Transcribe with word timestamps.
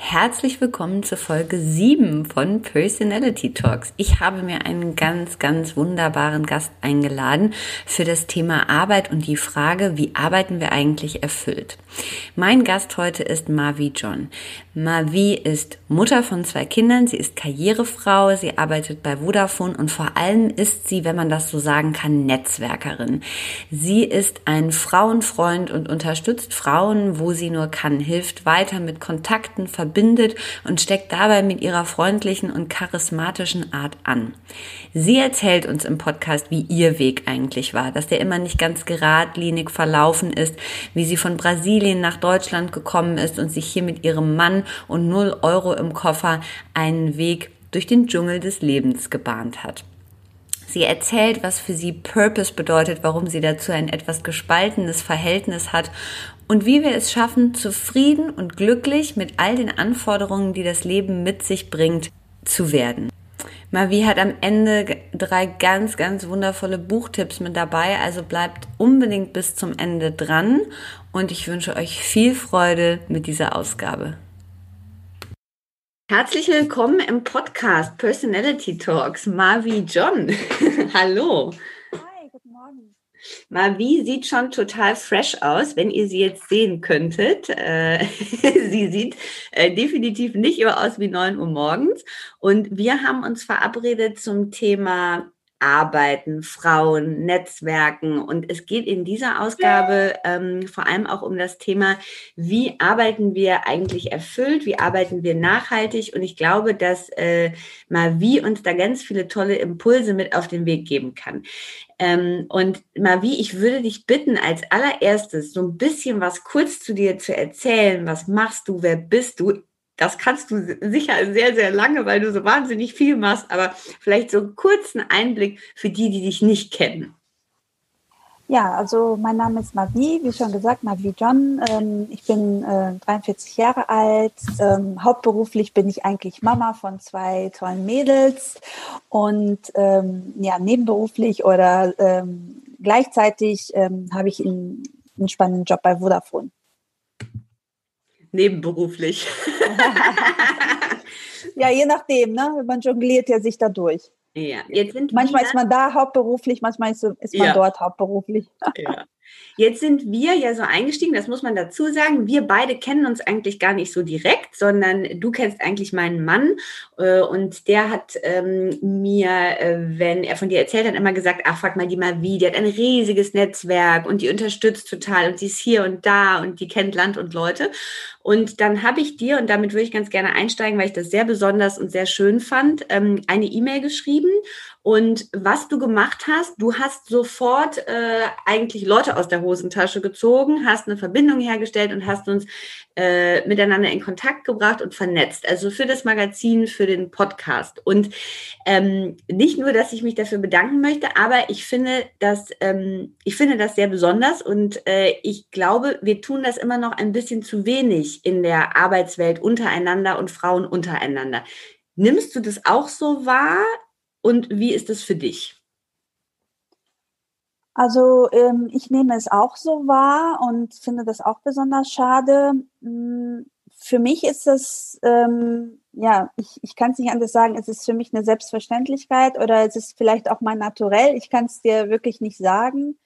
Herzlich 0.00 0.60
willkommen 0.60 1.02
zur 1.02 1.18
Folge 1.18 1.58
7 1.58 2.24
von 2.24 2.62
Personality 2.62 3.52
Talks. 3.52 3.92
Ich 3.96 4.20
habe 4.20 4.42
mir 4.42 4.64
einen 4.64 4.94
ganz, 4.94 5.40
ganz 5.40 5.76
wunderbaren 5.76 6.46
Gast 6.46 6.70
eingeladen 6.80 7.52
für 7.84 8.04
das 8.04 8.26
Thema 8.26 8.70
Arbeit 8.70 9.10
und 9.10 9.26
die 9.26 9.36
Frage, 9.36 9.98
wie 9.98 10.14
arbeiten 10.14 10.60
wir 10.60 10.70
eigentlich 10.72 11.22
erfüllt. 11.24 11.76
Mein 12.36 12.64
Gast 12.64 12.96
heute 12.96 13.24
ist 13.24 13.48
Mavi 13.50 13.92
John. 13.94 14.28
Mavi 14.72 15.34
ist 15.34 15.78
Mutter 15.88 16.22
von 16.22 16.44
zwei 16.44 16.64
Kindern, 16.64 17.08
sie 17.08 17.16
ist 17.16 17.34
Karrierefrau, 17.34 18.36
sie 18.36 18.56
arbeitet 18.56 19.02
bei 19.02 19.16
Vodafone 19.16 19.76
und 19.76 19.90
vor 19.90 20.16
allem 20.16 20.48
ist 20.50 20.88
sie, 20.88 21.04
wenn 21.04 21.16
man 21.16 21.28
das 21.28 21.50
so 21.50 21.58
sagen 21.58 21.92
kann, 21.92 22.24
Netzwerkerin. 22.24 23.22
Sie 23.72 24.04
ist 24.04 24.42
ein 24.44 24.70
Frauenfreund 24.70 25.72
und 25.72 25.88
unterstützt 25.88 26.54
Frauen, 26.54 27.18
wo 27.18 27.32
sie 27.32 27.50
nur 27.50 27.66
kann, 27.66 27.98
hilft 27.98 28.46
weiter 28.46 28.78
mit 28.78 29.00
Kontakten, 29.00 29.66
Verbindungen, 29.66 29.87
verbindet 29.88 30.34
und 30.64 30.80
steckt 30.80 31.12
dabei 31.12 31.42
mit 31.42 31.62
ihrer 31.62 31.86
freundlichen 31.86 32.50
und 32.50 32.68
charismatischen 32.68 33.72
Art 33.72 33.96
an. 34.04 34.34
Sie 34.92 35.18
erzählt 35.18 35.64
uns 35.64 35.84
im 35.84 35.96
Podcast, 35.96 36.50
wie 36.50 36.66
ihr 36.68 36.98
Weg 36.98 37.22
eigentlich 37.26 37.72
war, 37.72 37.90
dass 37.90 38.06
der 38.06 38.20
immer 38.20 38.38
nicht 38.38 38.58
ganz 38.58 38.84
geradlinig 38.84 39.70
verlaufen 39.70 40.32
ist, 40.32 40.56
wie 40.92 41.04
sie 41.04 41.16
von 41.16 41.38
Brasilien 41.38 42.00
nach 42.00 42.18
Deutschland 42.18 42.72
gekommen 42.72 43.16
ist 43.16 43.38
und 43.38 43.50
sich 43.50 43.66
hier 43.66 43.82
mit 43.82 44.04
ihrem 44.04 44.36
Mann 44.36 44.64
und 44.88 45.08
0 45.08 45.38
Euro 45.42 45.72
im 45.72 45.94
Koffer 45.94 46.40
einen 46.74 47.16
Weg 47.16 47.50
durch 47.70 47.86
den 47.86 48.06
Dschungel 48.06 48.40
des 48.40 48.60
Lebens 48.60 49.08
gebahnt 49.08 49.64
hat. 49.64 49.84
Sie 50.66 50.82
erzählt, 50.82 51.42
was 51.42 51.58
für 51.58 51.72
sie 51.72 51.92
Purpose 51.92 52.52
bedeutet, 52.52 52.98
warum 53.00 53.26
sie 53.26 53.40
dazu 53.40 53.72
ein 53.72 53.88
etwas 53.88 54.22
gespaltenes 54.22 55.00
Verhältnis 55.00 55.72
hat 55.72 55.90
und 56.48 56.64
wie 56.64 56.82
wir 56.82 56.94
es 56.94 57.12
schaffen, 57.12 57.54
zufrieden 57.54 58.30
und 58.30 58.56
glücklich 58.56 59.16
mit 59.16 59.34
all 59.36 59.54
den 59.54 59.70
Anforderungen, 59.78 60.54
die 60.54 60.64
das 60.64 60.84
Leben 60.84 61.22
mit 61.22 61.42
sich 61.42 61.70
bringt, 61.70 62.10
zu 62.44 62.72
werden. 62.72 63.10
Mavi 63.70 64.02
hat 64.02 64.18
am 64.18 64.32
Ende 64.40 64.96
drei 65.12 65.44
ganz, 65.44 65.98
ganz 65.98 66.26
wundervolle 66.26 66.78
Buchtipps 66.78 67.38
mit 67.38 67.54
dabei, 67.54 67.98
also 67.98 68.22
bleibt 68.22 68.66
unbedingt 68.78 69.34
bis 69.34 69.54
zum 69.54 69.76
Ende 69.76 70.10
dran 70.10 70.62
und 71.12 71.30
ich 71.30 71.46
wünsche 71.48 71.76
euch 71.76 72.00
viel 72.00 72.34
Freude 72.34 73.00
mit 73.08 73.26
dieser 73.26 73.54
Ausgabe. 73.54 74.16
Herzlich 76.10 76.48
willkommen 76.48 77.00
im 77.00 77.22
Podcast 77.24 77.98
Personality 77.98 78.78
Talks, 78.78 79.26
Mavi 79.26 79.80
John. 79.86 80.30
Hallo. 80.94 81.52
Mavi 83.48 84.02
sieht 84.04 84.26
schon 84.26 84.50
total 84.50 84.96
fresh 84.96 85.36
aus, 85.40 85.76
wenn 85.76 85.90
ihr 85.90 86.08
sie 86.08 86.20
jetzt 86.20 86.48
sehen 86.48 86.80
könntet. 86.80 87.48
Äh, 87.48 88.04
sie 88.42 88.88
sieht 88.88 89.16
äh, 89.52 89.74
definitiv 89.74 90.34
nicht 90.34 90.58
immer 90.58 90.84
aus 90.84 90.98
wie 90.98 91.08
9 91.08 91.38
Uhr 91.38 91.46
morgens. 91.46 92.04
Und 92.38 92.76
wir 92.76 93.02
haben 93.02 93.24
uns 93.24 93.42
verabredet 93.42 94.20
zum 94.20 94.50
Thema 94.50 95.30
Arbeiten, 95.60 96.42
Frauen, 96.42 97.24
Netzwerken. 97.24 98.22
Und 98.22 98.50
es 98.50 98.66
geht 98.66 98.86
in 98.86 99.04
dieser 99.04 99.42
Ausgabe 99.42 100.14
ähm, 100.24 100.68
vor 100.68 100.86
allem 100.86 101.06
auch 101.06 101.22
um 101.22 101.36
das 101.36 101.58
Thema, 101.58 101.98
wie 102.36 102.78
arbeiten 102.78 103.34
wir 103.34 103.66
eigentlich 103.66 104.12
erfüllt, 104.12 104.66
wie 104.66 104.78
arbeiten 104.78 105.22
wir 105.22 105.34
nachhaltig. 105.34 106.12
Und 106.14 106.22
ich 106.22 106.36
glaube, 106.36 106.74
dass 106.74 107.08
äh, 107.10 107.52
Mavi 107.88 108.40
uns 108.40 108.62
da 108.62 108.72
ganz 108.72 109.02
viele 109.02 109.26
tolle 109.26 109.56
Impulse 109.56 110.14
mit 110.14 110.34
auf 110.34 110.46
den 110.46 110.64
Weg 110.64 110.86
geben 110.86 111.14
kann. 111.14 111.42
Ähm, 111.98 112.46
und 112.48 112.82
Mavi, 112.96 113.40
ich 113.40 113.54
würde 113.54 113.82
dich 113.82 114.06
bitten, 114.06 114.38
als 114.38 114.62
allererstes 114.70 115.52
so 115.52 115.62
ein 115.62 115.76
bisschen 115.76 116.20
was 116.20 116.44
kurz 116.44 116.80
zu 116.80 116.94
dir 116.94 117.18
zu 117.18 117.36
erzählen. 117.36 118.06
Was 118.06 118.28
machst 118.28 118.68
du? 118.68 118.82
Wer 118.82 118.96
bist 118.96 119.40
du? 119.40 119.62
Das 119.96 120.16
kannst 120.16 120.52
du 120.52 120.78
sicher 120.80 121.32
sehr, 121.32 121.54
sehr 121.56 121.72
lange, 121.72 122.06
weil 122.06 122.20
du 122.20 122.32
so 122.32 122.44
wahnsinnig 122.44 122.94
viel 122.94 123.16
machst, 123.16 123.50
aber 123.50 123.74
vielleicht 123.98 124.30
so 124.30 124.38
einen 124.38 124.54
kurzen 124.54 125.00
Einblick 125.08 125.60
für 125.74 125.90
die, 125.90 126.10
die 126.10 126.22
dich 126.22 126.40
nicht 126.40 126.72
kennen. 126.72 127.17
Ja, 128.48 128.72
also 128.72 129.18
mein 129.20 129.36
Name 129.36 129.60
ist 129.60 129.74
Mavi, 129.74 130.20
wie 130.22 130.32
schon 130.32 130.52
gesagt, 130.52 130.82
Mavi 130.82 131.12
John. 131.16 131.60
Ähm, 131.68 132.06
ich 132.10 132.24
bin 132.24 132.64
äh, 132.64 132.94
43 133.04 133.58
Jahre 133.58 133.88
alt. 133.90 134.32
Ähm, 134.58 135.04
hauptberuflich 135.04 135.74
bin 135.74 135.88
ich 135.88 136.06
eigentlich 136.06 136.42
Mama 136.42 136.72
von 136.72 136.98
zwei 136.98 137.50
tollen 137.56 137.84
Mädels 137.84 138.58
und 139.10 139.58
ähm, 139.74 140.34
ja, 140.40 140.58
nebenberuflich 140.58 141.44
oder 141.44 141.94
gleichzeitig 142.82 143.72
habe 144.12 144.28
ich 144.28 144.44
einen, 144.44 144.82
einen 145.18 145.28
spannenden 145.28 145.64
Job 145.64 145.82
bei 145.82 145.96
Vodafone 145.96 146.50
nebenberuflich. 148.32 149.26
ja, 151.56 151.70
je 151.70 151.86
nachdem, 151.86 152.32
ne? 152.32 152.62
Man 152.66 152.80
jongliert 152.80 153.28
ja 153.28 153.40
sich 153.40 153.58
da 153.58 153.68
durch. 153.68 154.10
Ja, 154.38 154.58
jetzt 154.68 154.92
sind 154.92 155.12
manchmal 155.12 155.42
ist 155.42 155.54
man 155.54 155.68
da 155.68 155.92
hauptberuflich, 155.94 156.62
manchmal 156.62 156.92
ist, 156.92 157.02
ist 157.02 157.36
man 157.36 157.48
ja. 157.48 157.54
dort 157.54 157.80
hauptberuflich. 157.80 158.48
Ja. 158.76 159.04
Jetzt 159.56 159.80
sind 159.80 160.02
wir 160.06 160.34
ja 160.34 160.54
so 160.54 160.62
eingestiegen, 160.62 161.14
das 161.14 161.26
muss 161.26 161.42
man 161.42 161.56
dazu 161.56 161.92
sagen. 161.92 162.28
Wir 162.28 162.42
beide 162.42 162.78
kennen 162.78 163.06
uns 163.06 163.20
eigentlich 163.20 163.58
gar 163.58 163.72
nicht 163.72 163.92
so 163.92 164.04
direkt, 164.04 164.54
sondern 164.54 165.18
du 165.18 165.32
kennst 165.32 165.60
eigentlich 165.60 165.92
meinen 165.92 166.24
Mann 166.24 166.54
äh, 166.96 167.20
und 167.20 167.66
der 167.66 167.90
hat 167.90 168.16
ähm, 168.22 168.78
mir, 168.82 169.28
äh, 169.28 169.78
wenn 169.98 170.22
er 170.22 170.36
von 170.36 170.48
dir 170.48 170.60
erzählt 170.60 170.86
hat, 170.86 170.94
immer 170.94 171.12
gesagt, 171.12 171.42
ach, 171.44 171.58
frag 171.58 171.74
mal 171.74 171.88
die 171.88 171.96
mal 171.96 172.22
wie, 172.22 172.38
die 172.38 172.46
hat 172.46 172.54
ein 172.54 172.66
riesiges 172.66 173.34
Netzwerk 173.34 174.06
und 174.06 174.22
die 174.22 174.28
unterstützt 174.28 174.88
total 174.88 175.32
und 175.32 175.40
sie 175.40 175.46
ist 175.46 175.58
hier 175.58 175.82
und 175.82 176.06
da 176.06 176.40
und 176.40 176.60
die 176.60 176.68
kennt 176.68 176.94
Land 176.94 177.16
und 177.16 177.34
Leute. 177.34 177.72
Und 178.22 178.60
dann 178.60 178.82
habe 178.82 179.00
ich 179.00 179.16
dir, 179.16 179.38
und 179.38 179.48
damit 179.48 179.72
würde 179.72 179.84
ich 179.84 179.90
ganz 179.90 180.10
gerne 180.10 180.34
einsteigen, 180.34 180.78
weil 180.78 180.86
ich 180.86 180.92
das 180.92 181.10
sehr 181.10 181.24
besonders 181.24 181.78
und 181.78 181.90
sehr 181.90 182.06
schön 182.06 182.40
fand, 182.40 182.86
ähm, 182.90 183.22
eine 183.26 183.46
E-Mail 183.46 183.80
geschrieben 183.80 184.28
und 184.88 185.28
was 185.36 185.68
du 185.68 185.78
gemacht 185.78 186.24
hast, 186.28 186.54
du 186.56 186.72
hast 186.72 187.10
sofort 187.10 187.76
äh, 187.76 188.22
eigentlich 188.46 188.86
Leute 188.86 189.18
aus 189.18 189.28
der 189.28 189.42
Hosentasche 189.42 190.00
gezogen, 190.00 190.64
hast 190.64 190.88
eine 190.88 190.96
Verbindung 190.96 191.40
hergestellt 191.40 191.92
und 191.92 192.06
hast 192.06 192.26
uns 192.26 192.46
äh, 192.96 193.46
miteinander 193.46 193.90
in 193.90 194.00
Kontakt 194.00 194.46
gebracht 194.46 194.80
und 194.80 194.94
vernetzt. 194.94 195.46
Also 195.46 195.68
für 195.68 195.84
das 195.84 196.04
Magazin, 196.04 196.66
für 196.66 196.86
den 196.86 197.10
Podcast. 197.10 197.82
Und 197.84 198.14
ähm, 198.64 199.18
nicht 199.30 199.58
nur, 199.58 199.74
dass 199.74 199.92
ich 199.92 200.02
mich 200.02 200.14
dafür 200.14 200.38
bedanken 200.38 200.80
möchte, 200.80 201.18
aber 201.18 201.50
ich 201.50 201.66
finde 201.66 202.06
das, 202.18 202.46
ähm, 202.60 203.14
ich 203.24 203.36
finde 203.36 203.58
das 203.58 203.74
sehr 203.74 203.88
besonders 203.88 204.40
und 204.40 204.86
äh, 204.88 205.16
ich 205.22 205.50
glaube, 205.50 205.98
wir 206.00 206.22
tun 206.22 206.42
das 206.42 206.56
immer 206.56 206.78
noch 206.78 206.92
ein 206.92 207.12
bisschen 207.12 207.42
zu 207.42 207.66
wenig 207.66 208.24
in 208.24 208.42
der 208.42 208.74
Arbeitswelt 208.78 209.38
untereinander 209.38 210.18
und 210.18 210.30
Frauen 210.30 210.64
untereinander. 210.64 211.44
Nimmst 211.94 212.34
du 212.34 212.40
das 212.40 212.64
auch 212.64 212.88
so 212.88 213.26
wahr? 213.26 213.66
Und 214.22 214.48
wie 214.50 214.74
ist 214.74 214.90
es 214.90 215.02
für 215.02 215.16
dich? 215.16 215.58
Also 217.74 218.28
ähm, 218.32 218.68
ich 218.72 218.90
nehme 218.90 219.14
es 219.14 219.30
auch 219.30 219.56
so 219.56 219.86
wahr 219.86 220.40
und 220.48 220.74
finde 220.74 221.04
das 221.04 221.20
auch 221.20 221.38
besonders 221.40 221.92
schade. 221.92 222.54
Hm, 222.82 223.46
für 223.76 224.00
mich 224.00 224.24
ist 224.24 224.48
es, 224.48 224.98
ähm, 225.02 225.80
ja, 225.92 226.30
ich, 226.36 226.58
ich 226.62 226.74
kann 226.74 226.90
es 226.90 226.98
nicht 226.98 227.12
anders 227.12 227.30
sagen, 227.30 227.56
es 227.56 227.68
ist 227.68 227.84
für 227.84 227.94
mich 227.94 228.12
eine 228.12 228.24
Selbstverständlichkeit 228.24 229.38
oder 229.38 229.64
es 229.64 229.76
ist 229.76 229.96
vielleicht 229.96 230.28
auch 230.28 230.40
mein 230.40 230.58
Naturell. 230.58 231.16
Ich 231.16 231.30
kann 231.30 231.44
es 231.44 231.60
dir 231.60 231.88
wirklich 231.88 232.20
nicht 232.20 232.38
sagen. 232.38 232.98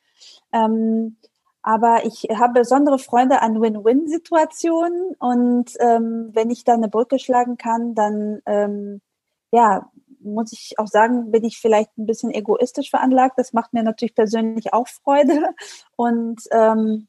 Ähm, 0.52 1.18
aber 1.62 2.04
ich 2.06 2.26
habe 2.34 2.60
besondere 2.60 2.98
Freunde 2.98 3.42
an 3.42 3.60
Win-Win-Situationen 3.60 5.14
und 5.18 5.72
ähm, 5.80 6.30
wenn 6.32 6.50
ich 6.50 6.64
da 6.64 6.74
eine 6.74 6.88
Brücke 6.88 7.18
schlagen 7.18 7.58
kann, 7.58 7.94
dann 7.94 8.40
ähm, 8.46 9.02
ja, 9.52 9.90
muss 10.24 10.52
ich 10.52 10.78
auch 10.78 10.86
sagen, 10.86 11.30
bin 11.30 11.44
ich 11.44 11.58
vielleicht 11.58 11.96
ein 11.98 12.06
bisschen 12.06 12.30
egoistisch 12.30 12.90
veranlagt. 12.90 13.38
Das 13.38 13.52
macht 13.52 13.72
mir 13.72 13.82
natürlich 13.82 14.14
persönlich 14.14 14.72
auch 14.72 14.88
Freude. 14.88 15.50
Und 15.96 16.42
ähm, 16.50 17.08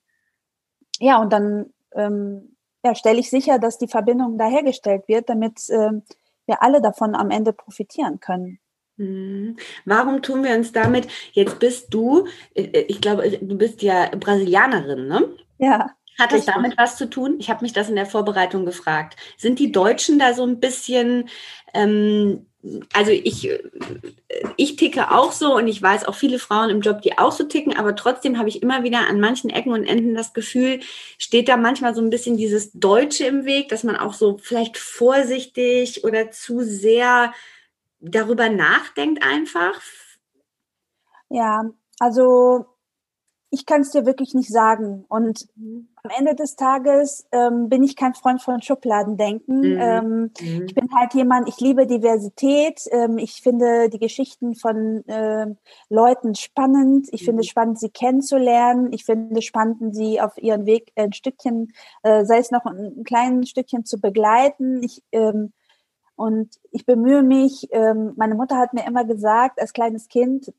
ja, 1.00 1.20
und 1.20 1.34
dann 1.34 1.74
ähm, 1.96 2.56
ja, 2.86 2.96
stelle 2.96 3.20
ich 3.20 3.30
sicher, 3.30 3.60
dass 3.60 3.78
die 3.78 3.88
Verbindung 3.88 4.38
da 4.38 4.48
hergestellt 4.48 5.08
wird, 5.08 5.28
damit 5.28 5.60
ähm, 5.70 6.04
wir 6.46 6.62
alle 6.62 6.82
davon 6.82 7.16
am 7.16 7.32
Ende 7.32 7.54
profitieren 7.54 8.20
können. 8.20 8.60
Mhm. 8.98 9.58
Warum 9.86 10.22
tun 10.22 10.44
wir 10.44 10.56
uns 10.56 10.72
damit? 10.72 11.08
Jetzt 11.32 11.60
bist 11.60 11.94
du, 11.94 12.28
äh, 12.54 12.82
ich 12.88 13.02
glaube, 13.02 13.30
du 13.30 13.58
bist 13.58 13.82
ja 13.82 14.10
Brasilianerin, 14.16 15.08
ne? 15.08 15.30
Ja. 15.58 15.92
Hat 16.20 16.32
es 16.32 16.46
damit 16.46 16.78
was 16.78 16.96
zu 16.96 17.10
tun? 17.10 17.38
Ich 17.40 17.50
habe 17.50 17.64
mich 17.64 17.74
das 17.74 17.90
in 17.90 17.96
der 17.96 18.06
Vorbereitung 18.06 18.66
gefragt. 18.66 19.16
Sind 19.36 19.58
die 19.58 19.72
Deutschen 19.72 20.20
da 20.20 20.36
so 20.36 20.44
ein 20.46 20.60
bisschen, 20.60 21.28
ähm, 21.74 22.46
also 22.94 23.12
ich, 23.12 23.50
äh, 23.50 23.62
ich 24.56 24.76
ticke 24.78 25.12
auch 25.12 25.32
so 25.32 25.56
und 25.56 25.68
ich 25.68 25.82
weiß 25.82 26.06
auch 26.06 26.16
viele 26.16 26.40
Frauen 26.40 26.70
im 26.70 26.82
Job, 26.82 27.02
die 27.02 27.18
auch 27.18 27.32
so 27.32 27.44
ticken, 27.44 27.76
aber 27.76 27.96
trotzdem 27.96 28.38
habe 28.38 28.50
ich 28.50 28.64
immer 28.64 28.84
wieder 28.84 29.08
an 29.08 29.20
manchen 29.20 29.50
Ecken 29.50 29.74
und 29.74 29.86
Enden 29.86 30.16
das 30.16 30.34
Gefühl, 30.34 30.80
steht 31.18 31.50
da 31.50 31.58
manchmal 31.58 31.94
so 31.94 32.02
ein 32.02 32.10
bisschen 32.10 32.38
dieses 32.38 32.72
Deutsche 32.72 33.26
im 33.26 33.46
Weg, 33.46 33.70
dass 33.70 33.84
man 33.84 33.98
auch 33.98 34.14
so 34.14 34.38
vielleicht 34.38 34.78
vorsichtig 34.78 36.04
oder 36.04 36.32
zu 36.32 36.62
sehr 36.62 37.34
darüber 38.00 38.50
nachdenkt 38.50 39.24
einfach? 39.24 39.80
Ja, 41.30 41.64
also 42.00 42.66
ich 43.54 43.68
kann 43.68 43.82
es 43.82 43.92
dir 43.92 44.08
wirklich 44.08 44.34
nicht 44.34 44.50
sagen. 44.52 45.06
Und 45.10 45.48
mhm. 45.56 45.88
am 46.02 46.10
Ende 46.18 46.34
des 46.34 46.56
Tages 46.56 47.28
ähm, 47.32 47.70
bin 47.70 47.84
ich 47.84 47.96
kein 47.96 48.16
Freund 48.16 48.42
von 48.42 48.64
Schubladendenken. 48.64 49.60
Mhm. 49.60 49.80
Ähm, 49.80 50.32
mhm. 50.42 50.66
Ich 50.66 50.74
bin 50.74 50.90
halt 50.96 51.14
jemand, 51.14 51.48
ich 51.48 51.60
liebe 51.60 51.86
Diversität. 51.86 52.82
Ähm, 52.90 53.20
ich 53.20 53.44
finde 53.44 53.90
die 53.90 54.00
Geschichten 54.00 54.56
von 54.56 55.04
ähm, 55.08 55.58
Leuten 55.88 56.34
spannend. 56.34 57.10
Ich 57.12 57.26
finde 57.26 57.42
es 57.42 57.48
mhm. 57.48 57.52
spannend, 57.52 57.80
sie 57.80 57.92
kennenzulernen. 57.92 58.92
Ich 58.92 59.06
finde 59.06 59.38
es 59.38 59.46
spannend, 59.46 59.96
sie 59.96 60.20
auf 60.20 60.36
ihren 60.40 60.66
Weg 60.66 60.92
ein 60.96 61.14
Stückchen, 61.14 61.74
äh, 62.02 62.26
sei 62.26 62.40
es 62.40 62.50
noch 62.50 62.66
ein, 62.66 62.96
ein 62.98 63.04
kleines 63.04 63.50
Stückchen 63.50 63.86
zu 63.86 64.02
begleiten. 64.02 64.82
Ich 64.82 65.04
ähm, 65.12 65.54
und 66.16 66.56
ich 66.72 66.86
bemühe 66.86 67.24
mich, 67.24 67.68
ähm, 67.72 68.14
meine 68.18 68.36
Mutter 68.36 68.58
hat 68.58 68.74
mir 68.74 68.86
immer 68.86 69.04
gesagt, 69.04 69.60
als 69.60 69.74
kleines 69.74 70.08
Kind, 70.08 70.54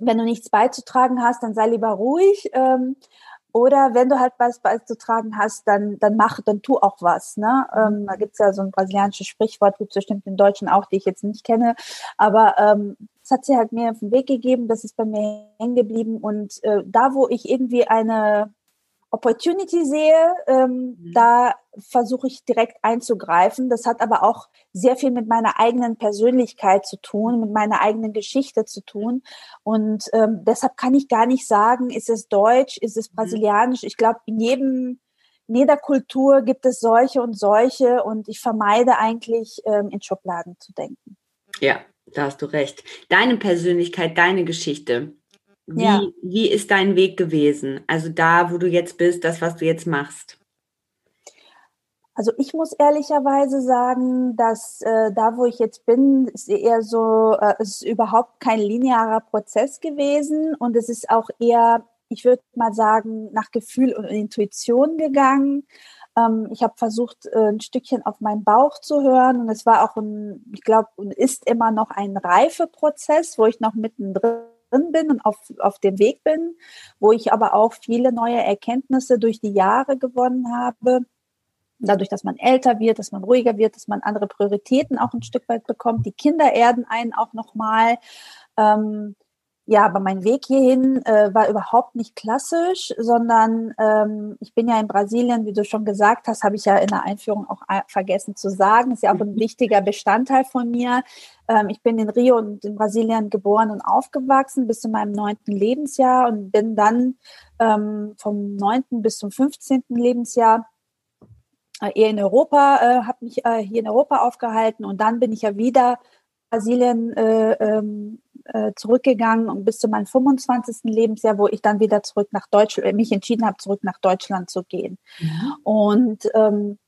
wenn 0.00 0.18
du 0.18 0.24
nichts 0.24 0.50
beizutragen 0.50 1.22
hast, 1.22 1.42
dann 1.42 1.54
sei 1.54 1.68
lieber 1.68 1.90
ruhig. 1.90 2.50
Ähm, 2.52 2.96
oder 3.52 3.94
wenn 3.94 4.08
du 4.08 4.18
halt 4.18 4.32
was 4.38 4.58
beizutragen 4.58 5.38
hast, 5.38 5.68
dann, 5.68 5.96
dann 6.00 6.16
mach, 6.16 6.40
dann 6.40 6.60
tu 6.60 6.76
auch 6.76 6.96
was. 7.00 7.36
Ne? 7.36 7.64
Ähm, 7.72 8.04
da 8.04 8.16
gibt's 8.16 8.40
ja 8.40 8.52
so 8.52 8.62
ein 8.62 8.72
brasilianisches 8.72 9.28
Sprichwort, 9.28 9.78
gibt 9.78 9.94
bestimmt 9.94 10.26
im 10.26 10.36
Deutschen 10.36 10.68
auch, 10.68 10.86
die 10.86 10.96
ich 10.96 11.04
jetzt 11.04 11.22
nicht 11.22 11.44
kenne. 11.44 11.76
Aber 12.16 12.56
ähm, 12.58 12.96
das 13.22 13.30
hat 13.30 13.44
sie 13.44 13.56
halt 13.56 13.70
mir 13.70 13.92
auf 13.92 14.00
den 14.00 14.10
Weg 14.10 14.26
gegeben, 14.26 14.66
das 14.66 14.82
ist 14.82 14.96
bei 14.96 15.04
mir 15.04 15.46
hängen 15.60 15.76
geblieben. 15.76 16.18
Und 16.18 16.62
äh, 16.64 16.82
da, 16.84 17.14
wo 17.14 17.28
ich 17.28 17.48
irgendwie 17.48 17.86
eine 17.86 18.52
Opportunity 19.14 19.84
sehe, 19.84 20.34
ähm, 20.48 20.96
mhm. 20.98 21.12
da 21.14 21.54
versuche 21.78 22.26
ich 22.26 22.44
direkt 22.44 22.78
einzugreifen. 22.82 23.70
Das 23.70 23.86
hat 23.86 24.00
aber 24.00 24.24
auch 24.24 24.48
sehr 24.72 24.96
viel 24.96 25.12
mit 25.12 25.28
meiner 25.28 25.60
eigenen 25.60 25.96
Persönlichkeit 25.96 26.84
zu 26.84 26.96
tun, 27.00 27.38
mit 27.38 27.52
meiner 27.52 27.80
eigenen 27.80 28.12
Geschichte 28.12 28.64
zu 28.64 28.80
tun. 28.80 29.22
Und 29.62 30.10
ähm, 30.12 30.40
deshalb 30.44 30.76
kann 30.76 30.94
ich 30.94 31.06
gar 31.06 31.26
nicht 31.26 31.46
sagen, 31.46 31.90
ist 31.90 32.10
es 32.10 32.26
deutsch, 32.26 32.76
ist 32.78 32.96
es 32.96 33.12
mhm. 33.12 33.16
brasilianisch. 33.16 33.84
Ich 33.84 33.96
glaube, 33.96 34.18
in 34.26 34.40
jedem 34.40 35.00
in 35.46 35.56
jeder 35.56 35.76
Kultur 35.76 36.40
gibt 36.40 36.64
es 36.64 36.80
solche 36.80 37.20
und 37.22 37.38
solche 37.38 38.02
und 38.02 38.28
ich 38.28 38.40
vermeide 38.40 38.96
eigentlich 38.96 39.60
ähm, 39.66 39.90
in 39.90 40.00
Schubladen 40.00 40.56
zu 40.58 40.72
denken. 40.72 41.18
Ja, 41.60 41.80
da 42.06 42.24
hast 42.24 42.40
du 42.40 42.46
recht. 42.46 42.82
Deine 43.10 43.36
Persönlichkeit, 43.36 44.16
deine 44.16 44.44
Geschichte. 44.44 45.12
Wie, 45.66 45.82
ja. 45.82 46.02
wie 46.22 46.50
ist 46.50 46.70
dein 46.70 46.94
Weg 46.94 47.16
gewesen? 47.16 47.80
Also 47.86 48.10
da, 48.10 48.50
wo 48.50 48.58
du 48.58 48.66
jetzt 48.66 48.98
bist, 48.98 49.24
das, 49.24 49.40
was 49.40 49.56
du 49.56 49.64
jetzt 49.64 49.86
machst? 49.86 50.38
Also 52.16 52.32
ich 52.38 52.54
muss 52.54 52.72
ehrlicherweise 52.72 53.60
sagen, 53.60 54.36
dass 54.36 54.80
äh, 54.82 55.10
da, 55.12 55.36
wo 55.36 55.46
ich 55.46 55.58
jetzt 55.58 55.84
bin, 55.84 56.28
ist 56.28 56.48
eher 56.48 56.82
so, 56.82 57.36
äh, 57.40 57.54
es 57.58 57.80
ist 57.80 57.82
überhaupt 57.82 58.38
kein 58.38 58.60
linearer 58.60 59.20
Prozess 59.20 59.80
gewesen 59.80 60.54
und 60.54 60.76
es 60.76 60.88
ist 60.88 61.10
auch 61.10 61.28
eher, 61.40 61.84
ich 62.08 62.24
würde 62.24 62.42
mal 62.54 62.72
sagen, 62.72 63.32
nach 63.32 63.50
Gefühl 63.50 63.94
und 63.94 64.04
Intuition 64.04 64.96
gegangen. 64.96 65.66
Ähm, 66.16 66.48
ich 66.52 66.62
habe 66.62 66.74
versucht, 66.76 67.26
äh, 67.26 67.48
ein 67.48 67.60
Stückchen 67.60 68.06
auf 68.06 68.20
meinen 68.20 68.44
Bauch 68.44 68.78
zu 68.78 69.02
hören 69.02 69.40
und 69.40 69.48
es 69.48 69.66
war 69.66 69.82
auch 69.82 69.96
ein, 69.96 70.44
ich 70.54 70.62
glaube, 70.62 70.90
und 70.94 71.12
ist 71.14 71.48
immer 71.48 71.72
noch 71.72 71.90
ein 71.90 72.16
Reifeprozess, 72.16 73.38
wo 73.38 73.46
ich 73.46 73.58
noch 73.58 73.74
mittendrin 73.74 74.44
drin 74.74 74.92
bin 74.92 75.10
und 75.10 75.24
auf, 75.24 75.36
auf 75.58 75.78
dem 75.78 75.98
Weg 75.98 76.22
bin, 76.24 76.56
wo 76.98 77.12
ich 77.12 77.32
aber 77.32 77.54
auch 77.54 77.72
viele 77.72 78.12
neue 78.12 78.42
Erkenntnisse 78.42 79.18
durch 79.18 79.40
die 79.40 79.52
Jahre 79.52 79.96
gewonnen 79.96 80.54
habe. 80.54 81.00
Dadurch, 81.78 82.08
dass 82.08 82.24
man 82.24 82.36
älter 82.36 82.78
wird, 82.78 82.98
dass 82.98 83.12
man 83.12 83.24
ruhiger 83.24 83.58
wird, 83.58 83.76
dass 83.76 83.88
man 83.88 84.00
andere 84.02 84.26
Prioritäten 84.26 84.98
auch 84.98 85.12
ein 85.12 85.22
Stück 85.22 85.48
weit 85.48 85.66
bekommt. 85.66 86.06
Die 86.06 86.12
Kinder 86.12 86.52
erden 86.52 86.84
einen 86.88 87.12
auch 87.12 87.32
nochmal. 87.32 87.98
Ähm, 88.56 89.16
ja, 89.66 89.86
aber 89.86 89.98
mein 89.98 90.24
Weg 90.24 90.44
hierhin 90.44 91.04
äh, 91.06 91.32
war 91.32 91.48
überhaupt 91.48 91.94
nicht 91.94 92.14
klassisch, 92.16 92.92
sondern 92.98 93.72
ähm, 93.78 94.36
ich 94.40 94.52
bin 94.52 94.68
ja 94.68 94.78
in 94.78 94.88
Brasilien, 94.88 95.46
wie 95.46 95.54
du 95.54 95.64
schon 95.64 95.86
gesagt 95.86 96.28
hast, 96.28 96.42
habe 96.42 96.56
ich 96.56 96.66
ja 96.66 96.76
in 96.76 96.88
der 96.88 97.04
Einführung 97.04 97.48
auch 97.48 97.62
vergessen 97.88 98.36
zu 98.36 98.50
sagen. 98.50 98.90
Ist 98.90 99.04
ja 99.04 99.14
auch 99.14 99.20
ein 99.20 99.32
mhm. 99.32 99.40
wichtiger 99.40 99.80
Bestandteil 99.80 100.44
von 100.44 100.70
mir. 100.70 101.02
Ähm, 101.48 101.70
ich 101.70 101.82
bin 101.82 101.98
in 101.98 102.10
Rio 102.10 102.36
und 102.36 102.62
in 102.66 102.74
Brasilien 102.74 103.30
geboren 103.30 103.70
und 103.70 103.80
aufgewachsen 103.80 104.66
bis 104.66 104.82
zu 104.82 104.90
meinem 104.90 105.12
neunten 105.12 105.52
Lebensjahr 105.52 106.28
und 106.28 106.50
bin 106.52 106.76
dann 106.76 107.16
ähm, 107.58 108.14
vom 108.18 108.56
neunten 108.56 109.00
bis 109.00 109.16
zum 109.16 109.30
fünfzehnten 109.30 109.96
Lebensjahr 109.96 110.66
äh, 111.80 111.90
eher 111.98 112.10
in 112.10 112.20
Europa, 112.20 112.80
äh, 112.82 113.02
habe 113.04 113.24
mich 113.24 113.42
äh, 113.46 113.62
hier 113.62 113.80
in 113.80 113.88
Europa 113.88 114.18
aufgehalten 114.18 114.84
und 114.84 115.00
dann 115.00 115.20
bin 115.20 115.32
ich 115.32 115.40
ja 115.40 115.56
wieder 115.56 115.98
Brasilien 116.50 117.12
äh, 117.16 117.52
ähm, 117.52 118.20
äh, 118.44 118.72
zurückgegangen 118.76 119.48
und 119.48 119.64
bis 119.64 119.78
zu 119.78 119.88
meinem 119.88 120.06
25. 120.06 120.78
Lebensjahr, 120.84 121.38
wo 121.38 121.48
ich 121.48 121.62
dann 121.62 121.80
wieder 121.80 122.02
zurück 122.02 122.28
nach 122.32 122.46
Deutschland, 122.46 122.88
äh, 122.88 122.92
mich 122.92 123.12
entschieden 123.12 123.46
habe, 123.46 123.56
zurück 123.58 123.82
nach 123.82 123.98
Deutschland 123.98 124.50
zu 124.50 124.62
gehen. 124.64 124.98
Mhm. 125.18 125.54
Und 125.62 126.30
ähm, 126.34 126.78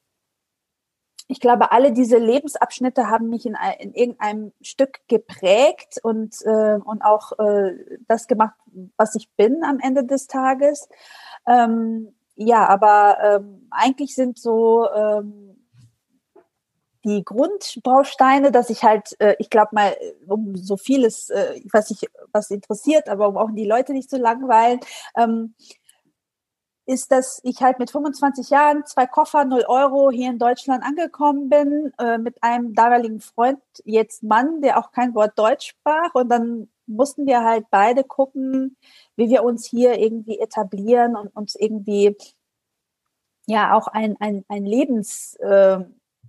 ich 1.29 1.41
glaube, 1.41 1.73
alle 1.73 1.93
diese 1.93 2.19
Lebensabschnitte 2.19 3.11
haben 3.11 3.29
mich 3.29 3.47
in, 3.47 3.56
in 3.81 3.94
irgendeinem 3.94 4.53
Stück 4.61 5.00
geprägt 5.08 5.99
und, 6.03 6.37
äh, 6.44 6.78
und 6.85 7.02
auch 7.02 7.33
äh, 7.38 7.73
das 8.07 8.28
gemacht, 8.28 8.54
was 8.97 9.14
ich 9.16 9.30
bin 9.33 9.64
am 9.64 9.80
Ende 9.80 10.04
des 10.04 10.28
Tages. 10.28 10.88
Ähm, 11.47 12.14
ja, 12.37 12.69
aber 12.69 13.16
ähm, 13.23 13.66
eigentlich 13.71 14.14
sind 14.14 14.38
so 14.38 14.88
ähm, 14.95 15.55
die 17.06 17.25
Grundbausteine, 17.25 18.50
dass 18.50 18.68
ich 18.68 18.82
halt, 18.82 19.18
äh, 19.20 19.36
ich 19.38 19.48
glaube 19.48 19.70
mal, 19.72 19.96
um 20.26 20.56
so 20.56 20.76
vieles, 20.76 21.30
äh, 21.30 21.60
was 21.72 21.90
ich, 21.90 22.10
was 22.32 22.50
interessiert, 22.50 23.08
aber 23.08 23.28
um 23.28 23.36
auch 23.36 23.50
die 23.52 23.64
Leute 23.64 23.92
nicht 23.92 24.10
zu 24.10 24.18
langweilen, 24.18 24.80
ähm, 25.16 25.54
ist, 26.84 27.10
dass 27.12 27.40
ich 27.44 27.62
halt 27.62 27.78
mit 27.78 27.90
25 27.90 28.50
Jahren, 28.50 28.84
zwei 28.86 29.06
Koffer, 29.06 29.44
0 29.44 29.64
Euro 29.68 30.10
hier 30.10 30.30
in 30.30 30.38
Deutschland 30.38 30.84
angekommen 30.84 31.48
bin, 31.48 31.92
äh, 31.98 32.18
mit 32.18 32.42
einem 32.42 32.75
damaligen 32.75 33.20
Freund, 33.20 33.60
jetzt 33.84 34.22
Mann, 34.22 34.60
der 34.60 34.78
auch 34.78 34.92
kein 34.92 35.14
Wort 35.14 35.38
Deutsch 35.38 35.68
sprach. 35.70 36.14
Und 36.14 36.28
dann 36.28 36.68
mussten 36.86 37.26
wir 37.26 37.42
halt 37.44 37.66
beide 37.70 38.04
gucken, 38.04 38.76
wie 39.16 39.28
wir 39.28 39.42
uns 39.44 39.66
hier 39.66 39.98
irgendwie 39.98 40.38
etablieren 40.38 41.16
und 41.16 41.34
uns 41.36 41.56
irgendwie 41.56 42.16
ja 43.46 43.75
auch 43.75 43.88
ein, 43.88 44.16
ein, 44.20 44.44
ein 44.48 44.64
Lebens, 44.64 45.34
äh, 45.36 45.80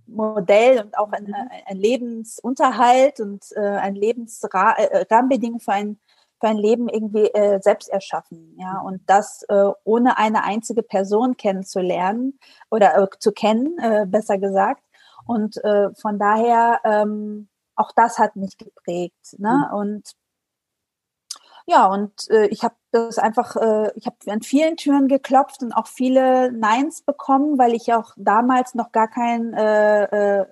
Modell 0.08 0.80
und 0.80 0.98
auch 0.98 1.12
ein, 1.12 1.24
mhm. 1.24 1.34
ein 1.66 1.76
Lebensunterhalt 1.76 3.20
und 3.20 3.44
äh, 3.54 3.60
ein 3.60 3.94
Lebensrahmenbedingung 3.94 5.60
äh, 5.60 5.62
für 5.62 5.72
ein, 5.72 6.00
für 6.40 6.48
ein 6.48 6.56
Leben 6.56 6.88
irgendwie 6.88 7.26
äh, 7.26 7.60
selbst 7.60 7.88
erschaffen. 7.88 8.56
Ja, 8.58 8.80
mhm. 8.80 8.86
und 8.86 9.02
das 9.06 9.42
äh, 9.48 9.70
ohne 9.84 10.18
eine 10.18 10.44
einzige 10.44 10.82
Person 10.82 11.36
kennenzulernen 11.36 12.38
oder 12.70 12.96
äh, 12.96 13.06
zu 13.18 13.32
kennen, 13.32 13.78
äh, 13.78 14.06
besser 14.06 14.38
gesagt. 14.38 14.82
Und 15.26 15.62
äh, 15.62 15.90
von 15.94 16.18
daher, 16.18 16.80
ähm, 16.84 17.48
auch 17.76 17.92
das 17.94 18.18
hat 18.18 18.34
mich 18.34 18.56
geprägt. 18.56 19.36
Ne? 19.38 19.68
Mhm. 19.70 19.76
Und 19.76 20.12
ja, 21.70 21.86
und 21.86 22.30
äh, 22.30 22.46
ich 22.46 22.64
habe 22.64 22.76
das 22.92 23.18
einfach, 23.18 23.54
äh, 23.56 23.92
ich 23.94 24.06
habe 24.06 24.16
an 24.28 24.40
vielen 24.40 24.78
Türen 24.78 25.06
geklopft 25.06 25.62
und 25.62 25.72
auch 25.74 25.86
viele 25.86 26.50
Neins 26.50 27.02
bekommen, 27.02 27.58
weil 27.58 27.74
ich 27.74 27.92
auch 27.92 28.14
damals 28.16 28.74
noch 28.74 28.90
gar 28.90 29.06
kein, 29.06 29.52
äh, 29.52 30.04
äh, 30.04 30.46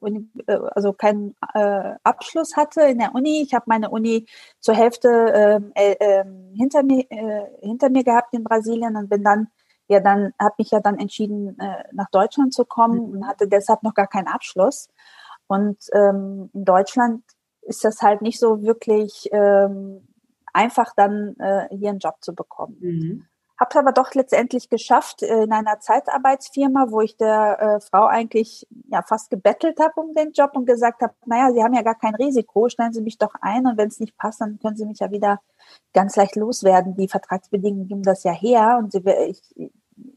äh 0.00 0.58
also 0.72 0.92
keinen 0.92 1.34
äh, 1.54 1.94
Abschluss 2.04 2.56
hatte 2.56 2.82
in 2.82 2.98
der 3.00 3.16
Uni. 3.16 3.42
Ich 3.42 3.52
habe 3.52 3.64
meine 3.66 3.90
Uni 3.90 4.26
zur 4.60 4.76
Hälfte 4.76 5.08
ähm, 5.08 5.72
äh, 5.74 5.94
äh, 5.98 6.24
hinter 6.54 6.84
mir 6.84 7.04
äh, 7.10 7.46
hinter 7.62 7.90
mir 7.90 8.04
gehabt 8.04 8.32
in 8.32 8.44
Brasilien 8.44 8.96
und 8.96 9.10
bin 9.10 9.24
dann 9.24 9.48
ja 9.88 9.98
dann 9.98 10.32
habe 10.40 10.54
mich 10.58 10.70
ja 10.70 10.78
dann 10.78 11.00
entschieden 11.00 11.58
äh, 11.58 11.82
nach 11.92 12.10
Deutschland 12.12 12.54
zu 12.54 12.64
kommen 12.64 13.08
mhm. 13.08 13.12
und 13.16 13.26
hatte 13.26 13.48
deshalb 13.48 13.82
noch 13.82 13.94
gar 13.94 14.06
keinen 14.06 14.28
Abschluss. 14.28 14.88
Und 15.48 15.78
ähm, 15.92 16.48
in 16.54 16.64
Deutschland 16.64 17.24
ist 17.62 17.84
das 17.84 18.02
halt 18.02 18.22
nicht 18.22 18.38
so 18.38 18.62
wirklich 18.62 19.28
ähm, 19.32 20.06
einfach, 20.52 20.94
dann 20.96 21.36
äh, 21.38 21.68
hier 21.76 21.90
einen 21.90 21.98
Job 21.98 22.16
zu 22.20 22.34
bekommen. 22.34 22.76
Mhm. 22.80 23.26
Habe 23.58 23.78
aber 23.78 23.92
doch 23.92 24.14
letztendlich 24.14 24.70
geschafft 24.70 25.22
äh, 25.22 25.42
in 25.42 25.52
einer 25.52 25.80
Zeitarbeitsfirma, 25.80 26.86
wo 26.88 27.02
ich 27.02 27.18
der 27.18 27.60
äh, 27.60 27.80
Frau 27.80 28.06
eigentlich 28.06 28.66
ja 28.88 29.02
fast 29.02 29.28
gebettelt 29.28 29.78
habe 29.78 30.00
um 30.00 30.14
den 30.14 30.32
Job 30.32 30.52
und 30.54 30.64
gesagt 30.64 31.02
habe, 31.02 31.12
naja, 31.26 31.52
Sie 31.52 31.62
haben 31.62 31.74
ja 31.74 31.82
gar 31.82 31.98
kein 31.98 32.14
Risiko, 32.14 32.70
stellen 32.70 32.94
Sie 32.94 33.02
mich 33.02 33.18
doch 33.18 33.34
ein 33.42 33.66
und 33.66 33.76
wenn 33.76 33.88
es 33.88 34.00
nicht 34.00 34.16
passt, 34.16 34.40
dann 34.40 34.58
können 34.60 34.76
Sie 34.76 34.86
mich 34.86 35.00
ja 35.00 35.10
wieder 35.10 35.40
ganz 35.92 36.16
leicht 36.16 36.36
loswerden. 36.36 36.96
Die 36.96 37.08
Vertragsbedingungen 37.08 37.86
geben 37.86 38.02
das 38.02 38.24
ja 38.24 38.32
her 38.32 38.78
und 38.78 38.92
sie, 38.92 39.02
ich, 39.28 39.72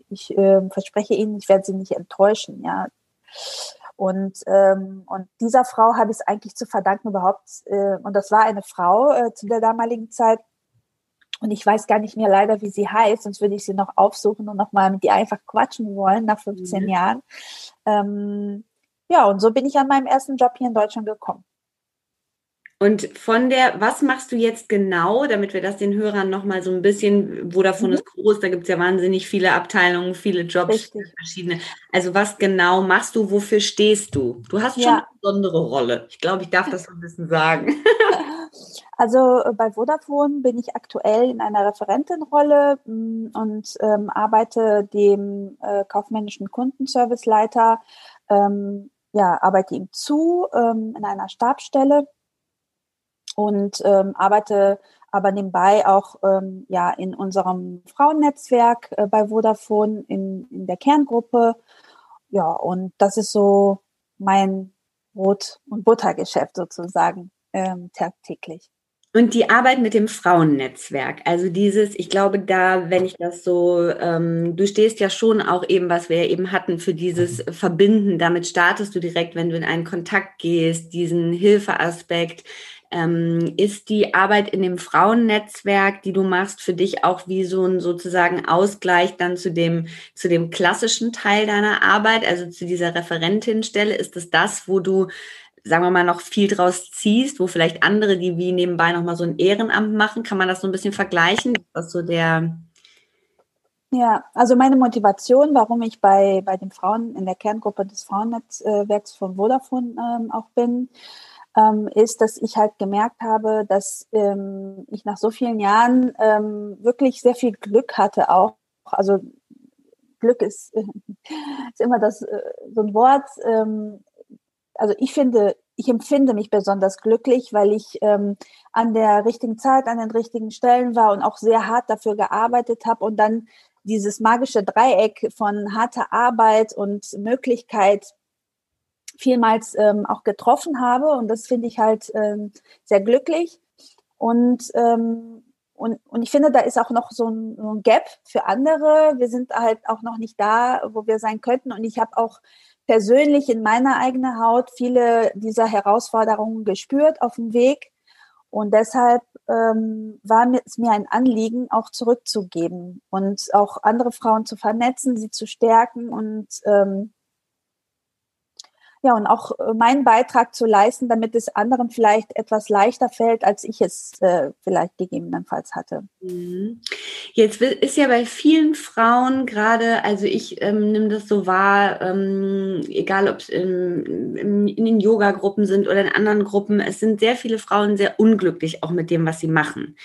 ich 0.10 0.38
äh, 0.38 0.62
verspreche 0.70 1.14
Ihnen, 1.14 1.36
ich 1.36 1.50
werde 1.50 1.66
Sie 1.66 1.74
nicht 1.74 1.92
enttäuschen. 1.92 2.64
Ja, 2.64 2.88
und, 4.04 4.40
ähm, 4.48 5.04
und 5.06 5.30
dieser 5.40 5.64
Frau 5.64 5.96
habe 5.96 6.12
ich 6.12 6.18
es 6.18 6.28
eigentlich 6.28 6.56
zu 6.56 6.66
verdanken 6.66 7.08
überhaupt, 7.08 7.48
äh, 7.66 7.96
und 8.04 8.14
das 8.14 8.32
war 8.32 8.44
eine 8.44 8.62
Frau 8.62 9.12
äh, 9.14 9.34
zu 9.34 9.48
der 9.48 9.62
damaligen 9.62 10.12
Zeit, 10.12 10.40
und 11.40 11.52
ich 11.52 11.66
weiß 11.66 11.88
gar 11.88 12.00
nicht 12.00 12.18
mehr 12.18 12.30
leider, 12.30 12.62
wie 12.62 12.70
sie 12.70 12.88
heißt, 12.88 13.24
sonst 13.24 13.42
würde 13.42 13.56
ich 13.56 13.66
sie 13.66 13.74
noch 13.74 13.90
aufsuchen 13.96 14.48
und 14.50 14.58
nochmal 14.58 14.92
mit 14.92 15.04
ihr 15.04 15.14
einfach 15.14 15.40
quatschen 15.46 15.96
wollen 15.96 16.26
nach 16.26 16.40
15 16.40 16.84
mhm. 16.84 16.90
Jahren. 16.90 17.22
Ähm, 17.86 18.64
ja, 19.10 19.26
und 19.26 19.40
so 19.40 19.52
bin 19.52 19.66
ich 19.66 19.78
an 19.78 19.88
meinem 19.88 20.06
ersten 20.06 20.38
Job 20.38 20.54
hier 20.58 20.68
in 20.68 20.74
Deutschland 20.74 21.08
gekommen. 21.08 21.44
Und 22.84 23.18
von 23.18 23.50
der, 23.50 23.80
was 23.80 24.02
machst 24.02 24.34
du 24.34 24.36
jetzt 24.36 24.68
genau, 24.68 25.26
damit 25.26 25.54
wir 25.54 25.62
das 25.62 25.78
den 25.78 25.94
Hörern 25.94 26.30
nochmal 26.30 26.62
so 26.62 26.70
ein 26.70 26.82
bisschen, 26.82 27.50
Vodafone 27.50 27.92
mhm. 27.92 27.94
ist 27.94 28.06
groß, 28.08 28.42
da 28.42 28.50
gibt 28.50 28.64
es 28.64 28.68
ja 28.68 28.78
wahnsinnig 28.78 29.26
viele 29.26 29.54
Abteilungen, 29.54 30.14
viele 30.16 30.42
Jobs, 30.42 30.74
Richtig. 30.74 31.14
verschiedene. 31.16 31.62
Also 31.94 32.14
was 32.14 32.38
genau 32.38 32.82
machst 32.82 33.16
du, 33.16 33.32
wofür 33.32 33.62
stehst 33.62 34.16
du? 34.16 34.44
Du 34.50 34.62
hast 34.62 34.74
schon 34.74 34.84
ja. 34.84 34.96
eine 34.96 35.06
besondere 35.22 35.66
Rolle. 35.66 36.08
Ich 36.10 36.20
glaube, 36.20 36.44
ich 36.44 36.50
darf 36.50 36.70
das 36.70 36.84
so 36.84 36.92
ein 36.92 37.00
bisschen 37.00 37.30
sagen. 37.30 37.74
Also 38.96 39.44
äh, 39.44 39.52
bei 39.54 39.72
Vodafone 39.72 40.42
bin 40.42 40.60
ich 40.60 40.76
aktuell 40.76 41.28
in 41.32 41.42
einer 41.42 41.66
Referentenrolle 41.66 42.78
mm, 42.86 43.30
und 43.34 43.74
ähm, 43.80 44.12
arbeite 44.12 44.88
dem 44.94 45.58
äh, 45.62 45.84
kaufmännischen 45.86 46.52
Kundenserviceleiter, 46.52 47.82
ähm, 48.30 48.92
ja, 49.12 49.40
arbeite 49.42 49.74
ihm 49.74 49.90
zu 49.92 50.46
ähm, 50.54 50.94
in 50.96 51.04
einer 51.04 51.28
Stabstelle 51.28 52.08
und 53.36 53.82
ähm, 53.86 54.16
arbeite 54.16 54.80
aber 55.12 55.32
nebenbei 55.32 55.86
auch 55.86 56.16
ähm, 56.24 56.66
ja 56.70 56.90
in 56.92 57.14
unserem 57.14 57.84
Frauennetzwerk 57.86 58.90
äh, 58.98 59.08
bei 59.08 59.28
Vodafone 59.28 60.04
in, 60.08 60.48
in 60.50 60.66
der 60.66 60.78
Kerngruppe. 60.78 61.56
Ja, 62.30 62.52
und 62.52 62.94
das 62.98 63.18
ist 63.18 63.32
so 63.32 63.80
mein 64.18 64.74
Brot- 65.14 65.60
und 65.70 65.84
Buttergeschäft 65.86 66.56
sozusagen 66.56 67.32
ähm, 67.54 67.92
tagtäglich. 67.94 68.72
Und 69.16 69.36
die 69.36 69.52
Arbeit 69.52 69.80
mit 69.80 69.94
dem 69.94 70.08
Frauennetzwerk, 70.08 71.22
also 71.26 71.48
dieses, 71.48 71.94
ich 71.94 72.10
glaube, 72.10 72.40
da, 72.40 72.90
wenn 72.90 73.06
ich 73.06 73.14
das 73.20 73.44
so, 73.44 73.88
ähm, 73.88 74.56
du 74.56 74.66
stehst 74.66 75.00
ja 75.00 75.12
schon 75.12 75.40
auch 75.40 75.64
eben, 75.70 75.88
was 75.88 76.10
wir 76.10 76.28
eben 76.32 76.52
hatten, 76.52 76.80
für 76.80 76.96
dieses 76.96 77.44
Verbinden. 77.52 78.18
Damit 78.18 78.48
startest 78.48 78.96
du 78.96 79.00
direkt, 79.00 79.36
wenn 79.36 79.52
du 79.52 79.56
in 79.56 79.64
einen 79.64 79.84
Kontakt 79.84 80.40
gehst, 80.40 80.94
diesen 80.94 81.32
Hilfeaspekt. 81.32 82.44
Ähm, 82.94 83.56
ist 83.58 83.90
die 83.90 84.14
Arbeit 84.14 84.50
in 84.50 84.62
dem 84.62 84.78
Frauennetzwerk, 84.78 86.04
die 86.04 86.14
du 86.14 86.24
machst, 86.24 86.62
für 86.62 86.74
dich 86.74 87.04
auch 87.04 87.28
wie 87.28 87.44
so 87.44 87.66
ein 87.66 87.80
sozusagen 87.80 88.46
Ausgleich 88.46 89.18
dann 89.18 89.36
zu 89.36 89.52
dem, 89.52 89.88
zu 90.14 90.30
dem 90.30 90.52
klassischen 90.52 91.12
Teil 91.12 91.48
deiner 91.48 91.82
Arbeit, 91.82 92.26
also 92.26 92.50
zu 92.50 92.66
dieser 92.66 92.94
Referentinstelle? 92.94 93.96
Ist 93.96 94.16
es 94.16 94.30
das, 94.30 94.68
wo 94.68 94.80
du 94.80 95.08
sagen 95.66 95.84
wir 95.84 95.92
mal, 95.92 96.04
noch 96.04 96.20
viel 96.20 96.50
draus 96.50 96.92
ziehst, 96.92 97.40
wo 97.40 97.48
vielleicht 97.48 97.84
andere, 97.84 98.18
die 98.18 98.38
wie 98.38 98.52
nebenbei 98.52 98.92
nochmal 98.92 99.16
so 99.16 99.24
ein 99.24 99.38
Ehrenamt 99.38 99.94
machen, 99.94 100.24
kann 100.24 100.38
man 100.38 100.50
das 100.50 100.60
so 100.60 100.68
ein 100.68 100.74
bisschen 100.74 100.92
vergleichen? 100.92 101.54
Was 101.74 101.92
so 101.92 102.02
der 102.02 102.58
ja, 103.96 104.24
also 104.34 104.56
meine 104.56 104.76
Motivation, 104.76 105.54
warum 105.54 105.84
ich 105.84 106.02
bei, 106.02 106.42
bei 106.44 106.58
den 106.58 106.72
Frauen 106.72 107.16
in 107.16 107.28
der 107.28 107.36
Kerngruppe 107.36 107.86
des 107.86 108.04
Frauennetzwerks 108.04 109.14
von 109.16 109.36
Vodafone 109.36 109.94
ähm, 110.00 110.32
auch 110.32 110.48
bin, 110.56 110.90
ähm, 111.56 111.88
ist, 111.88 112.22
dass 112.22 112.38
ich 112.38 112.58
halt 112.58 112.78
gemerkt 112.80 113.22
habe, 113.22 113.66
dass 113.68 114.08
ähm, 114.12 114.86
ich 114.90 115.06
nach 115.06 115.18
so 115.18 115.30
vielen 115.30 115.60
Jahren 115.60 116.14
ähm, 116.20 116.78
wirklich 116.82 117.22
sehr 117.22 117.36
viel 117.36 117.52
Glück 117.52 117.98
hatte 117.98 118.30
auch. 118.30 118.56
Also 118.86 119.20
Glück 120.20 120.42
ist, 120.42 120.74
ist 120.74 121.80
immer 121.80 122.00
das 122.00 122.22
äh, 122.22 122.42
so 122.74 122.82
ein 122.82 122.94
Wort, 122.94 123.30
ähm, 123.46 124.04
also 124.76 124.96
ich 124.98 125.14
finde, 125.14 125.56
ich 125.76 125.88
empfinde 125.88 126.34
mich 126.34 126.50
besonders 126.50 126.98
glücklich, 126.98 127.54
weil 127.54 127.72
ich 127.72 127.98
ähm, 128.02 128.38
an 128.72 128.94
der 128.94 129.26
richtigen 129.26 129.58
Zeit, 129.58 129.88
an 129.88 129.98
den 129.98 130.12
richtigen 130.12 130.52
Stellen 130.52 130.96
war 130.96 131.12
und 131.14 131.22
auch 131.22 131.38
sehr 131.38 131.68
hart 131.68 131.90
dafür 131.90 132.16
gearbeitet 132.16 132.86
habe 132.86 133.04
und 133.04 133.18
dann 133.18 133.48
dieses 133.84 134.20
magische 134.20 134.64
Dreieck 134.64 135.32
von 135.36 135.76
harter 135.76 136.12
Arbeit 136.12 136.74
und 136.74 137.06
Möglichkeit 137.18 138.14
vielmals 139.18 139.76
ähm, 139.78 140.06
auch 140.06 140.24
getroffen 140.24 140.80
habe 140.80 141.08
und 141.08 141.28
das 141.28 141.48
finde 141.48 141.68
ich 141.68 141.80
halt 141.80 142.12
ähm, 142.16 142.52
sehr 142.84 143.02
glücklich 143.02 143.60
und 144.18 144.72
ähm, 144.74 145.44
und, 145.76 146.00
und 146.08 146.22
ich 146.22 146.32
finde, 146.32 146.52
da 146.52 146.60
ist 146.60 146.80
auch 146.80 146.92
noch 146.92 147.12
so 147.12 147.28
ein, 147.28 147.56
so 147.58 147.74
ein 147.74 147.82
Gap 147.82 148.06
für 148.24 148.46
andere. 148.46 149.16
Wir 149.18 149.28
sind 149.28 149.52
halt 149.52 149.80
auch 149.86 150.02
noch 150.02 150.18
nicht 150.18 150.40
da, 150.40 150.82
wo 150.94 151.08
wir 151.08 151.20
sein 151.20 151.42
könnten. 151.42 151.74
Und 151.74 151.84
ich 151.84 152.00
habe 152.00 152.16
auch 152.16 152.40
persönlich 152.86 153.50
in 153.50 153.64
meiner 153.64 153.98
eigenen 153.98 154.40
Haut 154.40 154.70
viele 154.78 155.32
dieser 155.36 155.66
Herausforderungen 155.66 156.64
gespürt 156.64 157.22
auf 157.22 157.36
dem 157.36 157.54
Weg. 157.54 157.92
Und 158.50 158.74
deshalb 158.74 159.24
ähm, 159.50 160.20
war 160.24 160.48
es 160.64 160.78
mir 160.78 160.92
ein 160.92 161.08
Anliegen, 161.10 161.68
auch 161.72 161.90
zurückzugeben 161.90 163.02
und 163.10 163.42
auch 163.54 163.78
andere 163.82 164.12
Frauen 164.12 164.46
zu 164.46 164.56
vernetzen, 164.56 165.18
sie 165.18 165.32
zu 165.32 165.48
stärken 165.48 166.10
und 166.10 166.48
ähm, 166.66 167.14
ja, 169.06 169.16
und 169.16 169.28
auch 169.28 169.52
äh, 169.60 169.74
meinen 169.74 170.06
Beitrag 170.06 170.56
zu 170.56 170.66
leisten, 170.66 171.10
damit 171.10 171.36
es 171.36 171.54
anderen 171.54 171.90
vielleicht 171.90 172.34
etwas 172.38 172.70
leichter 172.70 173.10
fällt, 173.10 173.44
als 173.44 173.66
ich 173.66 173.82
es 173.82 174.14
äh, 174.22 174.52
vielleicht 174.64 174.98
gegebenenfalls 174.98 175.76
hatte. 175.76 176.04
Mhm. 176.22 176.80
Jetzt 177.34 177.62
ist 177.62 177.98
ja 177.98 178.08
bei 178.08 178.26
vielen 178.26 178.76
Frauen 178.76 179.46
gerade, 179.46 180.06
also 180.06 180.26
ich 180.26 180.62
ähm, 180.62 180.94
nehme 180.94 181.10
das 181.10 181.28
so 181.28 181.46
wahr, 181.46 182.02
ähm, 182.02 182.80
egal 182.88 183.28
ob 183.28 183.40
es 183.40 183.50
in, 183.50 184.38
in, 184.38 184.68
in 184.70 184.86
den 184.86 185.02
Yoga-Gruppen 185.02 185.66
sind 185.66 185.88
oder 185.88 186.00
in 186.00 186.10
anderen 186.12 186.46
Gruppen, 186.46 186.80
es 186.80 187.02
sind 187.02 187.20
sehr 187.20 187.36
viele 187.36 187.60
Frauen 187.60 187.98
sehr 187.98 188.22
unglücklich 188.22 188.84
auch 188.84 188.92
mit 188.92 189.10
dem, 189.12 189.26
was 189.26 189.42
sie 189.42 189.50
machen. 189.50 189.98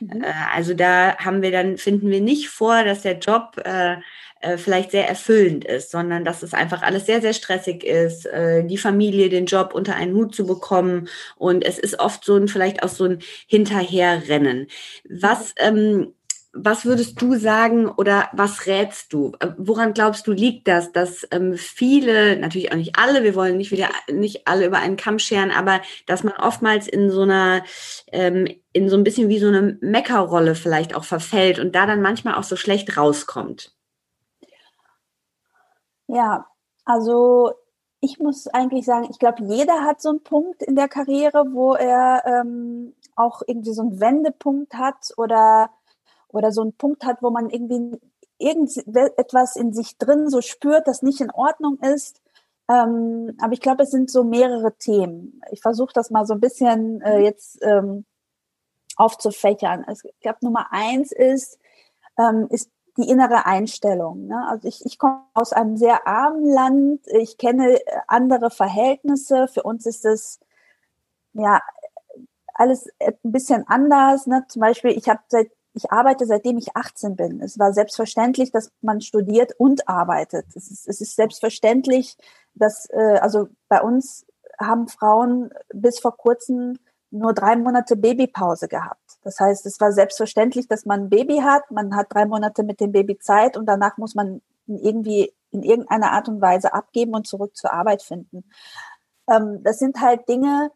Mhm. 0.00 0.24
Äh, 0.24 0.32
also 0.52 0.74
da 0.74 1.16
haben 1.18 1.42
wir 1.42 1.52
dann, 1.52 1.76
finden 1.76 2.10
wir 2.10 2.20
nicht 2.20 2.48
vor, 2.48 2.82
dass 2.82 3.02
der 3.02 3.18
Job 3.18 3.60
äh, 3.64 3.98
äh, 4.40 4.56
vielleicht 4.56 4.90
sehr 4.90 5.08
erfüllend 5.08 5.64
ist, 5.64 5.90
sondern 5.90 6.24
dass 6.24 6.42
es 6.42 6.54
einfach 6.54 6.82
alles 6.82 7.06
sehr, 7.06 7.20
sehr 7.20 7.34
stressig 7.34 7.84
ist, 7.84 8.26
äh, 8.26 8.64
die 8.64 8.78
Familie, 8.78 9.28
den 9.28 9.46
Job 9.46 9.74
unter 9.74 9.94
einen 9.94 10.14
Hut 10.14 10.34
zu 10.34 10.46
bekommen. 10.46 11.08
Und 11.36 11.64
es 11.64 11.78
ist 11.78 12.00
oft 12.00 12.24
so 12.24 12.36
ein, 12.36 12.48
vielleicht 12.48 12.82
auch 12.82 12.88
so 12.88 13.04
ein 13.04 13.18
Hinterherrennen. 13.46 14.68
Was, 15.08 15.54
ähm, 15.58 16.14
was 16.52 16.84
würdest 16.84 17.20
du 17.20 17.36
sagen 17.36 17.88
oder 17.88 18.28
was 18.32 18.66
rätst 18.66 19.12
du? 19.12 19.32
Äh, 19.40 19.48
woran 19.58 19.94
glaubst 19.94 20.26
du 20.26 20.32
liegt 20.32 20.66
das, 20.66 20.92
dass 20.92 21.26
ähm, 21.30 21.54
viele, 21.56 22.36
natürlich 22.36 22.72
auch 22.72 22.76
nicht 22.76 22.98
alle, 22.98 23.22
wir 23.22 23.34
wollen 23.34 23.56
nicht 23.56 23.70
wieder 23.70 23.90
nicht 24.10 24.48
alle 24.48 24.66
über 24.66 24.78
einen 24.78 24.96
Kamm 24.96 25.18
scheren, 25.18 25.50
aber 25.50 25.80
dass 26.06 26.24
man 26.24 26.34
oftmals 26.34 26.88
in 26.88 27.10
so 27.10 27.22
einer 27.22 27.62
ähm, 28.10 28.48
in 28.72 28.88
so 28.88 28.96
ein 28.96 29.04
bisschen 29.04 29.28
wie 29.28 29.38
so 29.38 29.48
eine 29.48 29.78
Meckerrolle 29.80 30.54
vielleicht 30.54 30.94
auch 30.94 31.04
verfällt 31.04 31.58
und 31.58 31.74
da 31.74 31.86
dann 31.86 32.02
manchmal 32.02 32.34
auch 32.34 32.44
so 32.44 32.56
schlecht 32.56 32.96
rauskommt? 32.96 33.72
Ja, 36.12 36.46
also 36.84 37.52
ich 38.00 38.18
muss 38.18 38.48
eigentlich 38.48 38.84
sagen, 38.84 39.06
ich 39.10 39.18
glaube, 39.20 39.44
jeder 39.44 39.84
hat 39.84 40.00
so 40.02 40.08
einen 40.08 40.24
Punkt 40.24 40.62
in 40.62 40.74
der 40.74 40.88
Karriere, 40.88 41.44
wo 41.52 41.74
er 41.74 42.24
ähm, 42.26 42.94
auch 43.14 43.42
irgendwie 43.46 43.72
so 43.72 43.82
einen 43.82 44.00
Wendepunkt 44.00 44.74
hat 44.74 45.12
oder, 45.16 45.70
oder 46.28 46.50
so 46.50 46.62
einen 46.62 46.72
Punkt 46.72 47.04
hat, 47.04 47.18
wo 47.22 47.30
man 47.30 47.48
irgendwie 47.48 48.00
irgendetwas 48.38 49.54
in 49.54 49.72
sich 49.72 49.98
drin 49.98 50.28
so 50.30 50.40
spürt, 50.40 50.88
das 50.88 51.02
nicht 51.02 51.20
in 51.20 51.30
Ordnung 51.30 51.78
ist. 51.78 52.20
Ähm, 52.68 53.36
aber 53.40 53.52
ich 53.52 53.60
glaube, 53.60 53.84
es 53.84 53.90
sind 53.92 54.10
so 54.10 54.24
mehrere 54.24 54.76
Themen. 54.78 55.40
Ich 55.52 55.60
versuche 55.60 55.92
das 55.92 56.10
mal 56.10 56.26
so 56.26 56.34
ein 56.34 56.40
bisschen 56.40 57.02
äh, 57.02 57.20
jetzt 57.20 57.58
ähm, 57.62 58.04
aufzufächern. 58.96 59.84
Also 59.86 60.08
ich 60.08 60.20
glaube, 60.20 60.38
Nummer 60.42 60.72
eins 60.72 61.12
ist, 61.12 61.58
ähm, 62.18 62.48
ist 62.50 62.68
die 63.00 63.08
innere 63.08 63.46
Einstellung. 63.46 64.26
Ne? 64.26 64.46
Also 64.48 64.68
ich, 64.68 64.84
ich 64.84 64.98
komme 64.98 65.22
aus 65.34 65.52
einem 65.52 65.76
sehr 65.76 66.06
armen 66.06 66.44
Land, 66.44 67.06
ich 67.06 67.38
kenne 67.38 67.74
äh, 67.74 67.80
andere 68.06 68.50
Verhältnisse. 68.50 69.48
Für 69.48 69.62
uns 69.62 69.86
ist 69.86 70.04
es 70.04 70.40
ja 71.32 71.60
alles 72.54 72.88
ein 73.00 73.14
bisschen 73.22 73.66
anders. 73.66 74.26
Ne? 74.26 74.44
Zum 74.48 74.60
Beispiel, 74.60 74.90
ich 74.92 75.08
habe 75.08 75.20
seit 75.28 75.50
ich 75.72 75.92
arbeite 75.92 76.26
seitdem 76.26 76.58
ich 76.58 76.76
18 76.76 77.16
bin. 77.16 77.40
Es 77.40 77.58
war 77.58 77.72
selbstverständlich, 77.72 78.50
dass 78.50 78.72
man 78.80 79.00
studiert 79.00 79.52
und 79.56 79.88
arbeitet. 79.88 80.46
Es 80.54 80.70
ist, 80.70 80.88
es 80.88 81.00
ist 81.00 81.14
selbstverständlich, 81.14 82.16
dass 82.54 82.88
äh, 82.90 83.18
also 83.20 83.48
bei 83.68 83.80
uns 83.80 84.26
haben 84.58 84.88
Frauen 84.88 85.50
bis 85.72 86.00
vor 86.00 86.16
kurzem 86.16 86.78
nur 87.10 87.32
drei 87.32 87.56
Monate 87.56 87.96
Babypause 87.96 88.68
gehabt. 88.68 89.18
Das 89.22 89.38
heißt, 89.40 89.66
es 89.66 89.80
war 89.80 89.92
selbstverständlich, 89.92 90.68
dass 90.68 90.86
man 90.86 91.04
ein 91.04 91.10
Baby 91.10 91.38
hat. 91.38 91.70
Man 91.70 91.96
hat 91.96 92.06
drei 92.10 92.24
Monate 92.26 92.62
mit 92.62 92.80
dem 92.80 92.92
Baby 92.92 93.18
Zeit 93.18 93.56
und 93.56 93.66
danach 93.66 93.96
muss 93.96 94.14
man 94.14 94.40
irgendwie 94.66 95.32
in 95.50 95.62
irgendeiner 95.62 96.12
Art 96.12 96.28
und 96.28 96.40
Weise 96.40 96.72
abgeben 96.72 97.14
und 97.14 97.26
zurück 97.26 97.56
zur 97.56 97.72
Arbeit 97.72 98.02
finden. 98.02 98.44
Ähm, 99.28 99.62
das 99.62 99.78
sind 99.78 100.00
halt 100.00 100.28
Dinge, 100.28 100.70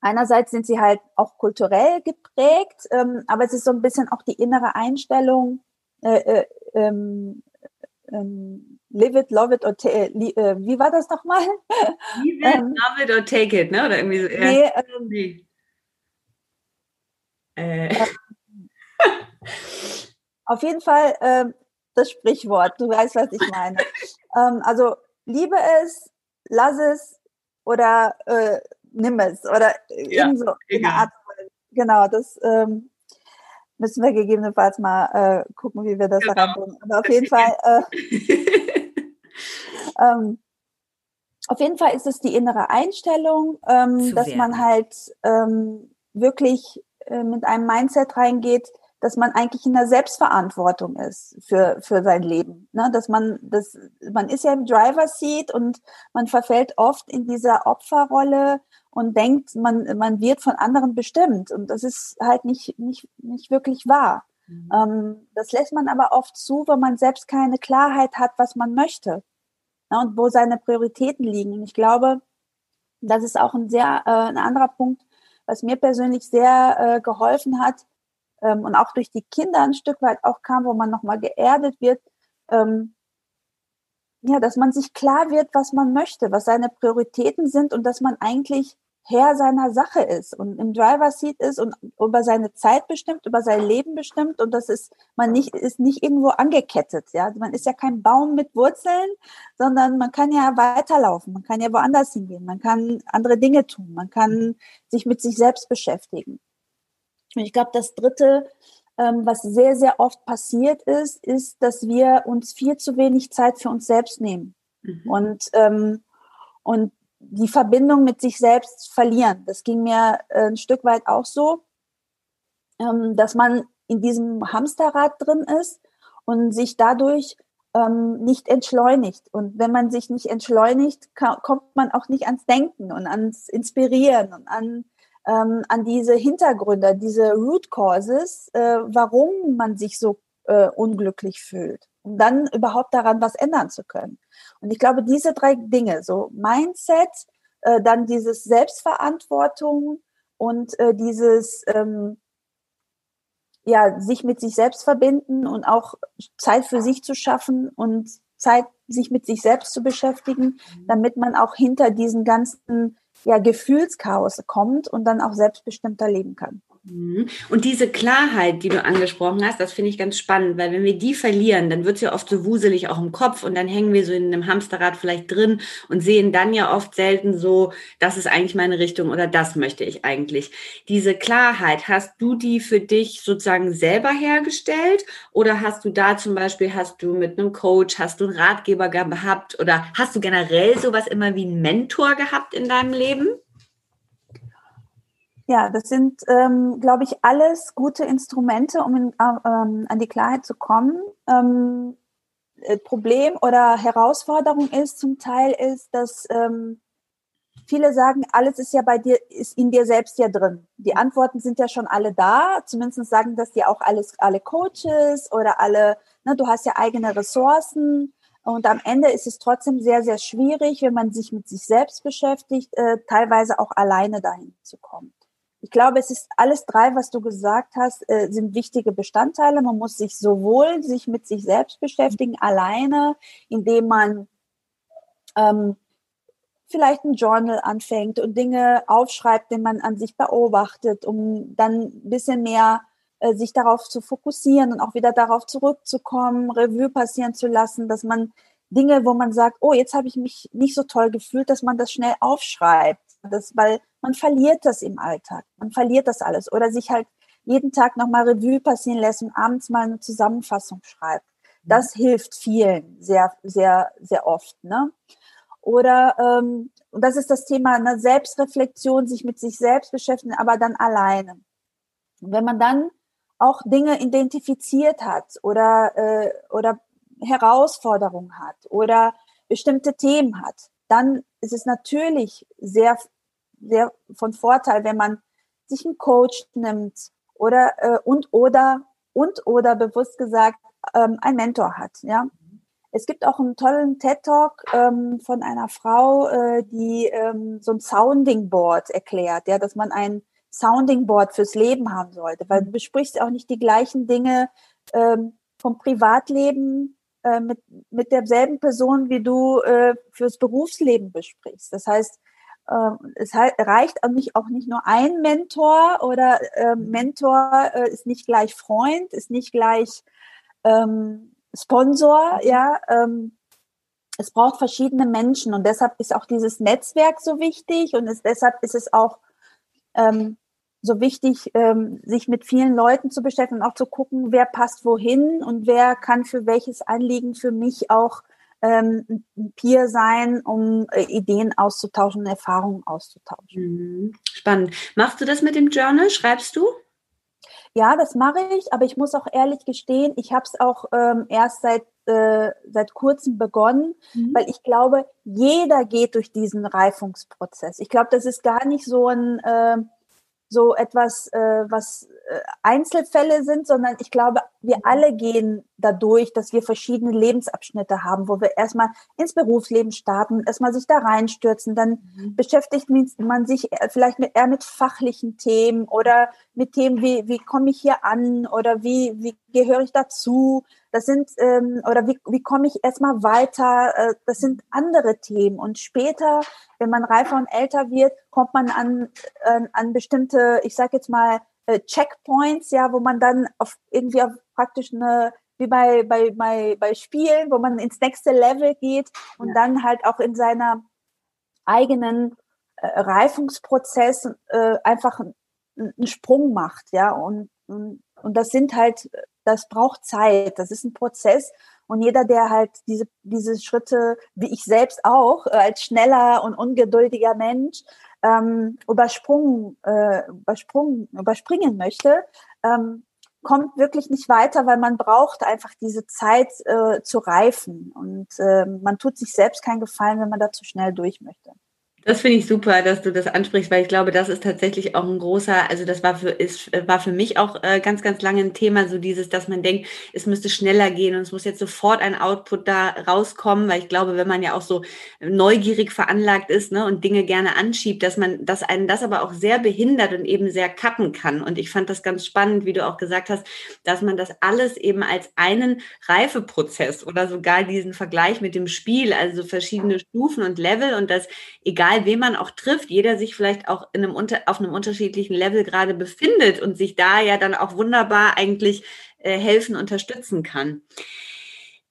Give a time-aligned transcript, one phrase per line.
[0.00, 4.22] einerseits sind sie halt auch kulturell geprägt, ähm, aber es ist so ein bisschen auch
[4.22, 5.60] die innere Einstellung,
[6.02, 6.46] äh, äh,
[8.12, 11.40] ähm, live it, love it or take äh, äh, wie war das nochmal?
[11.40, 13.86] Live it, ähm, love it or take it, ne?
[13.86, 14.28] Oder irgendwie so.
[14.28, 15.46] Nee, ähm, nee.
[17.56, 17.94] Äh.
[20.46, 21.44] Auf jeden Fall äh,
[21.94, 23.76] das Sprichwort, du weißt, was ich meine.
[24.36, 26.10] ähm, also liebe es,
[26.48, 27.20] lass es
[27.64, 28.60] oder äh,
[28.92, 31.10] nimm es oder ja, irgend so in der Art.
[31.70, 32.90] Genau, das ähm,
[33.78, 36.34] müssen wir gegebenenfalls mal äh, gucken, wie wir das genau.
[36.34, 36.78] reinbringen.
[36.82, 37.82] Aber auf jeden Fall, äh,
[40.00, 40.38] ähm,
[41.48, 44.38] auf jeden Fall ist es die innere Einstellung, ähm, dass werden.
[44.38, 48.68] man halt ähm, wirklich äh, mit einem Mindset reingeht,
[49.04, 52.70] dass man eigentlich in der Selbstverantwortung ist für, für sein Leben.
[52.72, 52.88] Ne?
[52.90, 53.76] Dass man, das,
[54.10, 55.82] man ist ja im Driver Seat und
[56.14, 61.50] man verfällt oft in dieser Opferrolle und denkt, man, man wird von anderen bestimmt.
[61.50, 64.24] Und das ist halt nicht, nicht, nicht wirklich wahr.
[64.46, 64.70] Mhm.
[64.72, 68.72] Ähm, das lässt man aber oft zu, wenn man selbst keine Klarheit hat, was man
[68.72, 69.22] möchte
[69.90, 70.00] ne?
[70.00, 71.52] und wo seine Prioritäten liegen.
[71.52, 72.22] Und ich glaube,
[73.02, 75.02] das ist auch ein sehr äh, ein anderer Punkt,
[75.44, 77.84] was mir persönlich sehr äh, geholfen hat,
[78.44, 81.80] ähm, und auch durch die Kinder ein Stück weit auch kam, wo man nochmal geerdet
[81.80, 82.00] wird,
[82.50, 82.94] ähm,
[84.22, 88.00] ja, dass man sich klar wird, was man möchte, was seine Prioritäten sind und dass
[88.00, 92.88] man eigentlich Herr seiner Sache ist und im Driver Seat ist und über seine Zeit
[92.88, 97.30] bestimmt, über sein Leben bestimmt und das ist man nicht ist nicht irgendwo angekettet, ja,
[97.36, 99.10] man ist ja kein Baum mit Wurzeln,
[99.58, 103.92] sondern man kann ja weiterlaufen, man kann ja woanders hingehen, man kann andere Dinge tun,
[103.92, 104.56] man kann
[104.88, 106.40] sich mit sich selbst beschäftigen.
[107.36, 108.48] Und ich glaube, das Dritte,
[108.98, 113.60] ähm, was sehr, sehr oft passiert ist, ist, dass wir uns viel zu wenig Zeit
[113.60, 115.10] für uns selbst nehmen mhm.
[115.10, 116.04] und, ähm,
[116.62, 119.44] und die Verbindung mit sich selbst verlieren.
[119.46, 121.64] Das ging mir äh, ein Stück weit auch so,
[122.78, 125.80] ähm, dass man in diesem Hamsterrad drin ist
[126.24, 127.36] und sich dadurch
[127.74, 129.28] ähm, nicht entschleunigt.
[129.32, 134.32] Und wenn man sich nicht entschleunigt, kommt man auch nicht ans Denken und ans Inspirieren
[134.32, 134.84] und an
[135.26, 141.88] ähm, an diese Hintergründe, diese Root Causes, äh, warum man sich so äh, unglücklich fühlt,
[142.02, 144.18] um dann überhaupt daran was ändern zu können.
[144.60, 147.08] Und ich glaube, diese drei Dinge, so Mindset,
[147.62, 150.02] äh, dann dieses Selbstverantwortung
[150.36, 152.18] und äh, dieses ähm,
[153.64, 155.94] ja, sich mit sich selbst verbinden und auch
[156.36, 160.44] Zeit für sich zu schaffen und Zeit, sich mit sich selbst zu beschäftigen,
[160.76, 160.86] mhm.
[160.86, 166.62] damit man auch hinter diesen ganzen ja, Gefühlschaos kommt und dann auch selbstbestimmter leben kann.
[166.86, 167.28] Mhm.
[167.48, 170.98] Und diese Klarheit, die du angesprochen hast, das finde ich ganz spannend, weil wenn wir
[170.98, 173.94] die verlieren, dann wird es ja oft so wuselig auch im Kopf und dann hängen
[173.94, 178.18] wir so in einem Hamsterrad vielleicht drin und sehen dann ja oft selten so, das
[178.18, 180.50] ist eigentlich meine Richtung oder das möchte ich eigentlich.
[180.88, 186.34] Diese Klarheit, hast du die für dich sozusagen selber hergestellt oder hast du da zum
[186.34, 190.78] Beispiel, hast du mit einem Coach, hast du einen Ratgeber gehabt oder hast du generell
[190.78, 193.28] sowas immer wie einen Mentor gehabt in deinem Leben?
[195.46, 200.06] Ja, das sind, ähm, glaube ich, alles gute Instrumente, um in, äh, ähm, an die
[200.08, 200.98] Klarheit zu kommen.
[201.28, 201.98] Ähm,
[202.62, 206.80] äh, Problem oder Herausforderung ist zum Teil ist, dass ähm,
[207.66, 210.66] viele sagen, alles ist ja bei dir, ist in dir selbst ja drin.
[210.78, 212.60] Die Antworten sind ja schon alle da.
[212.66, 217.16] Zumindest sagen das dir auch alles, alle Coaches oder alle, ne, du hast ja eigene
[217.16, 218.14] Ressourcen.
[218.44, 222.04] Und am Ende ist es trotzdem sehr, sehr schwierig, wenn man sich mit sich selbst
[222.04, 225.13] beschäftigt, äh, teilweise auch alleine dahin zu kommen.
[225.64, 229.62] Ich glaube, es ist alles drei, was du gesagt hast, äh, sind wichtige Bestandteile.
[229.62, 233.16] Man muss sich sowohl sich mit sich selbst beschäftigen, alleine,
[233.48, 234.28] indem man
[235.38, 235.76] ähm,
[236.66, 242.10] vielleicht ein Journal anfängt und Dinge aufschreibt, die man an sich beobachtet, um dann ein
[242.10, 242.82] bisschen mehr
[243.20, 248.02] äh, sich darauf zu fokussieren und auch wieder darauf zurückzukommen, Revue passieren zu lassen, dass
[248.04, 248.34] man
[248.68, 251.78] Dinge, wo man sagt, oh, jetzt habe ich mich nicht so toll gefühlt, dass man
[251.78, 253.13] das schnell aufschreibt.
[253.30, 255.44] Das, weil man verliert das im Alltag.
[255.56, 256.50] Man verliert das alles.
[256.52, 257.06] Oder sich halt
[257.44, 261.26] jeden Tag nochmal Revue passieren lässt und abends mal eine Zusammenfassung schreibt.
[261.62, 262.02] Das mhm.
[262.02, 264.56] hilft vielen sehr, sehr, sehr oft.
[264.62, 264.90] Ne?
[265.60, 270.58] Oder, ähm, und das ist das Thema eine Selbstreflexion, sich mit sich selbst beschäftigen, aber
[270.58, 271.40] dann alleine.
[272.20, 272.90] Und wenn man dann
[273.38, 276.80] auch Dinge identifiziert hat oder, äh, oder
[277.22, 279.14] Herausforderungen hat oder
[279.48, 282.98] bestimmte Themen hat, dann ist es natürlich sehr,
[283.68, 285.18] sehr von Vorteil, wenn man
[285.66, 290.58] sich einen Coach nimmt oder äh, und oder und oder bewusst gesagt
[290.94, 291.92] ähm, ein Mentor hat.
[292.02, 292.26] Ja,
[292.92, 297.72] es gibt auch einen tollen TED Talk ähm, von einer Frau, äh, die ähm, so
[297.72, 300.22] ein Sounding Board erklärt, ja, dass man ein
[300.52, 304.48] Sounding Board fürs Leben haben sollte, weil du besprichst auch nicht die gleichen Dinge
[304.92, 307.58] ähm, vom Privatleben äh, mit,
[307.90, 311.72] mit derselben Person, wie du äh, fürs Berufsleben besprichst.
[311.72, 312.20] Das heißt,
[313.14, 318.26] es reicht auch nicht, auch nicht nur ein Mentor oder äh, Mentor äh, ist nicht
[318.26, 320.02] gleich Freund, ist nicht gleich
[320.64, 322.80] ähm, Sponsor, ja.
[322.88, 323.36] Ähm,
[324.16, 328.62] es braucht verschiedene Menschen und deshalb ist auch dieses Netzwerk so wichtig und es, deshalb
[328.62, 329.18] ist es auch
[329.94, 330.36] ähm,
[330.82, 334.84] so wichtig, ähm, sich mit vielen Leuten zu beschäftigen und auch zu gucken, wer passt
[334.84, 338.22] wohin und wer kann für welches Anliegen für mich auch
[338.64, 339.24] ähm,
[339.56, 343.62] Peer sein, um äh, Ideen auszutauschen Erfahrungen auszutauschen.
[343.62, 344.12] Mhm.
[344.32, 344.74] Spannend.
[344.96, 346.08] Machst du das mit dem Journal?
[346.08, 346.66] Schreibst du?
[347.74, 351.26] Ja, das mache ich, aber ich muss auch ehrlich gestehen, ich habe es auch ähm,
[351.28, 354.34] erst seit äh, seit kurzem begonnen, mhm.
[354.34, 357.78] weil ich glaube, jeder geht durch diesen Reifungsprozess.
[357.80, 359.76] Ich glaube, das ist gar nicht so ein äh,
[360.48, 366.52] so etwas, äh, was äh, Einzelfälle sind, sondern ich glaube, wir alle gehen dadurch, dass
[366.52, 371.98] wir verschiedene Lebensabschnitte haben, wo wir erstmal ins Berufsleben starten, erstmal sich da reinstürzen, dann
[372.16, 372.36] mhm.
[372.36, 377.70] beschäftigt man sich vielleicht mit, eher mit fachlichen Themen oder mit Themen wie, wie komme
[377.70, 380.64] ich hier an oder wie, wie gehöre ich dazu?
[380.92, 383.92] Das sind, ähm, oder wie, wie komme ich erstmal weiter?
[383.96, 385.58] Äh, das sind andere Themen.
[385.58, 386.40] Und später,
[386.78, 389.08] wenn man reifer und älter wird, kommt man an,
[389.42, 394.22] äh, an bestimmte, ich sage jetzt mal, äh, Checkpoints, ja, wo man dann auf irgendwie
[394.22, 399.10] auf praktisch eine wie bei, bei, bei, bei Spielen, wo man ins nächste Level geht
[399.38, 399.54] und ja.
[399.54, 400.82] dann halt auch in seiner
[401.64, 402.36] eigenen
[402.76, 405.20] äh, Reifungsprozess äh, einfach
[405.76, 409.08] einen Sprung macht, ja, und, und, und das sind halt,
[409.44, 411.52] das braucht Zeit, das ist ein Prozess
[411.86, 416.54] und jeder, der halt diese, diese Schritte, wie ich selbst auch, äh, als schneller und
[416.54, 417.82] ungeduldiger Mensch,
[418.22, 422.24] ähm, übersprungen, äh, übersprungen, überspringen möchte,
[422.62, 423.04] ähm,
[423.44, 427.92] kommt wirklich nicht weiter, weil man braucht einfach diese Zeit äh, zu reifen.
[427.94, 431.52] Und äh, man tut sich selbst keinen Gefallen, wenn man da zu schnell durch möchte.
[432.04, 435.04] Das finde ich super, dass du das ansprichst, weil ich glaube, das ist tatsächlich auch
[435.04, 438.42] ein großer, also das war für, ist, war für mich auch äh, ganz, ganz lange
[438.42, 441.58] ein Thema, so dieses, dass man denkt, es müsste schneller gehen und es muss jetzt
[441.58, 444.82] sofort ein Output da rauskommen, weil ich glaube, wenn man ja auch so
[445.20, 449.32] neugierig veranlagt ist ne, und Dinge gerne anschiebt, dass man, dass einen das aber auch
[449.32, 451.42] sehr behindert und eben sehr cutten kann.
[451.42, 453.46] Und ich fand das ganz spannend, wie du auch gesagt hast,
[453.82, 459.14] dass man das alles eben als einen Reifeprozess oder sogar diesen Vergleich mit dem Spiel,
[459.14, 461.28] also verschiedene Stufen und Level und das
[461.64, 464.72] egal egal wen man auch trifft, jeder sich vielleicht auch in einem unter, auf einem
[464.72, 468.84] unterschiedlichen Level gerade befindet und sich da ja dann auch wunderbar eigentlich
[469.18, 470.82] äh, helfen, unterstützen kann.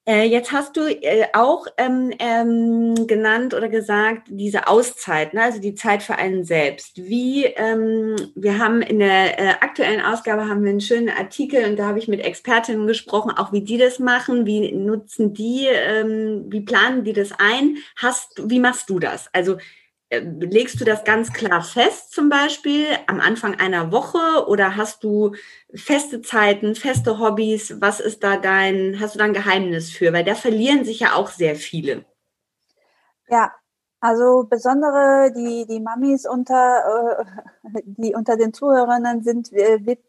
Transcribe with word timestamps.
Äh, 0.05 0.25
jetzt 0.25 0.51
hast 0.51 0.75
du 0.75 0.81
äh, 0.81 1.27
auch 1.31 1.65
ähm, 1.77 2.11
ähm, 2.19 3.07
genannt 3.07 3.53
oder 3.53 3.69
gesagt, 3.69 4.27
diese 4.29 4.67
Auszeit, 4.67 5.33
ne? 5.33 5.43
also 5.43 5.61
die 5.61 5.75
Zeit 5.75 6.03
für 6.03 6.15
einen 6.15 6.43
selbst. 6.43 6.97
Wie, 6.97 7.45
ähm, 7.45 8.17
wir 8.35 8.59
haben 8.59 8.81
in 8.81 8.99
der 8.99 9.39
äh, 9.39 9.47
aktuellen 9.61 10.01
Ausgabe 10.01 10.49
haben 10.49 10.61
wir 10.61 10.71
einen 10.71 10.81
schönen 10.81 11.07
Artikel 11.07 11.63
und 11.69 11.79
da 11.79 11.87
habe 11.87 11.99
ich 11.99 12.09
mit 12.09 12.19
Expertinnen 12.19 12.85
gesprochen, 12.85 13.31
auch 13.31 13.53
wie 13.53 13.63
die 13.63 13.77
das 13.77 13.99
machen, 13.99 14.45
wie 14.45 14.73
nutzen 14.73 15.33
die, 15.33 15.67
ähm, 15.67 16.47
wie 16.49 16.61
planen 16.61 17.05
die 17.05 17.13
das 17.13 17.31
ein? 17.37 17.77
Hast, 17.95 18.41
wie 18.49 18.59
machst 18.59 18.89
du 18.89 18.99
das? 18.99 19.29
Also 19.31 19.55
legst 20.19 20.80
du 20.80 20.86
das 20.86 21.04
ganz 21.04 21.34
klar 21.34 21.63
fest, 21.63 22.12
zum 22.12 22.30
Beispiel 22.30 22.86
am 23.08 23.19
Anfang 23.19 23.60
einer 23.60 23.91
Woche 23.91 24.47
oder 24.47 24.76
hast 24.76 25.04
du 25.04 25.34
feste 25.73 26.21
Zeiten, 26.21 26.76
feste 26.76 27.19
Hobbys? 27.19 27.82
Was 27.82 27.99
ist 27.99 28.23
da 28.23 28.38
dein, 28.38 28.99
hast 28.99 29.15
du 29.15 29.19
da 29.19 29.26
ein 29.26 29.34
Geheimnis 29.34 29.91
für? 29.91 30.13
Weil 30.13 30.23
da 30.23 30.36
verlieren 30.36 30.86
sich 30.86 30.99
ja 30.99 31.13
auch 31.13 31.30
sehr 31.30 31.56
viele. 31.56 32.06
Ja, 33.30 33.52
also 33.99 34.45
besondere 34.49 35.32
die, 35.32 35.65
die 35.65 35.80
Mamis 35.80 36.26
unter, 36.26 37.23
äh, 37.63 37.82
die 37.86 38.13
unter 38.13 38.36
den 38.36 38.54
Zuhörerinnen 38.54 39.23
sind, 39.23 39.54
äh, 39.54 39.86
wird, 39.86 39.99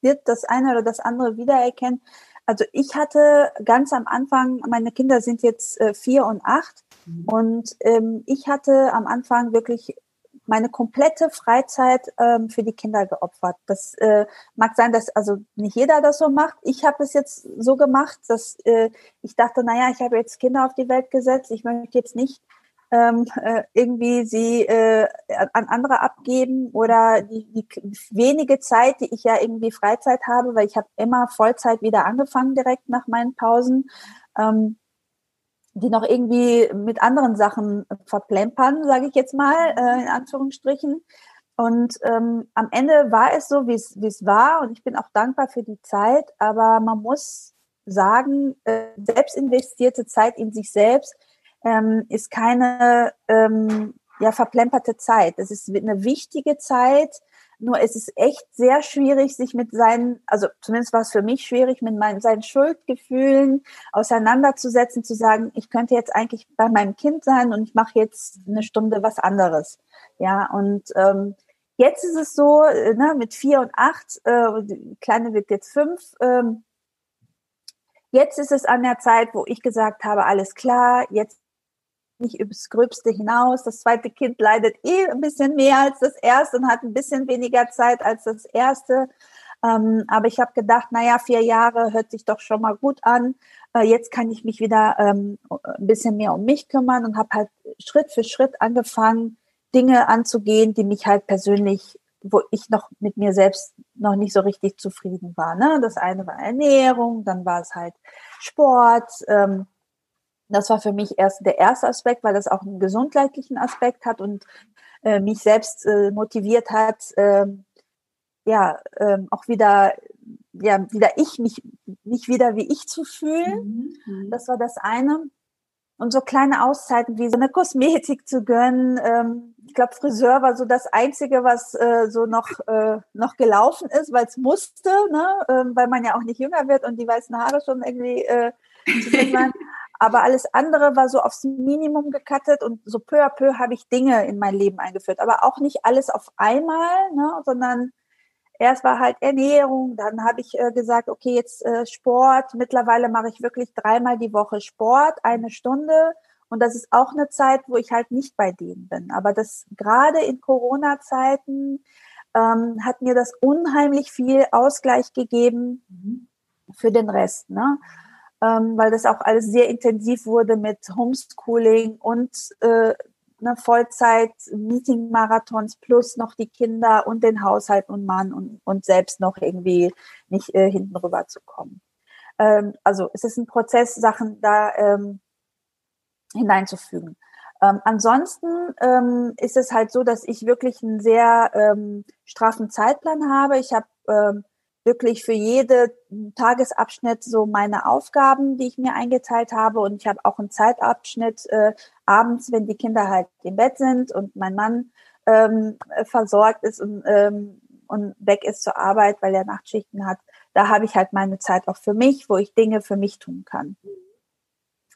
wird 0.00 0.28
das 0.28 0.44
eine 0.44 0.70
oder 0.70 0.82
das 0.82 1.00
andere 1.00 1.36
wiedererkennen. 1.36 2.00
Also 2.46 2.64
ich 2.72 2.94
hatte 2.94 3.52
ganz 3.64 3.92
am 3.92 4.06
Anfang, 4.06 4.60
meine 4.68 4.92
Kinder 4.92 5.20
sind 5.20 5.42
jetzt 5.42 5.80
äh, 5.80 5.94
vier 5.94 6.24
und 6.26 6.40
acht. 6.44 6.84
Und 7.26 7.76
ähm, 7.80 8.22
ich 8.26 8.48
hatte 8.48 8.92
am 8.92 9.06
Anfang 9.06 9.52
wirklich 9.52 9.94
meine 10.46 10.68
komplette 10.68 11.30
Freizeit 11.30 12.08
ähm, 12.18 12.50
für 12.50 12.62
die 12.62 12.72
Kinder 12.72 13.06
geopfert. 13.06 13.56
Das 13.66 13.94
äh, 13.94 14.26
mag 14.56 14.74
sein, 14.76 14.92
dass 14.92 15.08
also 15.10 15.36
nicht 15.54 15.76
jeder 15.76 16.00
das 16.00 16.18
so 16.18 16.28
macht. 16.28 16.56
Ich 16.62 16.84
habe 16.84 17.02
es 17.04 17.12
jetzt 17.12 17.46
so 17.58 17.76
gemacht, 17.76 18.18
dass 18.28 18.56
äh, 18.64 18.90
ich 19.22 19.36
dachte, 19.36 19.62
naja, 19.64 19.90
ich 19.92 20.00
habe 20.00 20.16
jetzt 20.16 20.40
Kinder 20.40 20.66
auf 20.66 20.74
die 20.74 20.88
Welt 20.88 21.10
gesetzt. 21.10 21.50
Ich 21.50 21.64
möchte 21.64 21.98
jetzt 21.98 22.16
nicht 22.16 22.42
ähm, 22.90 23.24
äh, 23.42 23.62
irgendwie 23.72 24.26
sie 24.26 24.66
äh, 24.66 25.08
an 25.54 25.66
andere 25.68 26.00
abgeben 26.00 26.68
oder 26.72 27.22
die, 27.22 27.46
die 27.46 27.66
wenige 28.10 28.58
Zeit, 28.58 29.00
die 29.00 29.12
ich 29.14 29.24
ja 29.24 29.40
irgendwie 29.40 29.72
Freizeit 29.72 30.20
habe, 30.26 30.54
weil 30.54 30.66
ich 30.66 30.76
habe 30.76 30.88
immer 30.96 31.26
Vollzeit 31.28 31.80
wieder 31.80 32.04
angefangen 32.04 32.54
direkt 32.54 32.88
nach 32.90 33.06
meinen 33.06 33.34
Pausen, 33.34 33.88
ähm, 34.38 34.76
die 35.74 35.90
noch 35.90 36.02
irgendwie 36.02 36.70
mit 36.74 37.02
anderen 37.02 37.36
Sachen 37.36 37.86
verplempern, 38.06 38.84
sage 38.84 39.06
ich 39.06 39.14
jetzt 39.14 39.34
mal, 39.34 39.74
äh, 39.76 40.02
in 40.02 40.08
Anführungsstrichen. 40.08 41.02
Und 41.56 41.98
ähm, 42.02 42.48
am 42.54 42.68
Ende 42.70 43.10
war 43.10 43.32
es 43.34 43.48
so, 43.48 43.66
wie 43.66 43.74
es 43.74 44.26
war 44.26 44.62
und 44.62 44.72
ich 44.72 44.82
bin 44.84 44.96
auch 44.96 45.08
dankbar 45.12 45.48
für 45.48 45.62
die 45.62 45.80
Zeit, 45.82 46.24
aber 46.38 46.80
man 46.80 47.00
muss 47.02 47.54
sagen, 47.84 48.56
äh, 48.64 48.86
selbst 48.96 49.36
investierte 49.36 50.06
Zeit 50.06 50.38
in 50.38 50.52
sich 50.52 50.72
selbst 50.72 51.14
ähm, 51.64 52.04
ist 52.08 52.30
keine 52.30 53.12
ähm, 53.28 53.94
ja, 54.20 54.32
verplemperte 54.32 54.96
Zeit. 54.96 55.34
Es 55.38 55.50
ist 55.50 55.68
eine 55.68 56.04
wichtige 56.04 56.58
Zeit, 56.58 57.20
nur 57.62 57.80
es 57.80 57.94
ist 57.94 58.12
echt 58.16 58.44
sehr 58.52 58.82
schwierig, 58.82 59.36
sich 59.36 59.54
mit 59.54 59.70
seinen, 59.70 60.20
also 60.26 60.48
zumindest 60.60 60.92
war 60.92 61.02
es 61.02 61.12
für 61.12 61.22
mich 61.22 61.46
schwierig, 61.46 61.80
mit 61.80 61.96
meinen, 61.96 62.20
seinen 62.20 62.42
Schuldgefühlen 62.42 63.62
auseinanderzusetzen, 63.92 65.04
zu 65.04 65.14
sagen, 65.14 65.52
ich 65.54 65.70
könnte 65.70 65.94
jetzt 65.94 66.14
eigentlich 66.14 66.48
bei 66.56 66.68
meinem 66.68 66.96
Kind 66.96 67.24
sein 67.24 67.52
und 67.52 67.62
ich 67.62 67.74
mache 67.74 67.98
jetzt 68.00 68.40
eine 68.48 68.64
Stunde 68.64 69.02
was 69.02 69.18
anderes. 69.18 69.78
Ja, 70.18 70.50
und 70.52 70.90
ähm, 70.96 71.36
jetzt 71.76 72.04
ist 72.04 72.16
es 72.16 72.34
so, 72.34 72.64
äh, 72.64 72.94
ne, 72.94 73.14
mit 73.16 73.32
vier 73.32 73.60
und 73.60 73.70
acht, 73.76 74.20
äh, 74.24 74.62
die 74.62 74.96
Kleine 75.00 75.32
wird 75.32 75.50
jetzt 75.50 75.72
fünf, 75.72 76.00
ähm, 76.20 76.64
jetzt 78.10 78.38
ist 78.38 78.52
es 78.52 78.64
an 78.64 78.82
der 78.82 78.98
Zeit, 78.98 79.28
wo 79.34 79.44
ich 79.46 79.62
gesagt 79.62 80.04
habe, 80.04 80.26
alles 80.26 80.54
klar, 80.54 81.06
jetzt 81.10 81.38
nicht 82.22 82.40
übers 82.40 82.70
Gröbste 82.70 83.10
hinaus. 83.10 83.62
Das 83.62 83.80
zweite 83.80 84.10
Kind 84.10 84.40
leidet 84.40 84.76
eh 84.84 85.08
ein 85.10 85.20
bisschen 85.20 85.54
mehr 85.54 85.78
als 85.78 86.00
das 86.00 86.14
erste 86.22 86.56
und 86.56 86.68
hat 86.68 86.82
ein 86.82 86.94
bisschen 86.94 87.28
weniger 87.28 87.68
Zeit 87.70 88.02
als 88.02 88.24
das 88.24 88.46
erste. 88.46 89.08
Ähm, 89.64 90.04
aber 90.08 90.26
ich 90.26 90.40
habe 90.40 90.52
gedacht, 90.54 90.90
naja, 90.90 91.18
vier 91.18 91.42
Jahre 91.42 91.92
hört 91.92 92.10
sich 92.10 92.24
doch 92.24 92.40
schon 92.40 92.60
mal 92.60 92.76
gut 92.76 92.98
an. 93.02 93.36
Äh, 93.74 93.82
jetzt 93.86 94.10
kann 94.10 94.30
ich 94.30 94.44
mich 94.44 94.60
wieder 94.60 94.96
ähm, 94.98 95.38
ein 95.50 95.86
bisschen 95.86 96.16
mehr 96.16 96.34
um 96.34 96.44
mich 96.44 96.68
kümmern 96.68 97.04
und 97.04 97.16
habe 97.16 97.28
halt 97.32 97.48
Schritt 97.78 98.10
für 98.12 98.24
Schritt 98.24 98.60
angefangen, 98.60 99.38
Dinge 99.74 100.08
anzugehen, 100.08 100.74
die 100.74 100.84
mich 100.84 101.06
halt 101.06 101.26
persönlich, 101.26 101.98
wo 102.22 102.42
ich 102.50 102.70
noch 102.70 102.90
mit 102.98 103.16
mir 103.16 103.32
selbst 103.32 103.74
noch 103.94 104.16
nicht 104.16 104.32
so 104.32 104.40
richtig 104.40 104.78
zufrieden 104.78 105.32
war. 105.36 105.54
Ne? 105.54 105.78
Das 105.80 105.96
eine 105.96 106.26
war 106.26 106.38
Ernährung, 106.38 107.24
dann 107.24 107.44
war 107.44 107.60
es 107.60 107.74
halt 107.74 107.94
Sport. 108.40 109.10
Ähm, 109.28 109.66
das 110.52 110.70
war 110.70 110.80
für 110.80 110.92
mich 110.92 111.18
erst 111.18 111.44
der 111.44 111.58
erste 111.58 111.88
Aspekt, 111.88 112.22
weil 112.22 112.34
das 112.34 112.48
auch 112.48 112.62
einen 112.62 112.80
gesundheitlichen 112.80 113.58
Aspekt 113.58 114.04
hat 114.04 114.20
und 114.20 114.44
äh, 115.02 115.20
mich 115.20 115.38
selbst 115.38 115.86
äh, 115.86 116.10
motiviert 116.10 116.70
hat, 116.70 117.12
äh, 117.16 117.46
ja, 118.44 118.78
äh, 118.96 119.18
auch 119.30 119.48
wieder, 119.48 119.94
ja, 120.52 120.90
wieder 120.90 121.10
ich, 121.16 121.38
mich, 121.38 121.62
mich 122.04 122.28
wieder 122.28 122.56
wie 122.56 122.70
ich 122.70 122.86
zu 122.86 123.04
fühlen. 123.04 123.96
Mhm. 124.06 124.14
mhm. 124.14 124.30
Das 124.30 124.48
war 124.48 124.58
das 124.58 124.76
eine. 124.78 125.24
Und 125.98 126.12
so 126.12 126.20
kleine 126.20 126.64
Auszeiten 126.64 127.16
wie 127.18 127.28
so 127.28 127.36
eine 127.36 127.48
Kosmetik 127.48 128.26
zu 128.26 128.42
gönnen. 128.42 128.98
Ähm, 129.04 129.54
ich 129.66 129.74
glaube, 129.74 129.94
Friseur 129.94 130.42
war 130.42 130.56
so 130.56 130.64
das 130.64 130.86
Einzige, 130.86 131.44
was 131.44 131.74
äh, 131.74 132.10
so 132.10 132.26
noch, 132.26 132.48
äh, 132.66 132.98
noch 133.12 133.36
gelaufen 133.36 133.88
ist, 133.88 134.12
weil 134.12 134.24
es 134.24 134.36
musste, 134.36 134.90
ne? 135.12 135.28
ähm, 135.48 135.76
weil 135.76 135.86
man 135.86 136.04
ja 136.04 136.16
auch 136.16 136.24
nicht 136.24 136.40
jünger 136.40 136.66
wird 136.66 136.84
und 136.84 136.98
die 136.98 137.06
weißen 137.06 137.36
Haare 137.36 137.60
schon 137.64 137.82
irgendwie 137.82 138.24
äh, 138.24 138.50
zu 138.86 139.12
waren. 139.32 139.52
Aber 140.02 140.24
alles 140.24 140.52
andere 140.52 140.96
war 140.96 141.08
so 141.08 141.20
aufs 141.20 141.44
Minimum 141.44 142.10
gekattet 142.10 142.64
und 142.64 142.80
so 142.84 142.98
peu 142.98 143.24
à 143.24 143.28
peu 143.28 143.56
habe 143.60 143.74
ich 143.74 143.88
Dinge 143.88 144.26
in 144.26 144.36
mein 144.36 144.56
Leben 144.56 144.80
eingeführt. 144.80 145.20
Aber 145.20 145.44
auch 145.44 145.58
nicht 145.60 145.84
alles 145.84 146.10
auf 146.10 146.26
einmal, 146.36 147.12
ne, 147.14 147.40
sondern 147.44 147.92
erst 148.58 148.82
war 148.82 148.98
halt 148.98 149.16
Ernährung, 149.20 149.94
dann 149.94 150.24
habe 150.24 150.40
ich 150.40 150.58
äh, 150.58 150.72
gesagt, 150.72 151.08
okay, 151.08 151.36
jetzt 151.36 151.64
äh, 151.64 151.86
Sport. 151.86 152.54
Mittlerweile 152.54 153.08
mache 153.08 153.28
ich 153.28 153.42
wirklich 153.42 153.74
dreimal 153.74 154.18
die 154.18 154.32
Woche 154.32 154.60
Sport, 154.60 155.20
eine 155.22 155.50
Stunde. 155.50 156.14
Und 156.48 156.58
das 156.58 156.74
ist 156.74 156.88
auch 156.90 157.12
eine 157.12 157.28
Zeit, 157.28 157.60
wo 157.68 157.76
ich 157.76 157.92
halt 157.92 158.10
nicht 158.10 158.36
bei 158.36 158.50
denen 158.50 158.88
bin. 158.88 159.12
Aber 159.12 159.32
das 159.32 159.66
gerade 159.76 160.18
in 160.24 160.40
Corona-Zeiten 160.40 161.84
ähm, 162.34 162.84
hat 162.84 163.02
mir 163.02 163.14
das 163.14 163.34
unheimlich 163.40 164.10
viel 164.10 164.46
Ausgleich 164.50 165.12
gegeben 165.12 165.84
mhm. 165.88 166.26
für 166.74 166.90
den 166.90 167.08
Rest. 167.08 167.50
Ne? 167.50 167.78
Ähm, 168.42 168.76
weil 168.76 168.90
das 168.90 169.06
auch 169.06 169.20
alles 169.20 169.46
sehr 169.46 169.68
intensiv 169.68 170.26
wurde 170.26 170.56
mit 170.56 170.78
Homeschooling 170.96 171.96
und 171.98 172.30
äh, 172.60 172.94
eine 173.40 173.56
Vollzeit 173.56 174.32
Meeting-Marathons 174.52 175.76
plus 175.76 176.16
noch 176.16 176.34
die 176.34 176.48
Kinder 176.48 177.06
und 177.06 177.22
den 177.22 177.44
Haushalt 177.44 177.88
und 177.88 178.04
Mann 178.04 178.32
und, 178.32 178.60
und 178.64 178.84
selbst 178.84 179.20
noch 179.20 179.36
irgendwie 179.36 179.92
nicht 180.28 180.54
äh, 180.54 180.70
hinten 180.70 180.96
rüber 180.96 181.26
zu 181.26 181.40
kommen. 181.44 181.80
Ähm, 182.38 182.74
also 182.84 183.10
es 183.14 183.24
ist 183.24 183.36
ein 183.36 183.46
Prozess, 183.46 183.94
Sachen 183.94 184.40
da 184.40 184.72
ähm, 184.76 185.20
hineinzufügen. 186.34 187.16
Ähm, 187.60 187.80
ansonsten 187.84 188.74
ähm, 188.80 189.34
ist 189.36 189.56
es 189.56 189.70
halt 189.70 189.92
so, 189.92 190.02
dass 190.02 190.24
ich 190.24 190.46
wirklich 190.46 190.82
einen 190.82 191.00
sehr 191.00 191.50
ähm, 191.54 192.04
straffen 192.24 192.70
Zeitplan 192.70 193.30
habe. 193.30 193.58
Ich 193.58 193.72
habe 193.72 193.86
ähm, 194.08 194.44
wirklich 194.84 195.24
für 195.24 195.32
jede 195.32 195.94
Tagesabschnitt 196.34 197.22
so 197.22 197.46
meine 197.46 197.86
Aufgaben, 197.86 198.56
die 198.56 198.66
ich 198.66 198.78
mir 198.78 198.94
eingeteilt 198.94 199.52
habe. 199.52 199.80
Und 199.80 199.96
ich 199.96 200.06
habe 200.06 200.20
auch 200.24 200.38
einen 200.38 200.50
Zeitabschnitt 200.50 201.46
äh, 201.50 201.72
abends, 202.06 202.50
wenn 202.52 202.66
die 202.66 202.76
Kinder 202.76 203.08
halt 203.08 203.28
im 203.42 203.56
Bett 203.56 203.78
sind 203.78 204.12
und 204.12 204.34
mein 204.36 204.54
Mann 204.54 204.90
ähm, 205.26 205.78
versorgt 206.04 206.64
ist 206.64 206.80
und, 206.80 207.02
ähm, 207.06 207.60
und 207.86 208.14
weg 208.18 208.44
ist 208.44 208.62
zur 208.62 208.76
Arbeit, 208.76 209.18
weil 209.20 209.34
er 209.34 209.44
Nachtschichten 209.44 210.06
hat. 210.06 210.18
Da 210.54 210.68
habe 210.68 210.84
ich 210.84 210.96
halt 210.96 211.12
meine 211.12 211.38
Zeit 211.38 211.68
auch 211.68 211.76
für 211.76 211.94
mich, 211.94 212.28
wo 212.28 212.36
ich 212.36 212.54
Dinge 212.54 212.82
für 212.82 212.96
mich 212.96 213.18
tun 213.18 213.44
kann. 213.44 213.76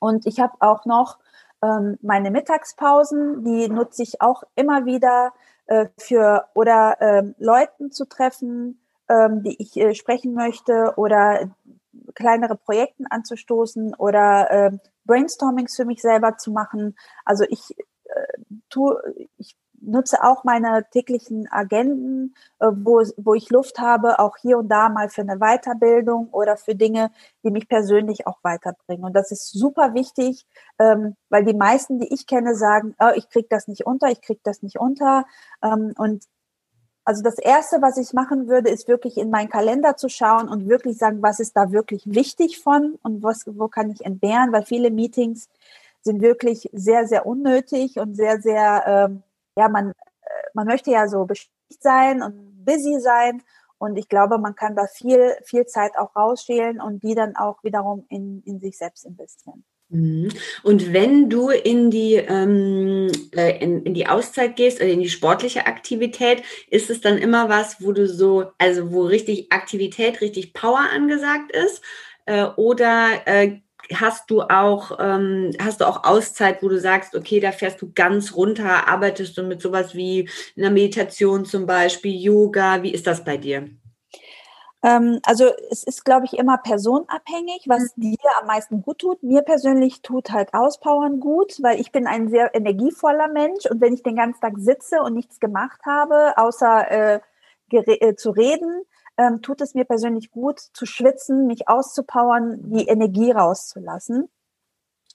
Und 0.00 0.26
ich 0.26 0.40
habe 0.40 0.54
auch 0.60 0.84
noch 0.84 1.18
ähm, 1.62 1.98
meine 2.02 2.30
Mittagspausen, 2.30 3.44
die 3.44 3.68
nutze 3.68 4.02
ich 4.02 4.20
auch 4.20 4.42
immer 4.54 4.84
wieder 4.84 5.32
äh, 5.66 5.86
für 5.98 6.48
oder 6.54 6.96
ähm, 7.00 7.34
Leuten 7.38 7.90
zu 7.90 8.06
treffen, 8.06 8.80
ähm, 9.08 9.42
die 9.42 9.56
ich 9.60 9.76
äh, 9.76 9.94
sprechen 9.94 10.34
möchte 10.34 10.94
oder 10.96 11.50
kleinere 12.14 12.56
Projekten 12.56 13.06
anzustoßen 13.08 13.94
oder 13.94 14.50
äh, 14.50 14.78
Brainstormings 15.04 15.76
für 15.76 15.84
mich 15.84 16.02
selber 16.02 16.36
zu 16.36 16.50
machen. 16.50 16.96
Also 17.24 17.44
ich 17.48 17.76
äh, 18.04 18.42
tue, 18.68 19.00
ich 19.38 19.56
nutze 19.80 20.22
auch 20.22 20.44
meine 20.44 20.86
täglichen 20.90 21.48
Agenden, 21.50 22.34
äh, 22.58 22.66
wo, 22.72 23.02
wo 23.16 23.34
ich 23.34 23.50
Luft 23.50 23.78
habe, 23.78 24.18
auch 24.18 24.36
hier 24.36 24.58
und 24.58 24.68
da 24.68 24.88
mal 24.88 25.08
für 25.08 25.22
eine 25.22 25.38
Weiterbildung 25.38 26.28
oder 26.30 26.56
für 26.56 26.74
Dinge, 26.74 27.10
die 27.44 27.50
mich 27.50 27.68
persönlich 27.68 28.26
auch 28.26 28.38
weiterbringen. 28.42 29.04
Und 29.04 29.14
das 29.14 29.30
ist 29.30 29.52
super 29.52 29.94
wichtig, 29.94 30.46
ähm, 30.78 31.16
weil 31.28 31.44
die 31.44 31.54
meisten, 31.54 32.00
die 32.00 32.12
ich 32.12 32.26
kenne, 32.26 32.54
sagen, 32.54 32.94
oh, 32.98 33.12
ich 33.14 33.28
krieg 33.28 33.48
das 33.50 33.68
nicht 33.68 33.86
unter, 33.86 34.08
ich 34.08 34.20
krieg 34.20 34.40
das 34.42 34.62
nicht 34.62 34.78
unter. 34.78 35.24
Ähm, 35.62 35.94
und 35.96 36.24
also 37.06 37.22
das 37.22 37.38
Erste, 37.38 37.80
was 37.80 37.98
ich 37.98 38.12
machen 38.12 38.48
würde, 38.48 38.68
ist 38.68 38.88
wirklich 38.88 39.16
in 39.16 39.30
meinen 39.30 39.48
Kalender 39.48 39.96
zu 39.96 40.08
schauen 40.08 40.48
und 40.48 40.68
wirklich 40.68 40.98
sagen, 40.98 41.22
was 41.22 41.38
ist 41.38 41.56
da 41.56 41.70
wirklich 41.70 42.02
wichtig 42.04 42.58
von 42.58 42.98
und 43.04 43.22
was, 43.22 43.44
wo 43.46 43.68
kann 43.68 43.92
ich 43.92 44.04
entbehren, 44.04 44.52
weil 44.52 44.64
viele 44.64 44.90
Meetings 44.90 45.48
sind 46.02 46.20
wirklich 46.20 46.68
sehr, 46.72 47.06
sehr 47.06 47.24
unnötig 47.24 48.00
und 48.00 48.16
sehr, 48.16 48.40
sehr, 48.40 48.84
ähm, 48.86 49.22
ja, 49.56 49.68
man, 49.68 49.90
äh, 49.90 49.94
man 50.52 50.66
möchte 50.66 50.90
ja 50.90 51.06
so 51.06 51.24
beschäftigt 51.26 51.80
sein 51.80 52.24
und 52.24 52.64
busy 52.64 52.98
sein 53.00 53.40
und 53.78 53.96
ich 53.96 54.08
glaube, 54.08 54.38
man 54.38 54.56
kann 54.56 54.74
da 54.74 54.88
viel, 54.88 55.36
viel 55.44 55.64
Zeit 55.66 55.96
auch 55.96 56.16
rausschälen 56.16 56.80
und 56.80 57.04
die 57.04 57.14
dann 57.14 57.36
auch 57.36 57.62
wiederum 57.62 58.04
in, 58.08 58.42
in 58.44 58.58
sich 58.58 58.76
selbst 58.78 59.04
investieren. 59.04 59.64
Mhm. 59.88 60.30
Und 60.64 60.92
wenn 60.92 61.30
du 61.30 61.50
in 61.50 61.90
die, 61.90 62.14
ähm, 62.14 63.10
äh, 63.36 63.58
in, 63.62 63.84
in 63.84 63.94
die 63.94 64.08
Auszeit 64.08 64.56
gehst 64.56 64.80
oder 64.80 64.90
in 64.90 65.00
die 65.00 65.08
sportliche 65.08 65.66
Aktivität, 65.66 66.42
ist 66.70 66.90
es 66.90 67.00
dann 67.00 67.18
immer 67.18 67.48
was, 67.48 67.80
wo 67.80 67.92
du 67.92 68.08
so, 68.08 68.50
also 68.58 68.92
wo 68.92 69.02
richtig 69.02 69.52
Aktivität, 69.52 70.20
richtig 70.20 70.52
Power 70.54 70.80
angesagt 70.92 71.52
ist? 71.52 71.82
Äh, 72.26 72.46
oder 72.56 73.10
äh, 73.26 73.60
hast 73.94 74.30
du 74.30 74.42
auch, 74.42 74.98
ähm, 75.00 75.52
hast 75.60 75.80
du 75.80 75.84
auch 75.86 76.02
Auszeit, 76.04 76.62
wo 76.62 76.68
du 76.68 76.80
sagst, 76.80 77.14
okay, 77.14 77.38
da 77.38 77.52
fährst 77.52 77.80
du 77.80 77.92
ganz 77.94 78.34
runter, 78.34 78.88
arbeitest 78.88 79.38
du 79.38 79.44
mit 79.44 79.62
sowas 79.62 79.94
wie 79.94 80.28
einer 80.56 80.70
Meditation 80.70 81.44
zum 81.44 81.66
Beispiel, 81.66 82.14
Yoga, 82.14 82.82
wie 82.82 82.90
ist 82.92 83.06
das 83.06 83.24
bei 83.24 83.36
dir? 83.36 83.68
Ähm, 84.86 85.18
also 85.24 85.46
es 85.68 85.82
ist, 85.82 86.04
glaube 86.04 86.26
ich, 86.26 86.38
immer 86.38 86.58
personabhängig, 86.58 87.64
was 87.66 87.96
mhm. 87.96 88.02
dir 88.02 88.18
am 88.40 88.46
meisten 88.46 88.82
gut 88.82 89.00
tut. 89.00 89.20
Mir 89.24 89.42
persönlich 89.42 90.00
tut 90.00 90.30
halt 90.30 90.54
Auspowern 90.54 91.18
gut, 91.18 91.60
weil 91.60 91.80
ich 91.80 91.90
bin 91.90 92.06
ein 92.06 92.28
sehr 92.28 92.54
energievoller 92.54 93.26
Mensch 93.26 93.66
und 93.66 93.80
wenn 93.80 93.94
ich 93.94 94.04
den 94.04 94.14
ganzen 94.14 94.40
Tag 94.40 94.54
sitze 94.58 95.02
und 95.02 95.14
nichts 95.14 95.40
gemacht 95.40 95.80
habe, 95.84 96.34
außer 96.36 96.90
äh, 96.90 97.20
äh, 97.72 98.14
zu 98.14 98.30
reden, 98.30 98.84
ähm, 99.18 99.42
tut 99.42 99.60
es 99.60 99.74
mir 99.74 99.84
persönlich 99.84 100.30
gut, 100.30 100.60
zu 100.60 100.86
schwitzen, 100.86 101.48
mich 101.48 101.68
auszupowern, 101.68 102.60
die 102.70 102.86
Energie 102.86 103.32
rauszulassen. 103.32 104.28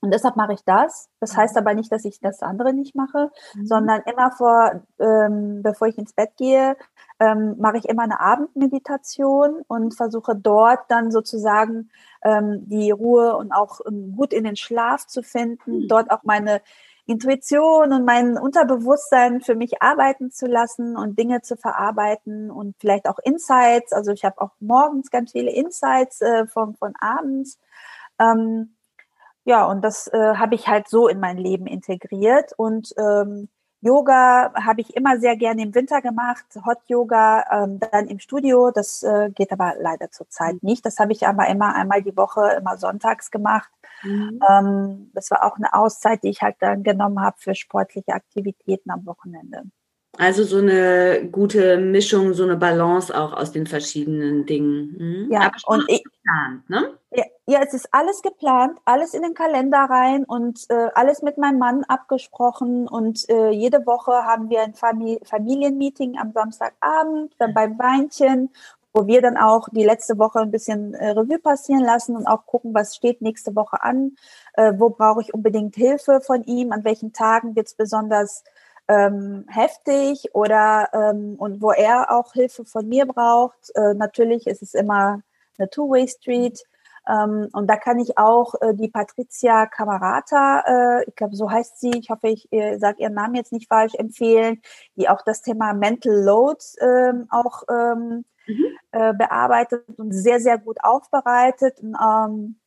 Und 0.01 0.11
deshalb 0.11 0.35
mache 0.35 0.53
ich 0.53 0.63
das. 0.65 1.09
Das 1.19 1.37
heißt 1.37 1.55
aber 1.57 1.75
nicht, 1.75 1.91
dass 1.91 2.05
ich 2.05 2.19
das 2.19 2.41
andere 2.41 2.73
nicht 2.73 2.95
mache, 2.95 3.31
mhm. 3.53 3.67
sondern 3.67 4.01
immer 4.11 4.31
vor, 4.31 4.81
ähm, 4.99 5.61
bevor 5.61 5.87
ich 5.87 5.97
ins 5.97 6.13
Bett 6.13 6.31
gehe, 6.37 6.75
ähm, 7.19 7.55
mache 7.59 7.77
ich 7.77 7.87
immer 7.87 8.03
eine 8.03 8.19
Abendmeditation 8.19 9.61
und 9.67 9.93
versuche 9.93 10.35
dort 10.35 10.79
dann 10.89 11.11
sozusagen 11.11 11.91
ähm, 12.23 12.67
die 12.67 12.89
Ruhe 12.89 13.37
und 13.37 13.51
auch 13.51 13.79
um, 13.79 14.15
gut 14.15 14.33
in 14.33 14.43
den 14.43 14.55
Schlaf 14.55 15.05
zu 15.05 15.21
finden, 15.21 15.83
mhm. 15.83 15.87
dort 15.87 16.09
auch 16.09 16.23
meine 16.23 16.61
Intuition 17.05 17.93
und 17.93 18.05
mein 18.05 18.37
Unterbewusstsein 18.37 19.41
für 19.41 19.55
mich 19.55 19.81
arbeiten 19.83 20.31
zu 20.31 20.47
lassen 20.47 20.95
und 20.95 21.19
Dinge 21.19 21.41
zu 21.41 21.57
verarbeiten 21.57 22.49
und 22.49 22.75
vielleicht 22.79 23.07
auch 23.07 23.19
Insights. 23.23 23.93
Also 23.93 24.11
ich 24.11 24.25
habe 24.25 24.41
auch 24.41 24.51
morgens 24.59 25.11
ganz 25.11 25.31
viele 25.31 25.51
Insights 25.51 26.21
äh, 26.21 26.47
von, 26.47 26.75
von 26.75 26.93
abends. 26.99 27.59
Ähm, 28.19 28.75
ja, 29.43 29.65
und 29.65 29.82
das 29.82 30.08
äh, 30.08 30.36
habe 30.36 30.56
ich 30.56 30.67
halt 30.67 30.88
so 30.88 31.08
in 31.08 31.19
mein 31.19 31.38
Leben 31.38 31.67
integriert. 31.67 32.54
Und 32.58 32.93
ähm, 32.97 33.49
Yoga 33.82 34.54
habe 34.54 34.82
ich 34.82 34.95
immer 34.95 35.19
sehr 35.19 35.36
gerne 35.36 35.63
im 35.63 35.73
Winter 35.73 36.01
gemacht, 36.01 36.45
Hot 36.65 36.77
Yoga, 36.88 37.45
ähm, 37.51 37.80
dann 37.80 38.08
im 38.08 38.19
Studio. 38.19 38.69
Das 38.71 39.01
äh, 39.01 39.32
geht 39.34 39.51
aber 39.51 39.73
leider 39.80 40.12
zurzeit 40.12 40.54
mhm. 40.54 40.69
nicht. 40.69 40.86
Das 40.86 40.99
habe 40.99 41.12
ich 41.12 41.27
aber 41.27 41.47
immer 41.47 41.73
einmal 41.75 42.04
die 42.04 42.15
Woche, 42.15 42.58
immer 42.60 42.77
sonntags 42.77 43.32
gemacht. 43.32 43.71
Mhm. 44.04 44.39
Ähm, 44.47 45.12
das 45.13 45.32
war 45.32 45.43
auch 45.43 45.58
eine 45.58 45.73
Auszeit, 45.73 46.23
die 46.23 46.30
ich 46.30 46.41
halt 46.43 46.58
dann 46.60 46.84
genommen 46.84 47.21
habe 47.21 47.38
für 47.39 47.56
sportliche 47.56 48.13
Aktivitäten 48.13 48.91
am 48.91 49.06
Wochenende. 49.08 49.63
Also 50.21 50.43
so 50.43 50.60
eine 50.60 51.27
gute 51.31 51.77
Mischung, 51.77 52.36
so 52.36 52.43
eine 52.43 52.55
Balance 52.55 53.12
auch 53.12 53.34
aus 53.34 53.51
den 53.51 53.65
verschiedenen 53.65 54.45
Dingen. 54.45 54.95
Mhm. 54.99 55.31
Ja, 55.31 55.51
und 55.65 55.84
ich, 55.88 56.03
geplant, 56.03 56.69
ne? 56.69 56.93
Ja, 57.10 57.23
ja, 57.47 57.60
es 57.65 57.73
ist 57.73 57.88
alles 57.91 58.21
geplant, 58.21 58.77
alles 58.86 59.15
in 59.15 59.23
den 59.23 59.34
Kalender 59.34 59.79
rein 59.79 60.23
und 60.23 60.60
äh, 60.69 60.89
alles 60.93 61.23
mit 61.23 61.39
meinem 61.39 61.57
Mann 61.57 61.84
abgesprochen 61.86 62.88
und 62.88 63.27
äh, 63.29 63.49
jede 63.49 63.84
Woche 63.88 64.12
haben 64.12 64.51
wir 64.51 64.62
ein 64.62 64.75
Famili 64.75 65.19
Familienmeeting 65.23 66.19
am 66.19 66.34
Samstagabend, 66.34 67.34
dann 67.39 67.55
beim 67.55 67.79
Weinchen, 67.79 68.51
wo 68.93 69.07
wir 69.07 69.23
dann 69.23 69.38
auch 69.38 69.69
die 69.69 69.84
letzte 69.84 70.19
Woche 70.19 70.41
ein 70.41 70.51
bisschen 70.51 70.93
äh, 70.93 71.10
Revue 71.10 71.39
passieren 71.39 71.84
lassen 71.84 72.15
und 72.15 72.27
auch 72.27 72.45
gucken, 72.45 72.75
was 72.75 72.95
steht 72.95 73.23
nächste 73.23 73.55
Woche 73.55 73.81
an, 73.81 74.17
äh, 74.53 74.73
wo 74.77 74.91
brauche 74.91 75.21
ich 75.21 75.34
unbedingt 75.34 75.75
Hilfe 75.75 76.21
von 76.21 76.43
ihm, 76.43 76.73
an 76.73 76.84
welchen 76.84 77.12
Tagen 77.12 77.55
wird 77.55 77.65
es 77.65 77.73
besonders 77.73 78.43
ähm, 78.91 79.45
heftig 79.47 80.36
oder 80.36 80.89
ähm, 80.93 81.36
und 81.38 81.62
wo 81.62 81.71
er 81.71 82.12
auch 82.12 82.34
Hilfe 82.34 82.65
von 82.65 82.88
mir 82.89 83.06
braucht. 83.06 83.71
Äh, 83.75 83.93
natürlich 83.93 84.47
ist 84.47 84.62
es 84.62 84.73
immer 84.73 85.21
eine 85.58 85.69
Two-Way-Street. 85.69 86.62
Ähm, 87.08 87.47
und 87.54 87.67
da 87.67 87.77
kann 87.77 87.99
ich 87.99 88.17
auch 88.17 88.54
äh, 88.62 88.73
die 88.75 88.89
Patricia 88.89 89.65
Camarata, 89.65 90.63
äh, 90.99 91.06
ich 91.08 91.15
glaube, 91.15 91.36
so 91.36 91.49
heißt 91.49 91.80
sie, 91.80 91.91
ich 91.97 92.10
hoffe, 92.10 92.27
ich 92.27 92.51
äh, 92.51 92.77
sage 92.77 93.01
ihren 93.01 93.13
Namen 93.13 93.36
jetzt 93.36 93.51
nicht 93.51 93.67
falsch, 93.67 93.95
empfehlen, 93.95 94.62
die 94.95 95.10
auch 95.10 95.21
das 95.23 95.41
Thema 95.41 95.73
Mental 95.73 96.13
Load 96.13 96.60
ähm, 96.80 97.27
auch 97.32 97.63
ähm, 97.71 98.25
mhm. 98.45 98.65
äh, 98.91 99.13
bearbeitet 99.13 99.84
und 99.97 100.12
sehr, 100.12 100.39
sehr 100.39 100.60
gut 100.60 100.77
aufbereitet. 100.84 101.80
Und, 101.82 101.95
ähm, 101.95 102.60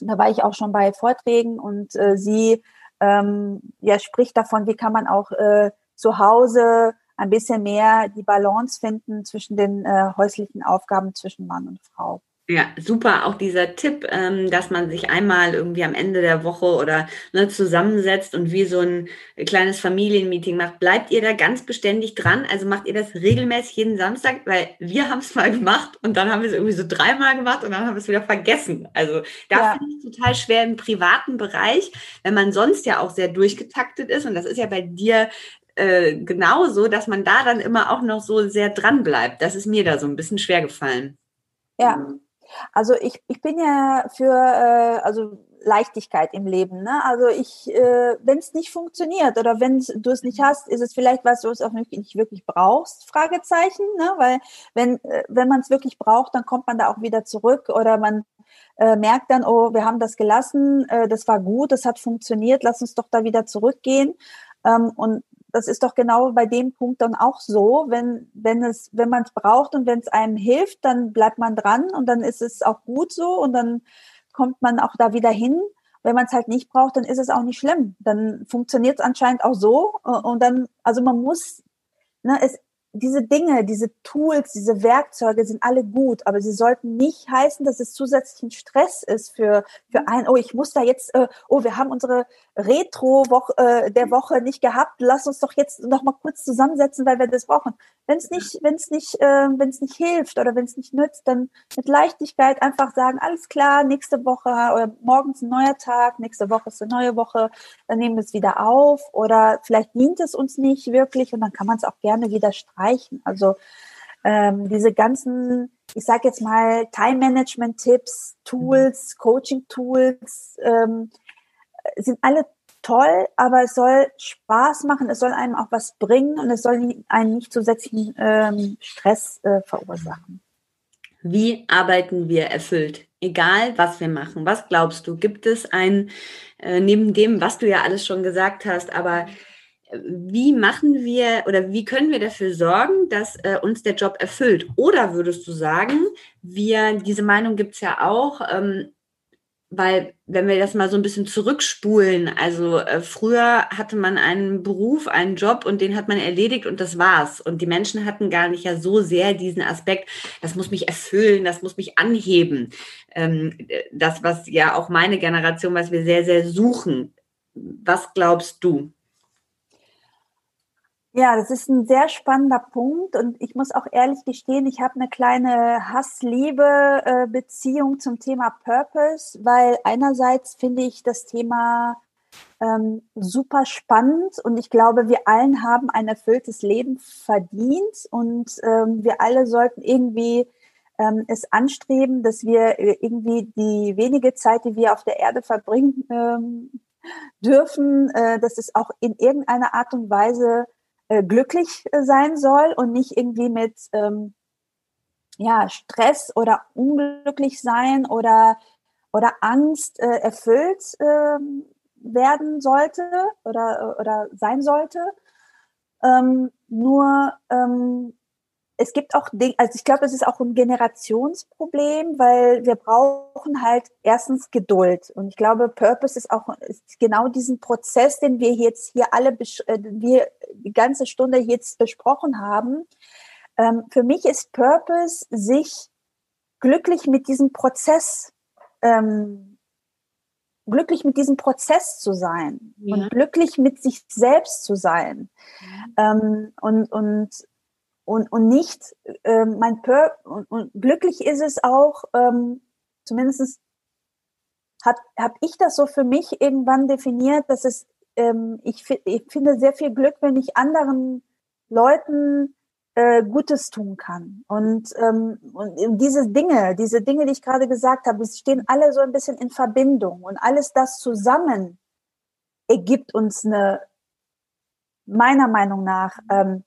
da 0.00 0.18
war 0.18 0.30
ich 0.30 0.44
auch 0.44 0.54
schon 0.54 0.72
bei 0.72 0.92
Vorträgen 0.92 1.58
und 1.58 1.96
äh, 1.96 2.16
sie 2.18 2.62
ähm, 3.00 3.60
ja, 3.80 3.98
spricht 3.98 4.36
davon, 4.36 4.66
wie 4.66 4.74
kann 4.74 4.92
man 4.92 5.06
auch 5.06 5.30
äh, 5.32 5.70
zu 5.94 6.18
Hause 6.18 6.94
ein 7.16 7.30
bisschen 7.30 7.62
mehr 7.62 8.08
die 8.08 8.22
Balance 8.22 8.78
finden 8.80 9.24
zwischen 9.24 9.56
den 9.56 9.84
äh, 9.84 10.12
häuslichen 10.16 10.62
Aufgaben 10.62 11.14
zwischen 11.14 11.46
Mann 11.46 11.66
und 11.68 11.80
Frau. 11.82 12.22
Ja, 12.48 12.66
super. 12.78 13.26
Auch 13.26 13.34
dieser 13.34 13.74
Tipp, 13.74 14.06
ähm, 14.08 14.52
dass 14.52 14.70
man 14.70 14.88
sich 14.88 15.10
einmal 15.10 15.52
irgendwie 15.54 15.82
am 15.82 15.94
Ende 15.94 16.20
der 16.20 16.44
Woche 16.44 16.66
oder 16.66 17.08
ne, 17.32 17.48
zusammensetzt 17.48 18.36
und 18.36 18.52
wie 18.52 18.64
so 18.64 18.78
ein 18.78 19.08
kleines 19.46 19.80
Familienmeeting 19.80 20.56
macht. 20.56 20.78
Bleibt 20.78 21.10
ihr 21.10 21.22
da 21.22 21.32
ganz 21.32 21.66
beständig 21.66 22.14
dran? 22.14 22.46
Also 22.48 22.64
macht 22.64 22.86
ihr 22.86 22.94
das 22.94 23.14
regelmäßig 23.16 23.74
jeden 23.76 23.96
Samstag? 23.98 24.42
Weil 24.44 24.68
wir 24.78 25.10
haben 25.10 25.18
es 25.18 25.34
mal 25.34 25.50
gemacht 25.50 25.98
und 26.02 26.16
dann 26.16 26.30
haben 26.30 26.42
wir 26.42 26.48
es 26.48 26.54
irgendwie 26.54 26.72
so 26.72 26.84
dreimal 26.86 27.34
gemacht 27.34 27.64
und 27.64 27.72
dann 27.72 27.84
haben 27.84 27.96
wir 27.96 28.00
es 28.00 28.06
wieder 28.06 28.22
vergessen. 28.22 28.86
Also 28.94 29.22
da 29.48 29.56
ja. 29.58 29.72
finde 29.72 29.94
ich 29.96 30.16
total 30.16 30.36
schwer 30.36 30.62
im 30.62 30.76
privaten 30.76 31.38
Bereich, 31.38 31.90
wenn 32.22 32.34
man 32.34 32.52
sonst 32.52 32.86
ja 32.86 33.00
auch 33.00 33.10
sehr 33.10 33.26
durchgetaktet 33.26 34.08
ist. 34.08 34.24
Und 34.24 34.36
das 34.36 34.44
ist 34.44 34.58
ja 34.58 34.66
bei 34.66 34.82
dir 34.82 35.30
äh, 35.74 36.14
genauso, 36.14 36.86
dass 36.86 37.08
man 37.08 37.24
da 37.24 37.42
dann 37.42 37.58
immer 37.58 37.90
auch 37.90 38.02
noch 38.02 38.20
so 38.20 38.48
sehr 38.48 38.68
dran 38.68 39.02
bleibt. 39.02 39.42
Das 39.42 39.56
ist 39.56 39.66
mir 39.66 39.82
da 39.82 39.98
so 39.98 40.06
ein 40.06 40.14
bisschen 40.14 40.38
schwer 40.38 40.60
gefallen. 40.60 41.18
Ja, 41.78 42.06
also 42.72 42.94
ich, 42.94 43.22
ich 43.28 43.40
bin 43.40 43.58
ja 43.58 44.06
für 44.14 44.32
äh, 44.32 45.00
also 45.02 45.38
Leichtigkeit 45.66 46.30
im 46.32 46.46
Leben. 46.46 46.82
Ne? 46.82 47.04
Also 47.04 47.26
ich, 47.28 47.68
äh, 47.74 48.16
wenn 48.22 48.38
es 48.38 48.54
nicht 48.54 48.70
funktioniert 48.70 49.36
oder 49.36 49.60
wenn 49.60 49.84
du 49.96 50.10
es 50.10 50.22
nicht 50.22 50.40
hast, 50.40 50.68
ist 50.68 50.80
es 50.80 50.94
vielleicht 50.94 51.24
was, 51.24 51.40
du 51.42 51.50
es 51.50 51.60
auch 51.60 51.72
nicht, 51.72 51.92
nicht 51.92 52.16
wirklich 52.16 52.46
brauchst, 52.46 53.08
Fragezeichen. 53.10 53.84
Ne? 53.98 54.12
Weil 54.16 54.38
wenn, 54.74 55.02
äh, 55.04 55.24
wenn 55.28 55.48
man 55.48 55.60
es 55.60 55.70
wirklich 55.70 55.98
braucht, 55.98 56.34
dann 56.34 56.46
kommt 56.46 56.66
man 56.66 56.78
da 56.78 56.88
auch 56.88 57.02
wieder 57.02 57.24
zurück 57.24 57.68
oder 57.68 57.98
man 57.98 58.24
äh, 58.76 58.96
merkt 58.96 59.30
dann, 59.30 59.44
oh, 59.44 59.74
wir 59.74 59.84
haben 59.84 59.98
das 59.98 60.16
gelassen, 60.16 60.88
äh, 60.88 61.08
das 61.08 61.26
war 61.26 61.40
gut, 61.40 61.72
das 61.72 61.84
hat 61.84 61.98
funktioniert, 61.98 62.62
lass 62.62 62.80
uns 62.80 62.94
doch 62.94 63.08
da 63.10 63.24
wieder 63.24 63.44
zurückgehen. 63.46 64.14
Ähm, 64.64 64.92
und 64.96 65.24
das 65.56 65.68
ist 65.68 65.82
doch 65.82 65.94
genau 65.94 66.32
bei 66.32 66.44
dem 66.44 66.74
Punkt 66.74 67.00
dann 67.00 67.14
auch 67.14 67.40
so, 67.40 67.86
wenn, 67.88 68.30
wenn 68.34 68.62
es, 68.62 68.90
wenn 68.92 69.08
man 69.08 69.22
es 69.22 69.32
braucht 69.32 69.74
und 69.74 69.86
wenn 69.86 70.00
es 70.00 70.08
einem 70.08 70.36
hilft, 70.36 70.84
dann 70.84 71.14
bleibt 71.14 71.38
man 71.38 71.56
dran 71.56 71.90
und 71.94 72.06
dann 72.06 72.20
ist 72.20 72.42
es 72.42 72.60
auch 72.60 72.84
gut 72.84 73.10
so 73.10 73.40
und 73.40 73.54
dann 73.54 73.80
kommt 74.34 74.60
man 74.60 74.78
auch 74.78 74.94
da 74.98 75.14
wieder 75.14 75.30
hin. 75.30 75.58
Wenn 76.02 76.14
man 76.14 76.26
es 76.26 76.32
halt 76.32 76.48
nicht 76.48 76.68
braucht, 76.68 76.98
dann 76.98 77.04
ist 77.04 77.18
es 77.18 77.30
auch 77.30 77.42
nicht 77.42 77.58
schlimm. 77.58 77.96
Dann 78.00 78.44
funktioniert 78.46 78.98
es 79.00 79.04
anscheinend 79.04 79.44
auch 79.44 79.54
so 79.54 79.94
und 80.02 80.42
dann, 80.42 80.66
also 80.82 81.00
man 81.00 81.22
muss, 81.22 81.62
ne, 82.22 82.38
es, 82.42 82.58
diese 82.96 83.22
Dinge, 83.22 83.64
diese 83.64 83.90
Tools, 84.02 84.52
diese 84.52 84.82
Werkzeuge 84.82 85.44
sind 85.44 85.62
alle 85.62 85.84
gut, 85.84 86.26
aber 86.26 86.40
sie 86.40 86.52
sollten 86.52 86.96
nicht 86.96 87.28
heißen, 87.30 87.64
dass 87.64 87.80
es 87.80 87.92
zusätzlichen 87.92 88.50
Stress 88.50 89.02
ist 89.02 89.34
für, 89.34 89.64
für 89.90 90.06
ein, 90.08 90.28
oh, 90.28 90.36
ich 90.36 90.54
muss 90.54 90.72
da 90.72 90.82
jetzt, 90.82 91.14
äh, 91.14 91.28
oh, 91.48 91.62
wir 91.62 91.76
haben 91.76 91.90
unsere 91.90 92.26
Retro-Woche 92.56 93.52
äh, 93.56 93.90
der 93.90 94.10
Woche 94.10 94.40
nicht 94.40 94.60
gehabt, 94.60 94.94
lass 94.98 95.26
uns 95.26 95.38
doch 95.38 95.52
jetzt 95.56 95.82
noch 95.82 96.02
mal 96.02 96.14
kurz 96.20 96.44
zusammensetzen, 96.44 97.04
weil 97.06 97.18
wir 97.18 97.26
das 97.26 97.46
brauchen. 97.46 97.74
Wenn 98.06 98.18
es 98.18 98.30
nicht, 98.30 98.58
wenn 98.62 98.74
es 98.74 98.90
nicht, 98.90 99.20
äh, 99.20 99.48
wenn 99.56 99.68
es 99.68 99.80
nicht 99.80 99.96
hilft 99.96 100.38
oder 100.38 100.54
wenn 100.54 100.64
es 100.64 100.76
nicht 100.76 100.94
nützt, 100.94 101.26
dann 101.26 101.50
mit 101.76 101.88
Leichtigkeit 101.88 102.62
einfach 102.62 102.94
sagen, 102.94 103.18
alles 103.20 103.48
klar, 103.48 103.84
nächste 103.84 104.24
Woche 104.24 104.48
oder 104.48 104.92
morgens 105.02 105.42
ein 105.42 105.48
neuer 105.48 105.76
Tag, 105.76 106.18
nächste 106.18 106.48
Woche 106.48 106.68
ist 106.68 106.80
eine 106.80 106.90
neue 106.90 107.16
Woche, 107.16 107.50
dann 107.88 107.98
nehmen 107.98 108.16
wir 108.16 108.22
es 108.22 108.32
wieder 108.32 108.60
auf 108.60 109.02
oder 109.12 109.60
vielleicht 109.62 109.94
dient 109.94 110.20
es 110.20 110.34
uns 110.34 110.56
nicht 110.56 110.86
wirklich 110.92 111.32
und 111.32 111.40
dann 111.40 111.52
kann 111.52 111.66
man 111.66 111.76
es 111.76 111.84
auch 111.84 111.98
gerne 112.00 112.30
wieder 112.30 112.52
streichen. 112.52 112.85
Also 113.24 113.54
ähm, 114.24 114.68
diese 114.68 114.92
ganzen, 114.92 115.70
ich 115.94 116.04
sage 116.04 116.28
jetzt 116.28 116.42
mal, 116.42 116.86
Time-Management-Tipps, 116.92 118.36
Tools, 118.44 119.16
Coaching-Tools, 119.18 120.56
ähm, 120.62 121.10
sind 121.96 122.18
alle 122.22 122.46
toll, 122.82 123.26
aber 123.36 123.62
es 123.62 123.74
soll 123.74 124.06
Spaß 124.16 124.84
machen, 124.84 125.10
es 125.10 125.20
soll 125.20 125.32
einem 125.32 125.54
auch 125.54 125.70
was 125.70 125.96
bringen 125.98 126.38
und 126.38 126.50
es 126.50 126.62
soll 126.62 127.04
einen 127.08 127.34
nicht 127.34 127.52
zusätzlichen 127.52 128.14
ähm, 128.18 128.76
Stress 128.80 129.40
äh, 129.42 129.60
verursachen. 129.64 130.40
Wie 131.22 131.64
arbeiten 131.68 132.28
wir 132.28 132.46
erfüllt? 132.46 133.06
Egal, 133.20 133.76
was 133.76 133.98
wir 133.98 134.08
machen. 134.08 134.46
Was 134.46 134.68
glaubst 134.68 135.06
du? 135.06 135.16
Gibt 135.16 135.46
es 135.46 135.72
ein, 135.72 136.10
äh, 136.58 136.80
neben 136.80 137.14
dem, 137.14 137.40
was 137.40 137.58
du 137.58 137.66
ja 137.66 137.82
alles 137.82 138.06
schon 138.06 138.22
gesagt 138.22 138.64
hast, 138.66 138.94
aber 138.94 139.26
wie 139.92 140.52
machen 140.52 141.04
wir 141.04 141.44
oder 141.46 141.70
wie 141.72 141.84
können 141.84 142.10
wir 142.10 142.18
dafür 142.18 142.54
sorgen, 142.54 143.08
dass 143.08 143.36
äh, 143.44 143.58
uns 143.60 143.82
der 143.82 143.94
Job 143.94 144.16
erfüllt? 144.18 144.66
Oder 144.76 145.14
würdest 145.14 145.46
du 145.46 145.52
sagen, 145.52 146.06
wir, 146.42 146.94
diese 146.94 147.22
Meinung 147.22 147.56
gibt 147.56 147.74
es 147.74 147.80
ja 147.80 148.00
auch, 148.00 148.40
ähm, 148.50 148.88
weil 149.70 150.14
wenn 150.26 150.46
wir 150.46 150.58
das 150.58 150.74
mal 150.74 150.88
so 150.88 150.96
ein 150.96 151.02
bisschen 151.02 151.26
zurückspulen, 151.26 152.28
also 152.28 152.78
äh, 152.78 153.00
früher 153.00 153.68
hatte 153.68 153.96
man 153.96 154.16
einen 154.16 154.62
Beruf, 154.62 155.08
einen 155.08 155.36
Job 155.36 155.66
und 155.66 155.80
den 155.80 155.96
hat 155.96 156.08
man 156.08 156.18
erledigt 156.18 156.66
und 156.66 156.80
das 156.80 156.98
war's. 156.98 157.40
Und 157.40 157.62
die 157.62 157.66
Menschen 157.66 158.04
hatten 158.04 158.30
gar 158.30 158.48
nicht 158.48 158.64
ja 158.64 158.76
so 158.76 159.02
sehr 159.02 159.34
diesen 159.34 159.62
Aspekt, 159.62 160.08
das 160.40 160.54
muss 160.54 160.70
mich 160.70 160.88
erfüllen, 160.88 161.44
das 161.44 161.62
muss 161.62 161.76
mich 161.76 161.98
anheben. 161.98 162.70
Ähm, 163.14 163.56
das, 163.92 164.22
was 164.22 164.48
ja 164.48 164.74
auch 164.76 164.88
meine 164.88 165.18
Generation, 165.18 165.74
was 165.74 165.90
wir 165.90 166.04
sehr, 166.04 166.24
sehr 166.24 166.48
suchen. 166.48 167.14
Was 167.54 168.12
glaubst 168.14 168.62
du? 168.62 168.92
Ja, 171.18 171.34
das 171.34 171.50
ist 171.50 171.70
ein 171.70 171.86
sehr 171.86 172.10
spannender 172.10 172.58
Punkt 172.58 173.16
und 173.16 173.40
ich 173.40 173.54
muss 173.54 173.72
auch 173.72 173.86
ehrlich 173.90 174.22
gestehen, 174.26 174.66
ich 174.66 174.82
habe 174.82 174.96
eine 174.96 175.08
kleine 175.08 175.90
Hass-Liebe-Beziehung 175.90 177.94
äh, 177.94 177.98
zum 177.98 178.18
Thema 178.18 178.50
Purpose, 178.62 179.42
weil 179.42 179.78
einerseits 179.82 180.56
finde 180.56 180.82
ich 180.82 181.02
das 181.02 181.24
Thema 181.24 181.96
ähm, 182.60 183.00
super 183.14 183.64
spannend 183.64 184.38
und 184.44 184.58
ich 184.58 184.68
glaube, 184.68 185.08
wir 185.08 185.26
allen 185.26 185.62
haben 185.62 185.88
ein 185.88 186.06
erfülltes 186.06 186.60
Leben 186.60 186.98
verdient 186.98 188.06
und 188.10 188.54
ähm, 188.62 189.02
wir 189.02 189.22
alle 189.22 189.46
sollten 189.46 189.80
irgendwie 189.80 190.46
ähm, 190.98 191.24
es 191.28 191.50
anstreben, 191.50 192.22
dass 192.22 192.44
wir 192.44 192.78
irgendwie 192.78 193.50
die 193.56 193.96
wenige 193.96 194.34
Zeit, 194.34 194.66
die 194.66 194.76
wir 194.76 194.92
auf 194.92 195.02
der 195.04 195.18
Erde 195.18 195.40
verbringen 195.40 196.06
ähm, 196.10 196.72
dürfen, 197.40 198.10
äh, 198.10 198.38
dass 198.38 198.58
es 198.58 198.74
auch 198.74 198.90
in 199.00 199.14
irgendeiner 199.18 199.72
Art 199.72 199.94
und 199.94 200.10
Weise 200.10 200.66
äh, 201.08 201.22
glücklich 201.22 201.84
äh, 201.92 202.02
sein 202.02 202.36
soll 202.36 202.74
und 202.76 202.92
nicht 202.92 203.16
irgendwie 203.16 203.48
mit 203.48 203.74
ähm, 203.92 204.34
ja, 205.38 205.68
Stress 205.68 206.32
oder 206.34 206.62
unglücklich 206.74 207.60
sein 207.60 208.06
oder, 208.06 208.58
oder 209.12 209.32
Angst 209.40 210.00
äh, 210.00 210.18
erfüllt 210.18 210.82
ähm, 211.00 211.66
werden 211.96 212.60
sollte 212.60 213.10
oder, 213.44 213.96
oder 213.98 214.28
sein 214.32 214.62
sollte. 214.62 215.00
Ähm, 216.02 216.50
nur 216.68 217.32
ähm, 217.50 218.16
es 218.78 218.92
gibt 218.92 219.14
auch 219.14 219.28
Dinge, 219.32 219.54
also 219.56 219.72
ich 219.74 219.84
glaube, 219.84 220.04
es 220.04 220.12
ist 220.12 220.26
auch 220.26 220.40
ein 220.40 220.54
Generationsproblem, 220.54 222.18
weil 222.18 222.64
wir 222.66 222.74
brauchen 222.74 223.62
halt 223.62 223.88
erstens 224.02 224.50
Geduld. 224.50 225.10
Und 225.14 225.28
ich 225.28 225.36
glaube, 225.36 225.68
Purpose 225.68 226.18
ist 226.18 226.30
auch 226.30 226.48
ist 226.60 226.98
genau 226.98 227.28
diesen 227.28 227.58
Prozess, 227.58 228.20
den 228.20 228.38
wir 228.38 228.52
jetzt 228.52 228.92
hier 228.92 229.12
alle, 229.12 229.30
äh, 229.30 229.78
wir 229.82 230.28
die 230.54 230.72
ganze 230.72 231.06
Stunde 231.06 231.38
jetzt 231.38 231.78
besprochen 231.78 232.40
haben. 232.40 232.86
Ähm, 233.56 233.84
für 233.90 234.02
mich 234.02 234.24
ist 234.26 234.52
Purpose, 234.52 235.26
sich 235.30 235.88
glücklich 236.60 237.06
mit 237.06 237.28
diesem 237.28 237.52
Prozess, 237.52 238.32
ähm, 238.82 239.58
glücklich 240.66 241.04
mit 241.04 241.16
diesem 241.16 241.36
Prozess 241.36 241.98
zu 242.00 242.12
sein 242.12 242.74
ja. 242.78 242.96
und 242.96 243.10
glücklich 243.10 243.56
mit 243.56 243.82
sich 243.82 244.04
selbst 244.08 244.64
zu 244.64 244.74
sein. 244.74 245.30
Ja. 245.96 246.12
Ähm, 246.12 246.52
und, 246.60 246.92
und 246.92 247.30
und, 248.06 248.30
und 248.32 248.48
nicht 248.48 248.96
ähm, 249.24 249.58
mein 249.58 249.82
Pur 249.82 250.12
und, 250.24 250.50
und 250.50 250.70
glücklich 250.80 251.26
ist 251.26 251.42
es 251.42 251.62
auch, 251.62 252.04
ähm, 252.14 252.62
zumindest 253.04 253.60
habe 254.84 254.98
hab 255.18 255.34
ich 255.40 255.58
das 255.58 255.76
so 255.76 255.86
für 255.86 256.04
mich 256.04 256.40
irgendwann 256.40 256.86
definiert, 256.86 257.44
dass 257.48 257.64
es, 257.64 257.86
ähm, 258.14 258.60
ich, 258.62 258.88
ich 259.04 259.24
finde 259.28 259.58
sehr 259.58 259.74
viel 259.74 259.92
Glück, 259.92 260.14
wenn 260.20 260.36
ich 260.36 260.56
anderen 260.56 261.22
Leuten 261.68 262.54
äh, 262.94 263.24
Gutes 263.24 263.70
tun 263.70 263.96
kann. 263.96 264.44
Und, 264.46 264.88
ähm, 264.96 265.38
und 265.52 265.98
diese 265.98 266.28
Dinge, 266.28 266.76
diese 266.76 267.02
Dinge, 267.02 267.26
die 267.26 267.32
ich 267.32 267.42
gerade 267.42 267.66
gesagt 267.66 268.06
habe, 268.06 268.24
sie 268.24 268.38
stehen 268.38 268.62
alle 268.68 268.92
so 268.92 269.00
ein 269.00 269.12
bisschen 269.12 269.36
in 269.38 269.50
Verbindung 269.50 270.22
und 270.22 270.36
alles 270.38 270.72
das 270.72 270.98
zusammen 270.98 271.78
ergibt 272.68 273.14
uns 273.14 273.44
eine, 273.44 273.80
meiner 275.06 275.48
Meinung 275.48 275.82
nach, 275.82 276.18
ähm, 276.30 276.64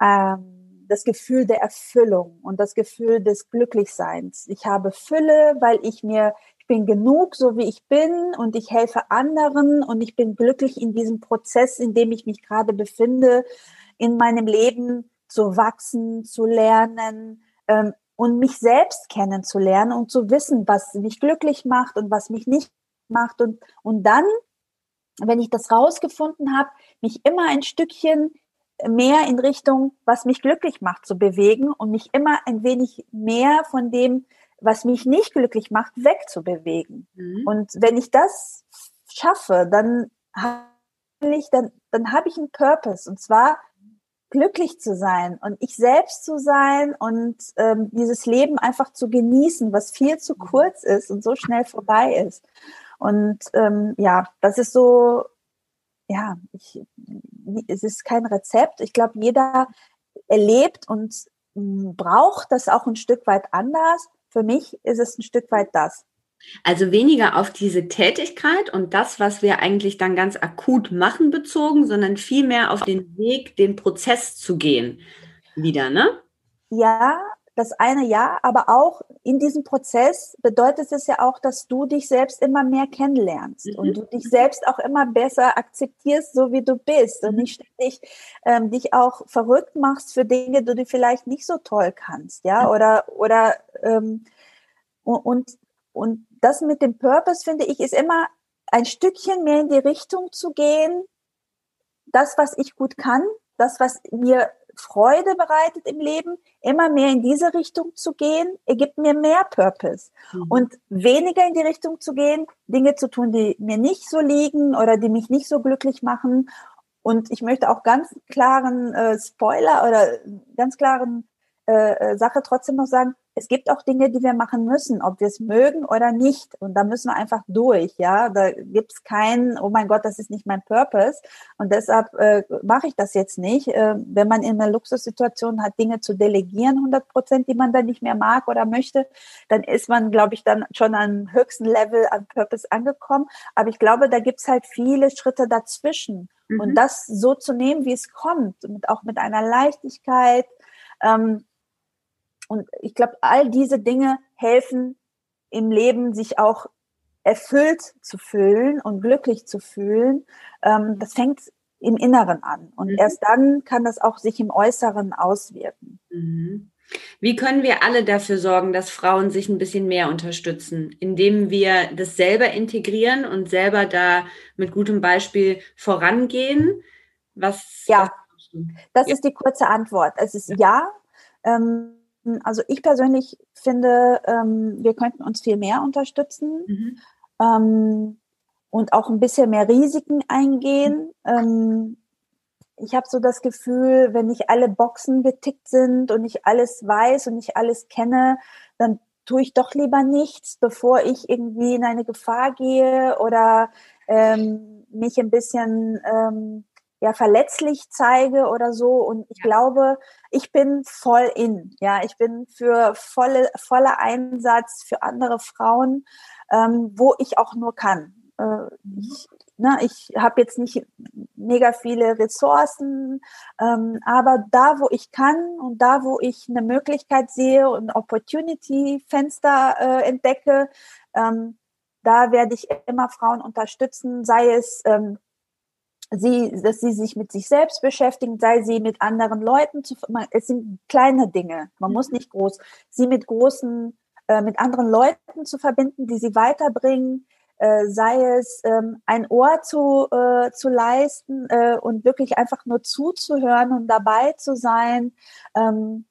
ähm, 0.00 0.55
das 0.88 1.04
Gefühl 1.04 1.46
der 1.46 1.60
Erfüllung 1.60 2.38
und 2.42 2.60
das 2.60 2.74
Gefühl 2.74 3.22
des 3.22 3.50
Glücklichseins. 3.50 4.46
Ich 4.48 4.66
habe 4.66 4.92
Fülle, 4.92 5.56
weil 5.60 5.78
ich 5.82 6.02
mir, 6.02 6.34
ich 6.58 6.66
bin 6.66 6.86
genug, 6.86 7.36
so 7.36 7.56
wie 7.56 7.68
ich 7.68 7.86
bin 7.88 8.32
und 8.38 8.56
ich 8.56 8.70
helfe 8.70 9.10
anderen 9.10 9.82
und 9.82 10.00
ich 10.00 10.16
bin 10.16 10.34
glücklich 10.34 10.80
in 10.80 10.94
diesem 10.94 11.20
Prozess, 11.20 11.78
in 11.78 11.94
dem 11.94 12.12
ich 12.12 12.26
mich 12.26 12.42
gerade 12.42 12.72
befinde, 12.72 13.44
in 13.98 14.16
meinem 14.16 14.46
Leben 14.46 15.10
zu 15.28 15.56
wachsen, 15.56 16.24
zu 16.24 16.44
lernen 16.44 17.42
ähm, 17.68 17.92
und 18.14 18.38
mich 18.38 18.58
selbst 18.58 19.08
kennenzulernen 19.08 19.92
und 19.92 20.10
zu 20.10 20.30
wissen, 20.30 20.66
was 20.66 20.94
mich 20.94 21.20
glücklich 21.20 21.64
macht 21.64 21.96
und 21.96 22.10
was 22.10 22.30
mich 22.30 22.46
nicht 22.46 22.72
macht 23.08 23.40
und, 23.40 23.60
und 23.82 24.02
dann, 24.02 24.24
wenn 25.20 25.40
ich 25.40 25.50
das 25.50 25.70
rausgefunden 25.70 26.56
habe, 26.56 26.70
mich 27.00 27.24
immer 27.24 27.48
ein 27.48 27.62
Stückchen 27.62 28.32
mehr 28.86 29.26
in 29.28 29.38
Richtung, 29.38 29.92
was 30.04 30.24
mich 30.24 30.42
glücklich 30.42 30.80
macht, 30.80 31.06
zu 31.06 31.18
bewegen 31.18 31.72
und 31.72 31.90
mich 31.90 32.10
immer 32.12 32.38
ein 32.46 32.62
wenig 32.62 33.06
mehr 33.12 33.64
von 33.70 33.90
dem, 33.90 34.26
was 34.60 34.84
mich 34.84 35.06
nicht 35.06 35.32
glücklich 35.32 35.70
macht, 35.70 35.92
wegzubewegen. 35.96 37.06
Mhm. 37.14 37.42
Und 37.46 37.72
wenn 37.76 37.96
ich 37.96 38.10
das 38.10 38.64
schaffe, 39.08 39.68
dann 39.70 40.10
habe 40.34 40.66
ich, 41.20 41.48
dann, 41.50 41.72
dann 41.90 42.12
habe 42.12 42.28
ich 42.28 42.36
einen 42.36 42.50
Purpose 42.50 43.08
und 43.08 43.20
zwar 43.20 43.58
glücklich 44.30 44.80
zu 44.80 44.96
sein 44.96 45.38
und 45.40 45.56
ich 45.60 45.76
selbst 45.76 46.24
zu 46.24 46.38
sein 46.38 46.94
und 46.98 47.36
ähm, 47.56 47.90
dieses 47.92 48.26
Leben 48.26 48.58
einfach 48.58 48.92
zu 48.92 49.08
genießen, 49.08 49.72
was 49.72 49.90
viel 49.90 50.18
zu 50.18 50.34
mhm. 50.34 50.38
kurz 50.38 50.82
ist 50.82 51.10
und 51.10 51.22
so 51.22 51.36
schnell 51.36 51.64
vorbei 51.64 52.14
ist. 52.14 52.44
Und 52.98 53.38
ähm, 53.52 53.94
ja, 53.98 54.28
das 54.40 54.58
ist 54.58 54.72
so 54.72 55.24
ja, 56.08 56.36
ich, 56.52 56.80
es 57.68 57.82
ist 57.82 58.04
kein 58.04 58.26
Rezept. 58.26 58.80
Ich 58.80 58.92
glaube, 58.92 59.14
jeder 59.20 59.68
erlebt 60.28 60.88
und 60.88 61.14
hm, 61.54 61.96
braucht 61.96 62.50
das 62.50 62.68
auch 62.68 62.86
ein 62.86 62.96
Stück 62.96 63.26
weit 63.26 63.44
anders. 63.52 64.06
Für 64.28 64.42
mich 64.42 64.78
ist 64.82 64.98
es 64.98 65.18
ein 65.18 65.22
Stück 65.22 65.50
weit 65.50 65.68
das. 65.72 66.04
Also 66.62 66.92
weniger 66.92 67.36
auf 67.36 67.50
diese 67.50 67.88
Tätigkeit 67.88 68.72
und 68.72 68.92
das, 68.94 69.18
was 69.18 69.42
wir 69.42 69.60
eigentlich 69.60 69.96
dann 69.96 70.14
ganz 70.14 70.36
akut 70.36 70.92
machen, 70.92 71.30
bezogen, 71.30 71.86
sondern 71.86 72.16
vielmehr 72.16 72.70
auf 72.72 72.82
den 72.82 73.16
Weg, 73.16 73.56
den 73.56 73.74
Prozess 73.74 74.36
zu 74.36 74.58
gehen. 74.58 75.00
Wieder, 75.54 75.88
ne? 75.88 76.20
Ja, 76.68 77.18
das 77.56 77.72
eine 77.72 78.04
ja, 78.04 78.38
aber 78.42 78.68
auch 78.68 79.00
in 79.22 79.38
diesem 79.38 79.64
Prozess 79.64 80.36
bedeutet 80.42 80.92
es 80.92 81.06
ja 81.06 81.20
auch, 81.20 81.38
dass 81.38 81.66
du 81.66 81.86
dich 81.86 82.06
selbst 82.06 82.42
immer 82.42 82.62
mehr 82.62 82.86
kennenlernst 82.86 83.66
mhm. 83.66 83.78
und 83.78 83.96
du 83.96 84.02
dich 84.02 84.28
selbst 84.28 84.68
auch 84.68 84.78
immer 84.78 85.06
besser 85.06 85.56
akzeptierst, 85.56 86.34
so 86.34 86.52
wie 86.52 86.62
du 86.62 86.76
bist 86.76 87.24
und 87.24 87.32
mhm. 87.32 87.36
nicht 87.38 87.54
ständig 87.54 88.00
ähm, 88.44 88.70
dich 88.70 88.92
auch 88.92 89.26
verrückt 89.26 89.74
machst 89.74 90.12
für 90.12 90.26
Dinge, 90.26 90.62
die 90.62 90.74
du 90.74 90.84
vielleicht 90.84 91.26
nicht 91.26 91.46
so 91.46 91.56
toll 91.56 91.92
kannst, 91.92 92.44
ja, 92.44 92.64
mhm. 92.64 92.68
oder 92.68 93.04
oder 93.08 93.54
ähm, 93.82 94.26
und 95.02 95.58
und 95.92 96.26
das 96.42 96.60
mit 96.60 96.82
dem 96.82 96.98
Purpose 96.98 97.42
finde 97.42 97.64
ich 97.64 97.80
ist 97.80 97.94
immer 97.94 98.26
ein 98.70 98.84
Stückchen 98.84 99.44
mehr 99.44 99.60
in 99.60 99.70
die 99.70 99.78
Richtung 99.78 100.30
zu 100.30 100.52
gehen, 100.52 101.04
das 102.04 102.36
was 102.36 102.52
ich 102.58 102.76
gut 102.76 102.98
kann, 102.98 103.22
das 103.56 103.80
was 103.80 103.98
mir 104.10 104.50
Freude 104.76 105.34
bereitet 105.36 105.86
im 105.86 105.98
Leben, 105.98 106.36
immer 106.60 106.90
mehr 106.90 107.08
in 107.08 107.22
diese 107.22 107.52
Richtung 107.54 107.94
zu 107.94 108.12
gehen, 108.12 108.46
ergibt 108.66 108.98
mir 108.98 109.14
mehr 109.14 109.44
Purpose. 109.50 110.10
Mhm. 110.32 110.46
Und 110.48 110.78
weniger 110.88 111.46
in 111.46 111.54
die 111.54 111.62
Richtung 111.62 112.00
zu 112.00 112.12
gehen, 112.12 112.46
Dinge 112.66 112.94
zu 112.94 113.08
tun, 113.08 113.32
die 113.32 113.56
mir 113.58 113.78
nicht 113.78 114.08
so 114.08 114.20
liegen 114.20 114.74
oder 114.74 114.96
die 114.96 115.08
mich 115.08 115.30
nicht 115.30 115.48
so 115.48 115.60
glücklich 115.60 116.02
machen. 116.02 116.50
Und 117.02 117.30
ich 117.30 117.42
möchte 117.42 117.70
auch 117.70 117.82
ganz 117.82 118.14
klaren 118.28 118.92
äh, 118.94 119.18
Spoiler 119.18 119.84
oder 119.86 120.18
ganz 120.56 120.76
klaren 120.76 121.28
äh, 121.66 122.12
äh 122.12 122.18
Sache 122.18 122.40
trotzdem 122.42 122.76
noch 122.76 122.86
sagen, 122.86 123.14
es 123.38 123.48
gibt 123.48 123.70
auch 123.70 123.82
Dinge, 123.82 124.10
die 124.10 124.22
wir 124.22 124.32
machen 124.32 124.64
müssen, 124.64 125.02
ob 125.02 125.20
wir 125.20 125.26
es 125.26 125.40
mögen 125.40 125.84
oder 125.84 126.10
nicht. 126.10 126.54
Und 126.58 126.72
da 126.72 126.84
müssen 126.84 127.10
wir 127.10 127.16
einfach 127.16 127.42
durch, 127.46 127.92
ja. 127.98 128.30
Da 128.30 128.50
gibt's 128.50 129.04
kein, 129.04 129.58
oh 129.58 129.68
mein 129.68 129.88
Gott, 129.88 130.06
das 130.06 130.18
ist 130.18 130.30
nicht 130.30 130.46
mein 130.46 130.62
Purpose. 130.62 131.20
Und 131.58 131.70
deshalb 131.70 132.14
äh, 132.14 132.44
mache 132.62 132.86
ich 132.86 132.96
das 132.96 133.12
jetzt 133.12 133.36
nicht. 133.36 133.68
Äh, 133.68 133.96
wenn 134.06 134.26
man 134.26 134.42
in 134.42 134.58
einer 134.58 134.72
Luxussituation 134.72 135.62
hat, 135.62 135.78
Dinge 135.78 136.00
zu 136.00 136.14
delegieren, 136.14 136.78
100 136.78 137.08
Prozent, 137.08 137.46
die 137.46 137.54
man 137.54 137.74
dann 137.74 137.84
nicht 137.84 138.00
mehr 138.00 138.14
mag 138.14 138.48
oder 138.48 138.64
möchte, 138.64 139.06
dann 139.50 139.62
ist 139.64 139.90
man, 139.90 140.10
glaube 140.10 140.32
ich, 140.32 140.42
dann 140.42 140.64
schon 140.70 140.94
am 140.94 141.30
höchsten 141.30 141.66
Level 141.66 142.06
an 142.10 142.26
Purpose 142.32 142.66
angekommen. 142.70 143.26
Aber 143.54 143.68
ich 143.68 143.78
glaube, 143.78 144.08
da 144.08 144.18
gibt's 144.18 144.48
halt 144.48 144.64
viele 144.64 145.10
Schritte 145.10 145.46
dazwischen. 145.46 146.30
Mhm. 146.48 146.60
Und 146.60 146.74
das 146.74 147.04
so 147.04 147.34
zu 147.34 147.52
nehmen, 147.52 147.84
wie 147.84 147.92
es 147.92 148.10
kommt, 148.10 148.56
mit, 148.66 148.88
auch 148.88 149.02
mit 149.02 149.18
einer 149.18 149.42
Leichtigkeit, 149.42 150.46
ähm, 151.02 151.44
und 152.48 152.68
ich 152.80 152.94
glaube, 152.94 153.16
all 153.20 153.50
diese 153.50 153.78
Dinge 153.78 154.18
helfen 154.34 154.96
im 155.50 155.70
Leben, 155.70 156.14
sich 156.14 156.38
auch 156.38 156.66
erfüllt 157.22 157.94
zu 158.00 158.18
fühlen 158.18 158.80
und 158.80 159.00
glücklich 159.00 159.46
zu 159.46 159.58
fühlen. 159.58 160.24
Ähm, 160.62 160.98
das 160.98 161.14
fängt 161.14 161.40
im 161.80 161.96
Inneren 161.96 162.42
an. 162.42 162.72
Und 162.76 162.92
mhm. 162.92 162.96
erst 162.98 163.22
dann 163.22 163.64
kann 163.64 163.84
das 163.84 163.98
auch 163.98 164.18
sich 164.18 164.38
im 164.40 164.50
Äußeren 164.50 165.12
auswirken. 165.12 165.98
Mhm. 166.10 166.70
Wie 167.18 167.34
können 167.34 167.64
wir 167.64 167.82
alle 167.82 168.04
dafür 168.04 168.38
sorgen, 168.38 168.72
dass 168.72 168.90
Frauen 168.90 169.30
sich 169.30 169.48
ein 169.48 169.58
bisschen 169.58 169.86
mehr 169.88 170.08
unterstützen, 170.08 170.94
indem 171.00 171.50
wir 171.50 171.92
das 171.94 172.16
selber 172.16 172.52
integrieren 172.52 173.24
und 173.24 173.50
selber 173.50 173.86
da 173.86 174.24
mit 174.56 174.70
gutem 174.70 175.00
Beispiel 175.00 175.58
vorangehen? 175.74 176.82
Was? 177.34 177.84
Ja, 177.88 178.12
das 178.92 179.08
ja. 179.08 179.14
ist 179.14 179.24
die 179.24 179.34
kurze 179.34 179.66
Antwort. 179.66 180.14
Es 180.16 180.34
ist 180.34 180.48
ja. 180.50 180.56
ja 181.44 181.56
ähm, 181.56 181.96
also 182.44 182.62
ich 182.68 182.82
persönlich 182.82 183.38
finde, 183.54 184.20
ähm, 184.26 184.82
wir 184.82 184.94
könnten 184.94 185.22
uns 185.22 185.42
viel 185.42 185.56
mehr 185.56 185.82
unterstützen 185.82 186.64
mhm. 186.66 186.98
ähm, 187.40 188.18
und 188.70 188.92
auch 188.92 189.08
ein 189.10 189.20
bisschen 189.20 189.50
mehr 189.50 189.68
Risiken 189.68 190.22
eingehen. 190.28 191.12
Ähm, 191.24 191.96
ich 192.76 192.94
habe 192.94 193.06
so 193.08 193.18
das 193.18 193.40
Gefühl, 193.40 194.10
wenn 194.12 194.26
nicht 194.26 194.50
alle 194.50 194.68
Boxen 194.68 195.22
getickt 195.22 195.68
sind 195.68 196.10
und 196.10 196.24
ich 196.24 196.44
alles 196.44 196.86
weiß 196.86 197.28
und 197.28 197.38
ich 197.38 197.56
alles 197.56 197.88
kenne, 197.88 198.38
dann 198.76 199.00
tue 199.24 199.42
ich 199.42 199.54
doch 199.54 199.74
lieber 199.74 200.02
nichts, 200.02 200.56
bevor 200.60 201.00
ich 201.02 201.28
irgendwie 201.28 201.74
in 201.74 201.84
eine 201.84 202.04
Gefahr 202.04 202.52
gehe 202.54 203.18
oder 203.18 203.70
ähm, 204.08 204.86
mich 204.90 205.18
ein 205.18 205.30
bisschen 205.30 206.00
ähm, 206.04 206.64
ja 207.06 207.12
verletzlich 207.12 207.88
zeige 207.88 208.46
oder 208.48 208.72
so. 208.72 208.96
Und 208.96 209.30
ich 209.30 209.38
ja. 209.38 209.44
glaube, 209.44 209.98
ich 210.30 210.50
bin 210.50 210.82
voll 210.84 211.30
in. 211.36 211.76
Ja, 211.78 212.02
ich 212.02 212.16
bin 212.18 212.46
für 212.48 212.94
volle, 212.96 213.48
voller 213.56 214.00
Einsatz 214.00 214.84
für 214.86 215.02
andere 215.02 215.38
Frauen, 215.38 216.04
ähm, 216.50 216.92
wo 216.96 217.14
ich 217.18 217.38
auch 217.38 217.54
nur 217.54 217.74
kann. 217.76 218.12
Äh, 218.38 218.66
ich 218.98 219.28
ne, 219.56 219.78
ich 219.82 220.10
habe 220.16 220.40
jetzt 220.40 220.58
nicht 220.58 220.84
mega 221.36 221.72
viele 221.72 222.18
Ressourcen, 222.18 223.20
ähm, 223.60 224.00
aber 224.04 224.44
da, 224.50 224.80
wo 224.80 224.88
ich 224.90 225.12
kann 225.12 225.36
und 225.60 225.78
da, 225.78 226.02
wo 226.02 226.18
ich 226.20 226.46
eine 226.50 226.62
Möglichkeit 226.62 227.30
sehe 227.30 227.70
und 227.70 227.94
Opportunity-Fenster 227.94 229.76
äh, 229.78 230.08
entdecke, 230.08 230.68
ähm, 231.14 231.56
da 232.02 232.32
werde 232.32 232.54
ich 232.54 232.68
immer 232.86 233.08
Frauen 233.08 233.40
unterstützen, 233.40 234.24
sei 234.24 234.54
es 234.54 234.82
ähm, 234.84 235.18
sie, 236.10 236.60
dass 236.62 236.80
sie 236.80 236.92
sich 236.92 237.16
mit 237.16 237.32
sich 237.32 237.48
selbst 237.48 237.82
beschäftigen, 237.82 238.38
sei 238.38 238.62
sie 238.62 238.80
mit 238.80 239.00
anderen 239.02 239.40
Leuten 239.40 239.84
zu, 239.84 239.96
es 240.30 240.46
sind 240.46 240.78
kleine 240.88 241.28
Dinge, 241.28 241.70
man 241.78 241.92
muss 241.92 242.10
nicht 242.10 242.30
groß, 242.30 242.58
sie 242.90 243.06
mit 243.06 243.26
großen, 243.26 243.96
äh, 244.28 244.40
mit 244.42 244.58
anderen 244.58 244.88
Leuten 244.88 245.44
zu 245.44 245.58
verbinden, 245.58 246.06
die 246.06 246.18
sie 246.18 246.34
weiterbringen, 246.34 247.26
äh, 247.58 247.86
sei 247.86 248.22
es 248.38 248.60
ähm, 248.64 249.02
ein 249.06 249.26
Ohr 249.28 249.62
zu, 249.62 250.08
äh, 250.10 250.50
zu 250.52 250.68
leisten 250.68 251.46
äh, 251.48 251.78
und 251.80 252.04
wirklich 252.04 252.38
einfach 252.38 252.66
nur 252.66 252.82
zuzuhören 252.82 253.72
und 253.72 253.86
dabei 253.88 254.32
zu 254.32 254.54
sein, 254.54 255.12
ähm, 255.56 256.04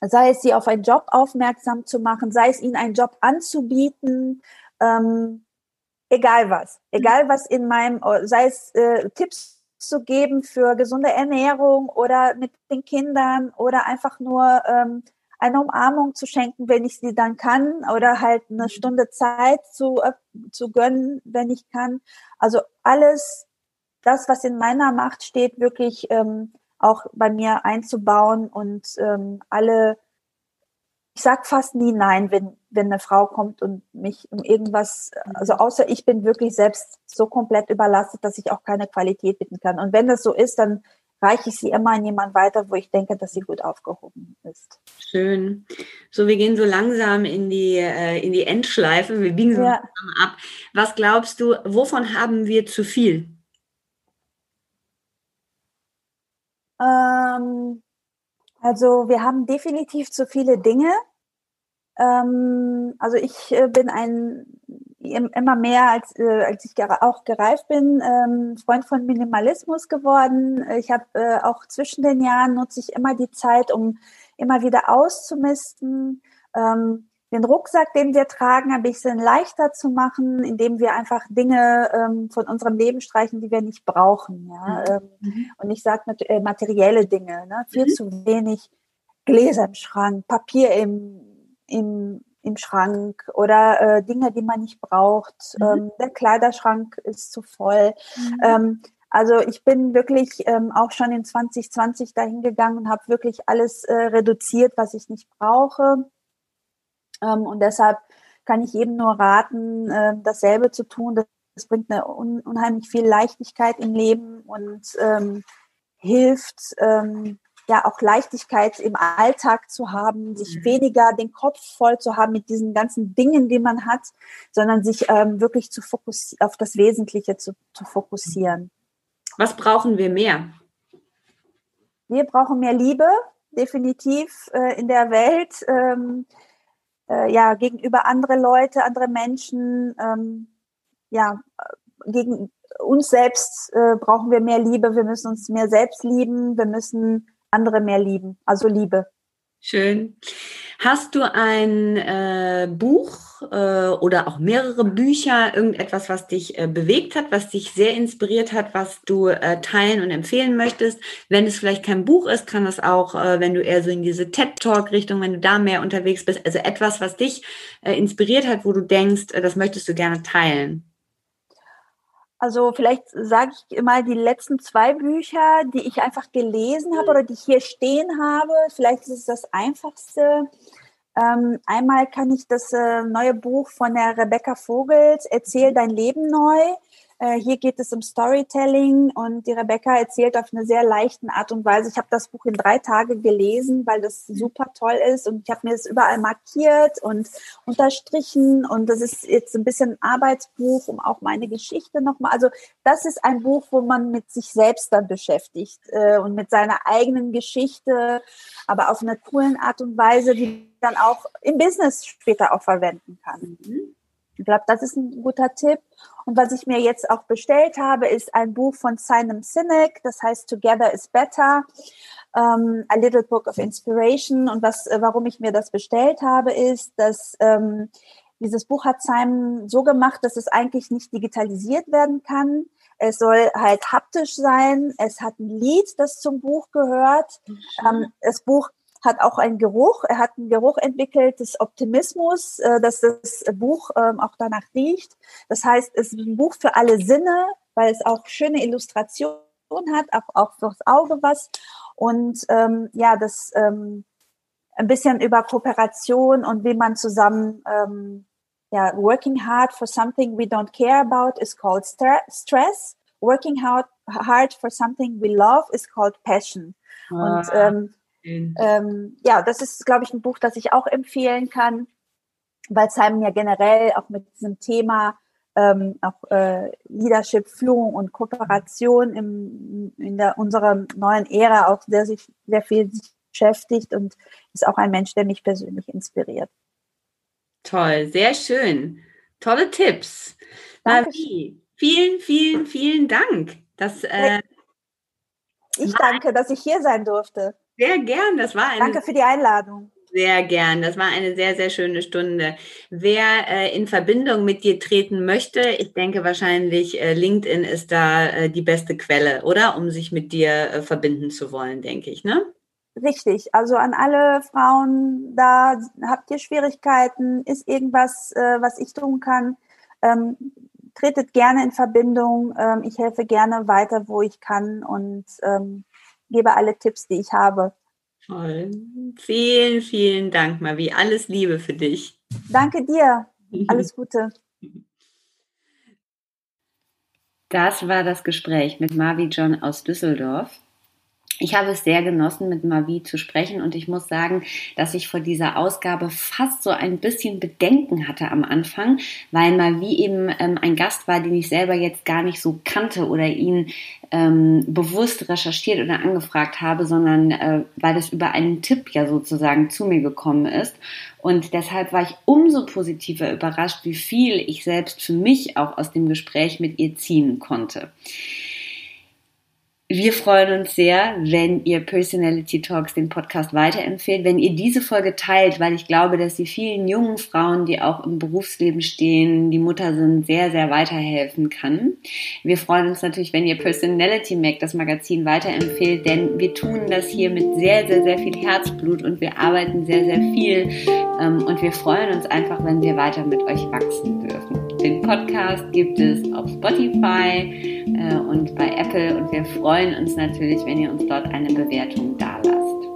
sei 0.00 0.30
es 0.30 0.42
sie 0.42 0.54
auf 0.54 0.68
einen 0.68 0.82
Job 0.82 1.04
aufmerksam 1.08 1.86
zu 1.86 1.98
machen, 1.98 2.30
sei 2.30 2.50
es 2.50 2.60
ihnen 2.60 2.76
einen 2.76 2.94
Job 2.94 3.16
anzubieten, 3.20 4.42
ähm, 4.80 5.44
egal 6.08 6.50
was, 6.50 6.80
egal 6.90 7.28
was 7.28 7.46
in 7.46 7.68
meinem, 7.68 8.00
sei 8.24 8.46
es 8.46 8.74
äh, 8.74 9.08
Tipps 9.10 9.62
zu 9.78 10.02
geben 10.02 10.42
für 10.42 10.74
gesunde 10.74 11.12
Ernährung 11.12 11.88
oder 11.88 12.34
mit 12.34 12.52
den 12.70 12.84
Kindern 12.84 13.52
oder 13.56 13.86
einfach 13.86 14.18
nur 14.18 14.62
ähm, 14.66 15.04
eine 15.38 15.60
Umarmung 15.60 16.14
zu 16.14 16.26
schenken, 16.26 16.68
wenn 16.68 16.84
ich 16.84 16.98
sie 16.98 17.14
dann 17.14 17.36
kann, 17.36 17.84
oder 17.94 18.20
halt 18.20 18.42
eine 18.50 18.64
mhm. 18.64 18.68
Stunde 18.68 19.08
Zeit 19.10 19.64
zu, 19.72 20.00
äh, 20.02 20.12
zu 20.50 20.70
gönnen, 20.70 21.22
wenn 21.24 21.50
ich 21.50 21.68
kann. 21.70 22.00
Also 22.38 22.60
alles, 22.82 23.46
das, 24.02 24.28
was 24.28 24.44
in 24.44 24.58
meiner 24.58 24.92
Macht 24.92 25.22
steht, 25.22 25.60
wirklich 25.60 26.10
ähm, 26.10 26.52
auch 26.78 27.06
bei 27.12 27.30
mir 27.30 27.64
einzubauen 27.64 28.48
und 28.48 28.88
ähm, 28.98 29.40
alle, 29.48 29.98
ich 31.18 31.24
sag 31.24 31.48
fast 31.48 31.74
nie 31.74 31.90
nein, 31.90 32.30
wenn, 32.30 32.56
wenn 32.70 32.86
eine 32.86 33.00
Frau 33.00 33.26
kommt 33.26 33.60
und 33.60 33.82
mich 33.92 34.28
um 34.30 34.44
irgendwas, 34.44 35.10
also 35.34 35.54
mhm. 35.54 35.58
außer 35.58 35.88
ich 35.88 36.04
bin 36.04 36.22
wirklich 36.22 36.54
selbst 36.54 37.00
so 37.06 37.26
komplett 37.26 37.70
überlastet, 37.70 38.22
dass 38.22 38.38
ich 38.38 38.52
auch 38.52 38.62
keine 38.62 38.86
Qualität 38.86 39.40
bieten 39.40 39.58
kann. 39.58 39.80
Und 39.80 39.92
wenn 39.92 40.06
das 40.06 40.22
so 40.22 40.32
ist, 40.32 40.60
dann 40.60 40.84
reiche 41.20 41.48
ich 41.48 41.56
sie 41.56 41.70
immer 41.70 41.90
an 41.90 42.04
jemanden 42.04 42.36
weiter, 42.36 42.70
wo 42.70 42.76
ich 42.76 42.92
denke, 42.92 43.16
dass 43.16 43.32
sie 43.32 43.40
gut 43.40 43.64
aufgehoben 43.64 44.36
ist. 44.44 44.78
Schön. 45.00 45.66
So, 46.12 46.28
wir 46.28 46.36
gehen 46.36 46.56
so 46.56 46.64
langsam 46.64 47.24
in 47.24 47.50
die, 47.50 47.78
äh, 47.78 48.24
in 48.24 48.32
die 48.32 48.44
Endschleife. 48.44 49.20
Wir 49.20 49.32
biegen 49.32 49.56
so 49.56 49.62
ja. 49.62 49.72
langsam 49.72 50.22
ab. 50.22 50.36
Was 50.72 50.94
glaubst 50.94 51.40
du, 51.40 51.56
wovon 51.64 52.14
haben 52.14 52.46
wir 52.46 52.64
zu 52.64 52.84
viel? 52.84 53.28
Ähm, 56.80 57.82
also 58.60 59.08
wir 59.08 59.22
haben 59.22 59.46
definitiv 59.46 60.10
zu 60.10 60.26
viele 60.26 60.58
Dinge. 60.58 60.92
Ähm, 61.98 62.94
also 62.98 63.16
ich 63.16 63.52
äh, 63.52 63.68
bin 63.68 63.88
ein 63.88 64.46
immer 65.00 65.56
mehr, 65.56 65.90
als, 65.90 66.12
äh, 66.18 66.44
als 66.44 66.64
ich 66.64 66.74
auch 67.00 67.24
gereift 67.24 67.68
bin, 67.68 68.02
ähm, 68.02 68.56
Freund 68.58 68.84
von 68.84 69.06
Minimalismus 69.06 69.88
geworden. 69.88 70.68
Ich 70.78 70.90
habe 70.90 71.04
äh, 71.14 71.38
auch 71.42 71.66
zwischen 71.66 72.02
den 72.02 72.22
Jahren 72.22 72.54
nutze 72.54 72.80
ich 72.80 72.92
immer 72.94 73.14
die 73.14 73.30
Zeit, 73.30 73.72
um 73.72 73.98
immer 74.36 74.62
wieder 74.62 74.88
auszumisten. 74.88 76.22
Ähm, 76.54 77.08
den 77.30 77.44
Rucksack, 77.44 77.92
den 77.92 78.14
wir 78.14 78.26
tragen, 78.26 78.72
ein 78.72 78.82
bisschen 78.82 79.18
leichter 79.18 79.72
zu 79.72 79.90
machen, 79.90 80.42
indem 80.44 80.78
wir 80.78 80.94
einfach 80.94 81.22
Dinge 81.28 81.90
ähm, 81.92 82.30
von 82.30 82.46
unserem 82.46 82.76
Leben 82.76 83.00
streichen, 83.00 83.40
die 83.40 83.50
wir 83.50 83.60
nicht 83.60 83.84
brauchen. 83.84 84.48
Ja? 84.50 84.80
Mhm. 84.80 84.84
Ähm, 84.88 85.10
mhm. 85.20 85.50
und 85.58 85.70
ich 85.70 85.82
sage 85.82 86.02
äh, 86.20 86.40
materielle 86.40 87.06
Dinge, 87.06 87.46
ne? 87.46 87.64
viel 87.70 87.84
mhm. 87.84 87.94
zu 87.94 88.10
wenig 88.24 88.70
Gläser 89.24 89.66
im 89.66 89.74
Schrank, 89.74 90.26
Papier 90.26 90.72
im, 90.72 91.20
im 91.66 92.22
im 92.42 92.56
Schrank 92.56 93.28
oder 93.34 93.80
äh, 93.80 94.02
Dinge, 94.02 94.32
die 94.32 94.42
man 94.42 94.60
nicht 94.60 94.80
braucht. 94.80 95.34
Mhm. 95.58 95.66
Ähm, 95.66 95.90
der 96.00 96.10
Kleiderschrank 96.10 96.96
ist 97.04 97.32
zu 97.32 97.42
voll. 97.42 97.92
Mhm. 98.16 98.40
Ähm, 98.42 98.82
also 99.10 99.38
ich 99.40 99.64
bin 99.64 99.94
wirklich 99.94 100.46
ähm, 100.46 100.70
auch 100.72 100.90
schon 100.90 101.12
in 101.12 101.24
2020 101.24 102.12
dahin 102.14 102.42
gegangen 102.42 102.78
und 102.78 102.88
habe 102.88 103.02
wirklich 103.06 103.40
alles 103.46 103.84
äh, 103.84 103.94
reduziert, 103.94 104.74
was 104.76 104.94
ich 104.94 105.08
nicht 105.08 105.28
brauche. 105.38 106.04
Ähm, 107.22 107.42
und 107.42 107.60
deshalb 107.60 107.98
kann 108.44 108.62
ich 108.62 108.72
jedem 108.72 108.96
nur 108.96 109.18
raten, 109.18 109.90
äh, 109.90 110.14
dasselbe 110.22 110.70
zu 110.70 110.84
tun. 110.84 111.14
Das, 111.14 111.26
bringt 111.68 111.90
eine 111.90 112.06
un 112.06 112.40
unheimlich 112.40 112.88
viel 112.88 113.04
Leichtigkeit 113.04 113.80
im 113.80 113.92
Leben 113.92 114.42
und 114.42 114.96
ähm, 115.00 115.42
hilft, 115.96 116.60
ähm, 116.78 117.40
ja 117.68 117.84
auch 117.84 118.00
Leichtigkeit 118.00 118.80
im 118.80 118.96
Alltag 118.96 119.70
zu 119.70 119.92
haben, 119.92 120.36
sich 120.36 120.56
mhm. 120.56 120.64
weniger 120.64 121.12
den 121.12 121.32
Kopf 121.32 121.60
voll 121.76 121.98
zu 121.98 122.16
haben 122.16 122.32
mit 122.32 122.48
diesen 122.48 122.74
ganzen 122.74 123.14
Dingen, 123.14 123.48
die 123.48 123.58
man 123.58 123.86
hat, 123.86 124.00
sondern 124.52 124.82
sich 124.82 125.08
ähm, 125.08 125.40
wirklich 125.40 125.70
zu 125.70 125.82
fokussieren, 125.82 126.46
auf 126.46 126.56
das 126.56 126.76
Wesentliche 126.76 127.36
zu, 127.36 127.52
zu 127.74 127.84
fokussieren. 127.84 128.70
Was 129.36 129.54
brauchen 129.54 129.98
wir 129.98 130.10
mehr? 130.10 130.50
Wir 132.08 132.24
brauchen 132.24 132.58
mehr 132.58 132.72
Liebe, 132.72 133.06
definitiv 133.50 134.48
äh, 134.52 134.80
in 134.80 134.88
der 134.88 135.10
Welt, 135.10 135.64
ähm, 135.68 136.26
äh, 137.08 137.32
ja, 137.32 137.54
gegenüber 137.54 138.06
andere 138.06 138.36
Leute, 138.36 138.84
andere 138.84 139.08
Menschen, 139.08 139.94
ähm, 140.00 140.48
ja, 141.10 141.40
gegen 142.06 142.50
uns 142.78 143.08
selbst 143.08 143.70
äh, 143.72 143.96
brauchen 143.96 144.30
wir 144.30 144.40
mehr 144.40 144.58
Liebe, 144.58 144.94
wir 144.94 145.04
müssen 145.04 145.28
uns 145.28 145.48
mehr 145.48 145.68
selbst 145.68 146.04
lieben, 146.04 146.56
wir 146.56 146.66
müssen 146.66 147.28
andere 147.50 147.80
mehr 147.80 147.98
lieben. 147.98 148.38
Also 148.44 148.68
Liebe. 148.68 149.06
Schön. 149.60 150.16
Hast 150.80 151.16
du 151.16 151.22
ein 151.22 151.96
äh, 151.96 152.68
Buch 152.70 153.42
äh, 153.42 153.88
oder 153.88 154.28
auch 154.28 154.38
mehrere 154.38 154.84
Bücher, 154.84 155.52
irgendetwas, 155.56 156.08
was 156.08 156.28
dich 156.28 156.56
äh, 156.56 156.68
bewegt 156.68 157.16
hat, 157.16 157.32
was 157.32 157.50
dich 157.50 157.72
sehr 157.72 157.94
inspiriert 157.94 158.52
hat, 158.52 158.74
was 158.74 159.02
du 159.02 159.26
äh, 159.26 159.60
teilen 159.60 160.02
und 160.02 160.12
empfehlen 160.12 160.56
möchtest? 160.56 161.00
Wenn 161.28 161.46
es 161.46 161.58
vielleicht 161.58 161.84
kein 161.84 162.04
Buch 162.04 162.28
ist, 162.28 162.46
kann 162.46 162.64
es 162.64 162.78
auch, 162.78 163.16
äh, 163.16 163.40
wenn 163.40 163.54
du 163.54 163.60
eher 163.60 163.82
so 163.82 163.90
in 163.90 164.02
diese 164.02 164.30
TED-Talk-Richtung, 164.30 165.20
wenn 165.20 165.32
du 165.32 165.40
da 165.40 165.58
mehr 165.58 165.82
unterwegs 165.82 166.24
bist, 166.24 166.46
also 166.46 166.58
etwas, 166.58 167.00
was 167.00 167.16
dich 167.16 167.42
äh, 167.82 167.98
inspiriert 167.98 168.46
hat, 168.46 168.64
wo 168.64 168.72
du 168.72 168.82
denkst, 168.82 169.26
das 169.32 169.56
möchtest 169.56 169.88
du 169.88 169.94
gerne 169.94 170.22
teilen. 170.22 170.87
Also 172.38 172.72
vielleicht 172.72 173.04
sage 173.10 173.52
ich 173.68 173.82
mal 173.82 174.04
die 174.04 174.14
letzten 174.14 174.58
zwei 174.60 174.94
Bücher, 174.94 175.64
die 175.74 175.86
ich 175.86 176.00
einfach 176.00 176.30
gelesen 176.30 176.96
habe 176.96 177.10
oder 177.10 177.22
die 177.24 177.32
ich 177.32 177.42
hier 177.44 177.60
stehen 177.60 178.20
habe. 178.22 178.52
Vielleicht 178.74 179.02
ist 179.02 179.10
es 179.10 179.24
das 179.24 179.52
Einfachste. 179.52 180.48
Ähm, 181.16 181.58
einmal 181.66 182.06
kann 182.06 182.32
ich 182.32 182.46
das 182.46 182.72
äh, 182.72 183.02
neue 183.02 183.34
Buch 183.34 183.70
von 183.70 183.94
der 183.94 184.16
Rebecca 184.16 184.54
Vogels, 184.54 185.26
Erzähl 185.26 185.74
dein 185.74 185.90
Leben 185.90 186.28
neu. 186.28 186.60
Äh, 187.20 187.40
hier 187.40 187.56
geht 187.56 187.80
es 187.80 187.92
um 187.92 188.00
Storytelling 188.00 189.10
und 189.10 189.46
die 189.46 189.52
Rebecca 189.52 189.96
erzählt 189.96 190.36
auf 190.36 190.52
eine 190.52 190.64
sehr 190.64 190.84
leichten 190.84 191.30
Art 191.30 191.50
und 191.50 191.64
Weise. 191.64 191.88
Ich 191.90 191.96
habe 191.96 192.06
das 192.10 192.28
Buch 192.28 192.44
in 192.44 192.54
drei 192.54 192.78
Tage 192.78 193.18
gelesen, 193.18 193.84
weil 193.86 194.00
das 194.00 194.26
super 194.26 194.72
toll 194.78 194.98
ist 195.12 195.26
und 195.26 195.42
ich 195.42 195.50
habe 195.50 195.66
mir 195.66 195.72
das 195.72 195.86
überall 195.86 196.18
markiert 196.18 197.02
und 197.02 197.28
unterstrichen 197.66 198.64
und 198.64 198.86
das 198.86 199.00
ist 199.00 199.24
jetzt 199.24 199.56
ein 199.56 199.64
bisschen 199.64 199.92
ein 199.92 199.98
Arbeitsbuch, 200.00 200.86
um 200.86 201.00
auch 201.00 201.20
meine 201.20 201.48
Geschichte 201.48 202.00
nochmal. 202.00 202.32
Also 202.32 202.50
das 202.84 203.04
ist 203.04 203.24
ein 203.24 203.42
Buch, 203.42 203.66
wo 203.70 203.80
man 203.80 204.12
mit 204.12 204.30
sich 204.30 204.52
selbst 204.52 204.92
dann 204.92 205.08
beschäftigt 205.08 205.80
äh, 205.88 206.18
und 206.18 206.34
mit 206.34 206.50
seiner 206.50 206.86
eigenen 206.86 207.32
Geschichte, 207.32 208.22
aber 208.68 208.90
auf 208.90 209.02
einer 209.02 209.16
coolen 209.16 209.56
Art 209.56 209.80
und 209.80 209.98
Weise, 209.98 210.36
die 210.36 210.72
dann 210.80 210.96
auch 210.96 211.26
im 211.42 211.58
Business 211.58 212.06
später 212.06 212.52
auch 212.52 212.62
verwenden 212.62 213.18
kann. 213.24 213.58
Mhm. 213.60 213.96
Ich 214.38 214.44
glaube, 214.44 214.64
das 214.66 214.82
ist 214.82 214.96
ein 214.96 215.22
guter 215.22 215.54
Tipp. 215.54 215.80
Und 216.24 216.36
was 216.36 216.52
ich 216.52 216.66
mir 216.66 216.80
jetzt 216.80 217.10
auch 217.10 217.24
bestellt 217.24 217.76
habe, 217.76 218.06
ist 218.08 218.34
ein 218.34 218.54
Buch 218.54 218.74
von 218.74 218.96
Simon 218.96 219.42
Sinek, 219.42 220.00
das 220.02 220.22
heißt 220.22 220.48
Together 220.48 220.92
is 220.92 221.08
Better, 221.08 221.64
um, 222.32 222.42
ähm, 222.42 222.84
A 222.88 222.96
Little 222.96 223.24
Book 223.24 223.46
of 223.48 223.58
Inspiration. 223.58 224.48
Und 224.48 224.62
was, 224.62 224.86
äh, 224.86 225.00
warum 225.00 225.26
ich 225.26 225.40
mir 225.40 225.52
das 225.52 225.70
bestellt 225.70 226.22
habe, 226.22 226.52
ist, 226.52 226.92
dass 226.96 227.36
ähm, 227.40 227.90
dieses 228.40 228.64
Buch 228.64 228.84
hat 228.84 229.02
Simon 229.02 229.68
so 229.68 229.82
gemacht, 229.82 230.20
dass 230.22 230.36
es 230.36 230.46
eigentlich 230.48 230.90
nicht 230.90 231.12
digitalisiert 231.12 231.90
werden 231.90 232.22
kann. 232.22 232.66
Es 232.98 233.18
soll 233.18 233.50
halt 233.54 233.92
haptisch 233.92 234.34
sein. 234.34 234.92
Es 234.98 235.20
hat 235.20 235.38
ein 235.38 235.48
Lied, 235.48 235.98
das 235.98 236.20
zum 236.20 236.40
Buch 236.40 236.70
gehört. 236.70 237.40
Mhm. 237.46 237.58
Ähm, 237.88 238.12
das 238.20 238.40
Buch 238.42 238.70
hat 239.04 239.20
auch 239.20 239.38
einen 239.38 239.58
Geruch. 239.58 240.04
Er 240.08 240.18
hat 240.18 240.30
einen 240.36 240.48
Geruch 240.48 240.78
entwickelt 240.78 241.40
des 241.40 241.60
Optimismus, 241.60 242.58
äh, 242.58 242.80
dass 242.80 243.00
das 243.00 243.44
Buch 243.54 243.90
ähm, 243.96 244.20
auch 244.20 244.34
danach 244.38 244.64
riecht. 244.74 245.16
Das 245.48 245.64
heißt, 245.64 245.90
es 245.94 246.12
ist 246.12 246.18
ein 246.18 246.36
Buch 246.36 246.54
für 246.58 246.76
alle 246.76 246.98
Sinne, 246.98 247.46
weil 247.74 247.92
es 247.92 248.04
auch 248.04 248.26
schöne 248.26 248.64
Illustrationen 248.64 249.38
hat, 249.94 250.06
auch, 250.12 250.34
auch 250.34 250.52
fürs 250.54 250.78
Auge 250.86 251.18
was. 251.22 251.50
Und 251.94 252.44
ähm, 252.48 252.90
ja, 252.92 253.16
das 253.16 253.50
ähm, 253.54 254.04
ein 254.76 254.86
bisschen 254.86 255.20
über 255.20 255.42
Kooperation 255.42 256.44
und 256.44 256.64
wie 256.64 256.74
man 256.74 256.96
zusammen 256.96 257.62
ähm, 257.66 258.26
ja, 258.70 258.92
working 258.96 259.46
hard 259.46 259.72
for 259.72 259.86
something 259.86 260.36
we 260.36 260.46
don't 260.46 260.72
care 260.72 261.00
about 261.00 261.40
is 261.40 261.56
called 261.56 261.84
stress. 261.84 262.96
Working 263.20 263.56
hard, 263.56 263.86
hard 264.08 264.54
for 264.54 264.70
something 264.70 265.20
we 265.20 265.34
love 265.34 265.64
is 265.72 265.86
called 265.86 266.14
passion. 266.22 266.74
Ah. 267.10 267.38
Und 267.38 267.50
ähm, 267.52 267.94
ähm, 268.58 269.16
ja, 269.24 269.42
das 269.42 269.60
ist, 269.62 269.84
glaube 269.86 270.04
ich, 270.04 270.12
ein 270.12 270.22
Buch, 270.22 270.38
das 270.38 270.56
ich 270.56 270.72
auch 270.72 270.86
empfehlen 270.86 271.48
kann, 271.48 271.86
weil 272.68 272.90
Simon 272.90 273.22
ja 273.22 273.30
generell 273.30 273.92
auch 273.92 274.08
mit 274.08 274.26
diesem 274.34 274.58
Thema 274.58 275.18
ähm, 275.56 275.98
auch 276.02 276.30
äh, 276.30 276.70
Leadership, 276.84 277.48
Führung 277.48 277.94
und 277.94 278.12
Kooperation 278.12 279.14
im, 279.14 279.92
in 279.98 280.16
der, 280.16 280.38
unserer 280.38 280.86
neuen 280.94 281.26
Ära 281.26 281.66
auch 281.66 281.82
sehr, 281.82 282.06
sehr 282.06 282.62
viel 282.62 282.90
beschäftigt 283.30 283.92
und 283.94 284.16
ist 284.52 284.66
auch 284.66 284.76
ein 284.76 284.90
Mensch, 284.90 285.14
der 285.14 285.24
mich 285.24 285.42
persönlich 285.42 285.88
inspiriert. 285.88 286.50
Toll, 287.64 288.08
sehr 288.08 288.34
schön. 288.34 289.02
Tolle 289.40 289.70
Tipps. 289.70 290.36
Marie, 290.84 291.60
vielen, 291.74 292.20
vielen, 292.20 292.66
vielen 292.66 293.08
Dank. 293.08 293.58
Das, 293.76 294.04
äh, 294.04 294.40
ich 295.76 295.92
danke, 295.94 296.32
dass 296.32 296.50
ich 296.50 296.60
hier 296.60 296.80
sein 296.82 297.04
durfte. 297.04 297.54
Sehr 297.78 297.98
gern. 298.00 298.36
Das 298.36 298.54
war 298.54 298.70
eine 298.70 298.80
Danke 298.80 299.02
für 299.02 299.14
die 299.14 299.22
Einladung. 299.22 299.90
Sehr 300.10 300.42
gern. 300.42 300.82
Das 300.82 300.96
war 300.96 301.06
eine 301.06 301.36
sehr, 301.36 301.54
sehr 301.54 301.70
schöne 301.70 302.02
Stunde. 302.02 302.56
Wer 302.90 303.46
äh, 303.48 303.76
in 303.76 303.86
Verbindung 303.86 304.44
mit 304.44 304.64
dir 304.64 304.80
treten 304.80 305.24
möchte, 305.24 305.60
ich 305.60 305.92
denke 305.92 306.24
wahrscheinlich 306.24 307.00
äh, 307.00 307.12
LinkedIn 307.12 307.62
ist 307.62 307.92
da 307.92 308.26
äh, 308.26 308.50
die 308.50 308.62
beste 308.62 308.96
Quelle, 308.96 309.42
oder? 309.42 309.76
Um 309.76 309.90
sich 309.90 310.10
mit 310.10 310.32
dir 310.32 310.50
äh, 310.50 310.82
verbinden 310.82 311.30
zu 311.30 311.52
wollen, 311.52 311.82
denke 311.82 312.10
ich, 312.10 312.24
ne? 312.24 312.42
Richtig. 313.00 313.54
Also 313.54 313.76
an 313.76 313.94
alle 313.94 314.42
Frauen, 314.42 315.36
da 315.36 315.76
habt 316.02 316.30
ihr 316.30 316.38
Schwierigkeiten, 316.38 317.42
ist 317.44 317.68
irgendwas, 317.68 318.32
äh, 318.32 318.60
was 318.60 318.78
ich 318.78 318.94
tun 318.94 319.20
kann, 319.20 319.56
ähm, 320.02 320.36
tretet 320.94 321.32
gerne 321.32 321.62
in 321.62 321.70
Verbindung. 321.70 322.54
Ähm, 322.58 322.82
ich 322.82 322.98
helfe 322.98 323.24
gerne 323.24 323.68
weiter, 323.68 324.08
wo 324.08 324.22
ich 324.22 324.40
kann 324.40 324.82
und 324.82 325.26
ähm, 325.42 325.84
gebe 326.30 326.54
alle 326.56 326.78
Tipps, 326.78 327.06
die 327.06 327.20
ich 327.20 327.32
habe. 327.32 327.72
Toll. 328.26 328.70
Vielen, 329.18 329.80
vielen 329.80 330.30
Dank, 330.30 330.60
Mavi. 330.60 330.92
Alles 330.92 331.28
Liebe 331.28 331.58
für 331.58 331.72
dich. 331.72 332.20
Danke 332.50 332.84
dir. 332.84 333.26
Alles 333.68 333.94
Gute. 333.94 334.28
Das 337.48 337.88
war 337.88 338.04
das 338.04 338.24
Gespräch 338.24 338.78
mit 338.78 338.94
Mavi 338.94 339.24
John 339.24 339.62
aus 339.62 339.82
Düsseldorf. 339.84 340.60
Ich 341.40 341.54
habe 341.54 341.70
es 341.70 341.84
sehr 341.84 342.02
genossen, 342.02 342.48
mit 342.48 342.64
Mavi 342.64 343.04
zu 343.04 343.16
sprechen 343.16 343.62
und 343.62 343.76
ich 343.76 343.86
muss 343.86 344.08
sagen, 344.08 344.42
dass 344.76 344.94
ich 344.94 345.06
vor 345.06 345.20
dieser 345.20 345.56
Ausgabe 345.56 346.10
fast 346.10 346.64
so 346.64 346.70
ein 346.70 346.98
bisschen 346.98 347.38
Bedenken 347.38 348.08
hatte 348.08 348.32
am 348.32 348.42
Anfang, 348.42 348.98
weil 349.30 349.56
Mavi 349.56 350.02
eben 350.02 350.34
ähm, 350.40 350.58
ein 350.60 350.74
Gast 350.74 351.06
war, 351.06 351.20
den 351.20 351.34
ich 351.34 351.48
selber 351.48 351.74
jetzt 351.74 352.04
gar 352.04 352.24
nicht 352.24 352.40
so 352.42 352.58
kannte 352.64 353.06
oder 353.06 353.26
ihn 353.26 353.68
ähm, 354.10 354.64
bewusst 354.66 355.28
recherchiert 355.28 355.78
oder 355.78 356.00
angefragt 356.00 356.60
habe, 356.60 356.86
sondern 356.86 357.30
äh, 357.30 357.62
weil 357.76 357.96
es 357.96 358.12
über 358.12 358.32
einen 358.32 358.60
Tipp 358.60 358.90
ja 358.90 359.06
sozusagen 359.06 359.70
zu 359.70 359.84
mir 359.84 360.00
gekommen 360.00 360.46
ist. 360.46 360.74
Und 361.18 361.52
deshalb 361.54 361.92
war 361.92 362.02
ich 362.02 362.16
umso 362.24 362.66
positiver 362.66 363.30
überrascht, 363.30 363.84
wie 363.84 363.94
viel 363.94 364.34
ich 364.34 364.64
selbst 364.64 365.02
für 365.02 365.12
mich 365.12 365.56
auch 365.56 365.78
aus 365.78 365.92
dem 365.92 366.08
Gespräch 366.08 366.58
mit 366.58 366.80
ihr 366.80 366.96
ziehen 366.96 367.38
konnte. 367.38 367.92
Wir 369.90 370.12
freuen 370.12 370.60
uns 370.60 370.74
sehr, 370.74 371.16
wenn 371.22 371.64
ihr 371.64 371.80
Personality 371.80 372.60
Talks 372.60 372.92
den 372.92 373.08
Podcast 373.08 373.54
weiterempfehlt, 373.54 374.22
wenn 374.22 374.38
ihr 374.38 374.54
diese 374.54 374.82
Folge 374.82 375.16
teilt, 375.16 375.60
weil 375.60 375.72
ich 375.72 375.86
glaube, 375.86 376.18
dass 376.18 376.36
sie 376.36 376.44
vielen 376.44 376.88
jungen 376.88 377.16
Frauen, 377.16 377.64
die 377.64 377.80
auch 377.80 378.04
im 378.04 378.18
Berufsleben 378.18 378.82
stehen, 378.82 379.50
die 379.50 379.58
Mutter 379.58 379.94
sind, 379.94 380.26
sehr, 380.26 380.50
sehr 380.50 380.68
weiterhelfen 380.68 381.48
kann. 381.48 381.94
Wir 382.42 382.58
freuen 382.58 382.88
uns 382.88 383.00
natürlich, 383.00 383.32
wenn 383.32 383.46
ihr 383.46 383.56
Personality 383.56 384.36
Mac, 384.36 384.58
das 384.58 384.74
Magazin, 384.74 385.24
weiterempfehlt, 385.24 386.04
denn 386.04 386.38
wir 386.38 386.52
tun 386.52 386.82
das 386.90 387.08
hier 387.08 387.30
mit 387.30 387.58
sehr, 387.58 387.88
sehr, 387.88 388.02
sehr 388.02 388.18
viel 388.18 388.36
Herzblut 388.36 389.02
und 389.02 389.22
wir 389.22 389.38
arbeiten 389.38 389.86
sehr, 389.86 390.04
sehr 390.04 390.20
viel 390.20 390.68
ähm, 391.18 391.42
und 391.46 391.62
wir 391.62 391.72
freuen 391.72 392.14
uns 392.14 392.26
einfach, 392.26 392.62
wenn 392.62 392.82
wir 392.82 392.94
weiter 392.94 393.24
mit 393.24 393.40
euch 393.40 393.62
wachsen 393.70 394.20
dürfen. 394.20 394.67
Den 394.80 395.02
Podcast 395.02 395.64
gibt 395.72 395.98
es 395.98 396.32
auf 396.32 396.48
Spotify 396.48 397.84
äh, 397.98 398.14
und 398.14 398.54
bei 398.54 398.68
Apple 398.68 399.16
und 399.16 399.32
wir 399.32 399.44
freuen 399.44 399.94
uns 399.96 400.14
natürlich, 400.14 400.64
wenn 400.64 400.78
ihr 400.78 400.90
uns 400.92 401.04
dort 401.06 401.26
eine 401.26 401.52
Bewertung 401.52 402.16
dalasst. 402.16 402.86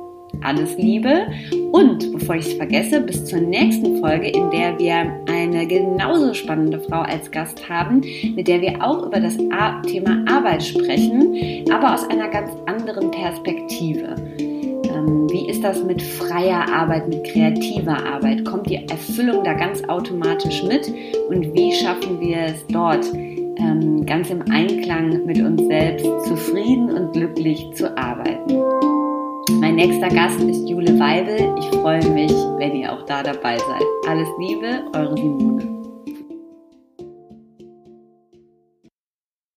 Alles 0.43 0.77
Liebe 0.77 1.27
und 1.73 2.13
bevor 2.13 2.37
ich 2.37 2.47
es 2.47 2.55
vergesse, 2.55 3.01
bis 3.01 3.25
zur 3.25 3.41
nächsten 3.41 3.99
Folge, 4.01 4.29
in 4.29 4.51
der 4.51 4.79
wir 4.79 5.13
eine 5.29 5.67
genauso 5.67 6.35
spannende 6.35 6.81
Frau 6.81 7.01
als 7.01 7.31
Gast 7.31 7.69
haben, 7.69 8.03
mit 8.35 8.47
der 8.47 8.61
wir 8.61 8.85
auch 8.85 9.07
über 9.07 9.21
das 9.21 9.37
Thema 9.37 10.25
Arbeit 10.29 10.63
sprechen, 10.63 11.65
aber 11.73 11.95
aus 11.95 12.09
einer 12.09 12.29
ganz 12.29 12.51
anderen 12.67 13.11
Perspektive. 13.11 14.17
Ähm, 15.03 15.29
wie 15.31 15.49
ist 15.49 15.63
das 15.63 15.83
mit 15.83 16.03
freier 16.03 16.67
Arbeit, 16.73 17.09
mit 17.09 17.25
kreativer 17.25 18.05
Arbeit? 18.05 18.45
Kommt 18.45 18.69
die 18.69 18.77
Erfüllung 18.89 19.45
da 19.45 19.55
ganz 19.55 19.83
automatisch 19.89 20.63
mit? 20.63 20.93
Und 21.29 21.55
wie 21.55 21.73
schaffen 21.73 22.21
wir 22.21 22.39
es 22.47 22.67
dort, 22.69 23.05
ähm, 23.15 24.05
ganz 24.07 24.31
im 24.31 24.43
Einklang 24.51 25.25
mit 25.25 25.41
uns 25.41 25.63
selbst 25.67 26.07
zufrieden 26.27 26.91
und 26.91 27.13
glücklich 27.13 27.71
zu 27.75 27.97
arbeiten? 27.97 28.59
Mein 29.61 29.77
nächster 29.77 30.09
Gast 30.09 30.41
ist 30.41 30.69
Jule 30.69 30.99
Weibel. 30.99 31.55
Ich 31.59 31.67
freue 31.79 32.09
mich, 32.11 32.33
wenn 32.59 32.77
ihr 32.77 32.93
auch 32.93 33.05
da 33.07 33.23
dabei 33.23 33.59
seid. 33.59 33.83
Alles 34.09 34.29
Liebe, 34.39 34.85
eure 34.95 35.17
Simone. 35.17 35.72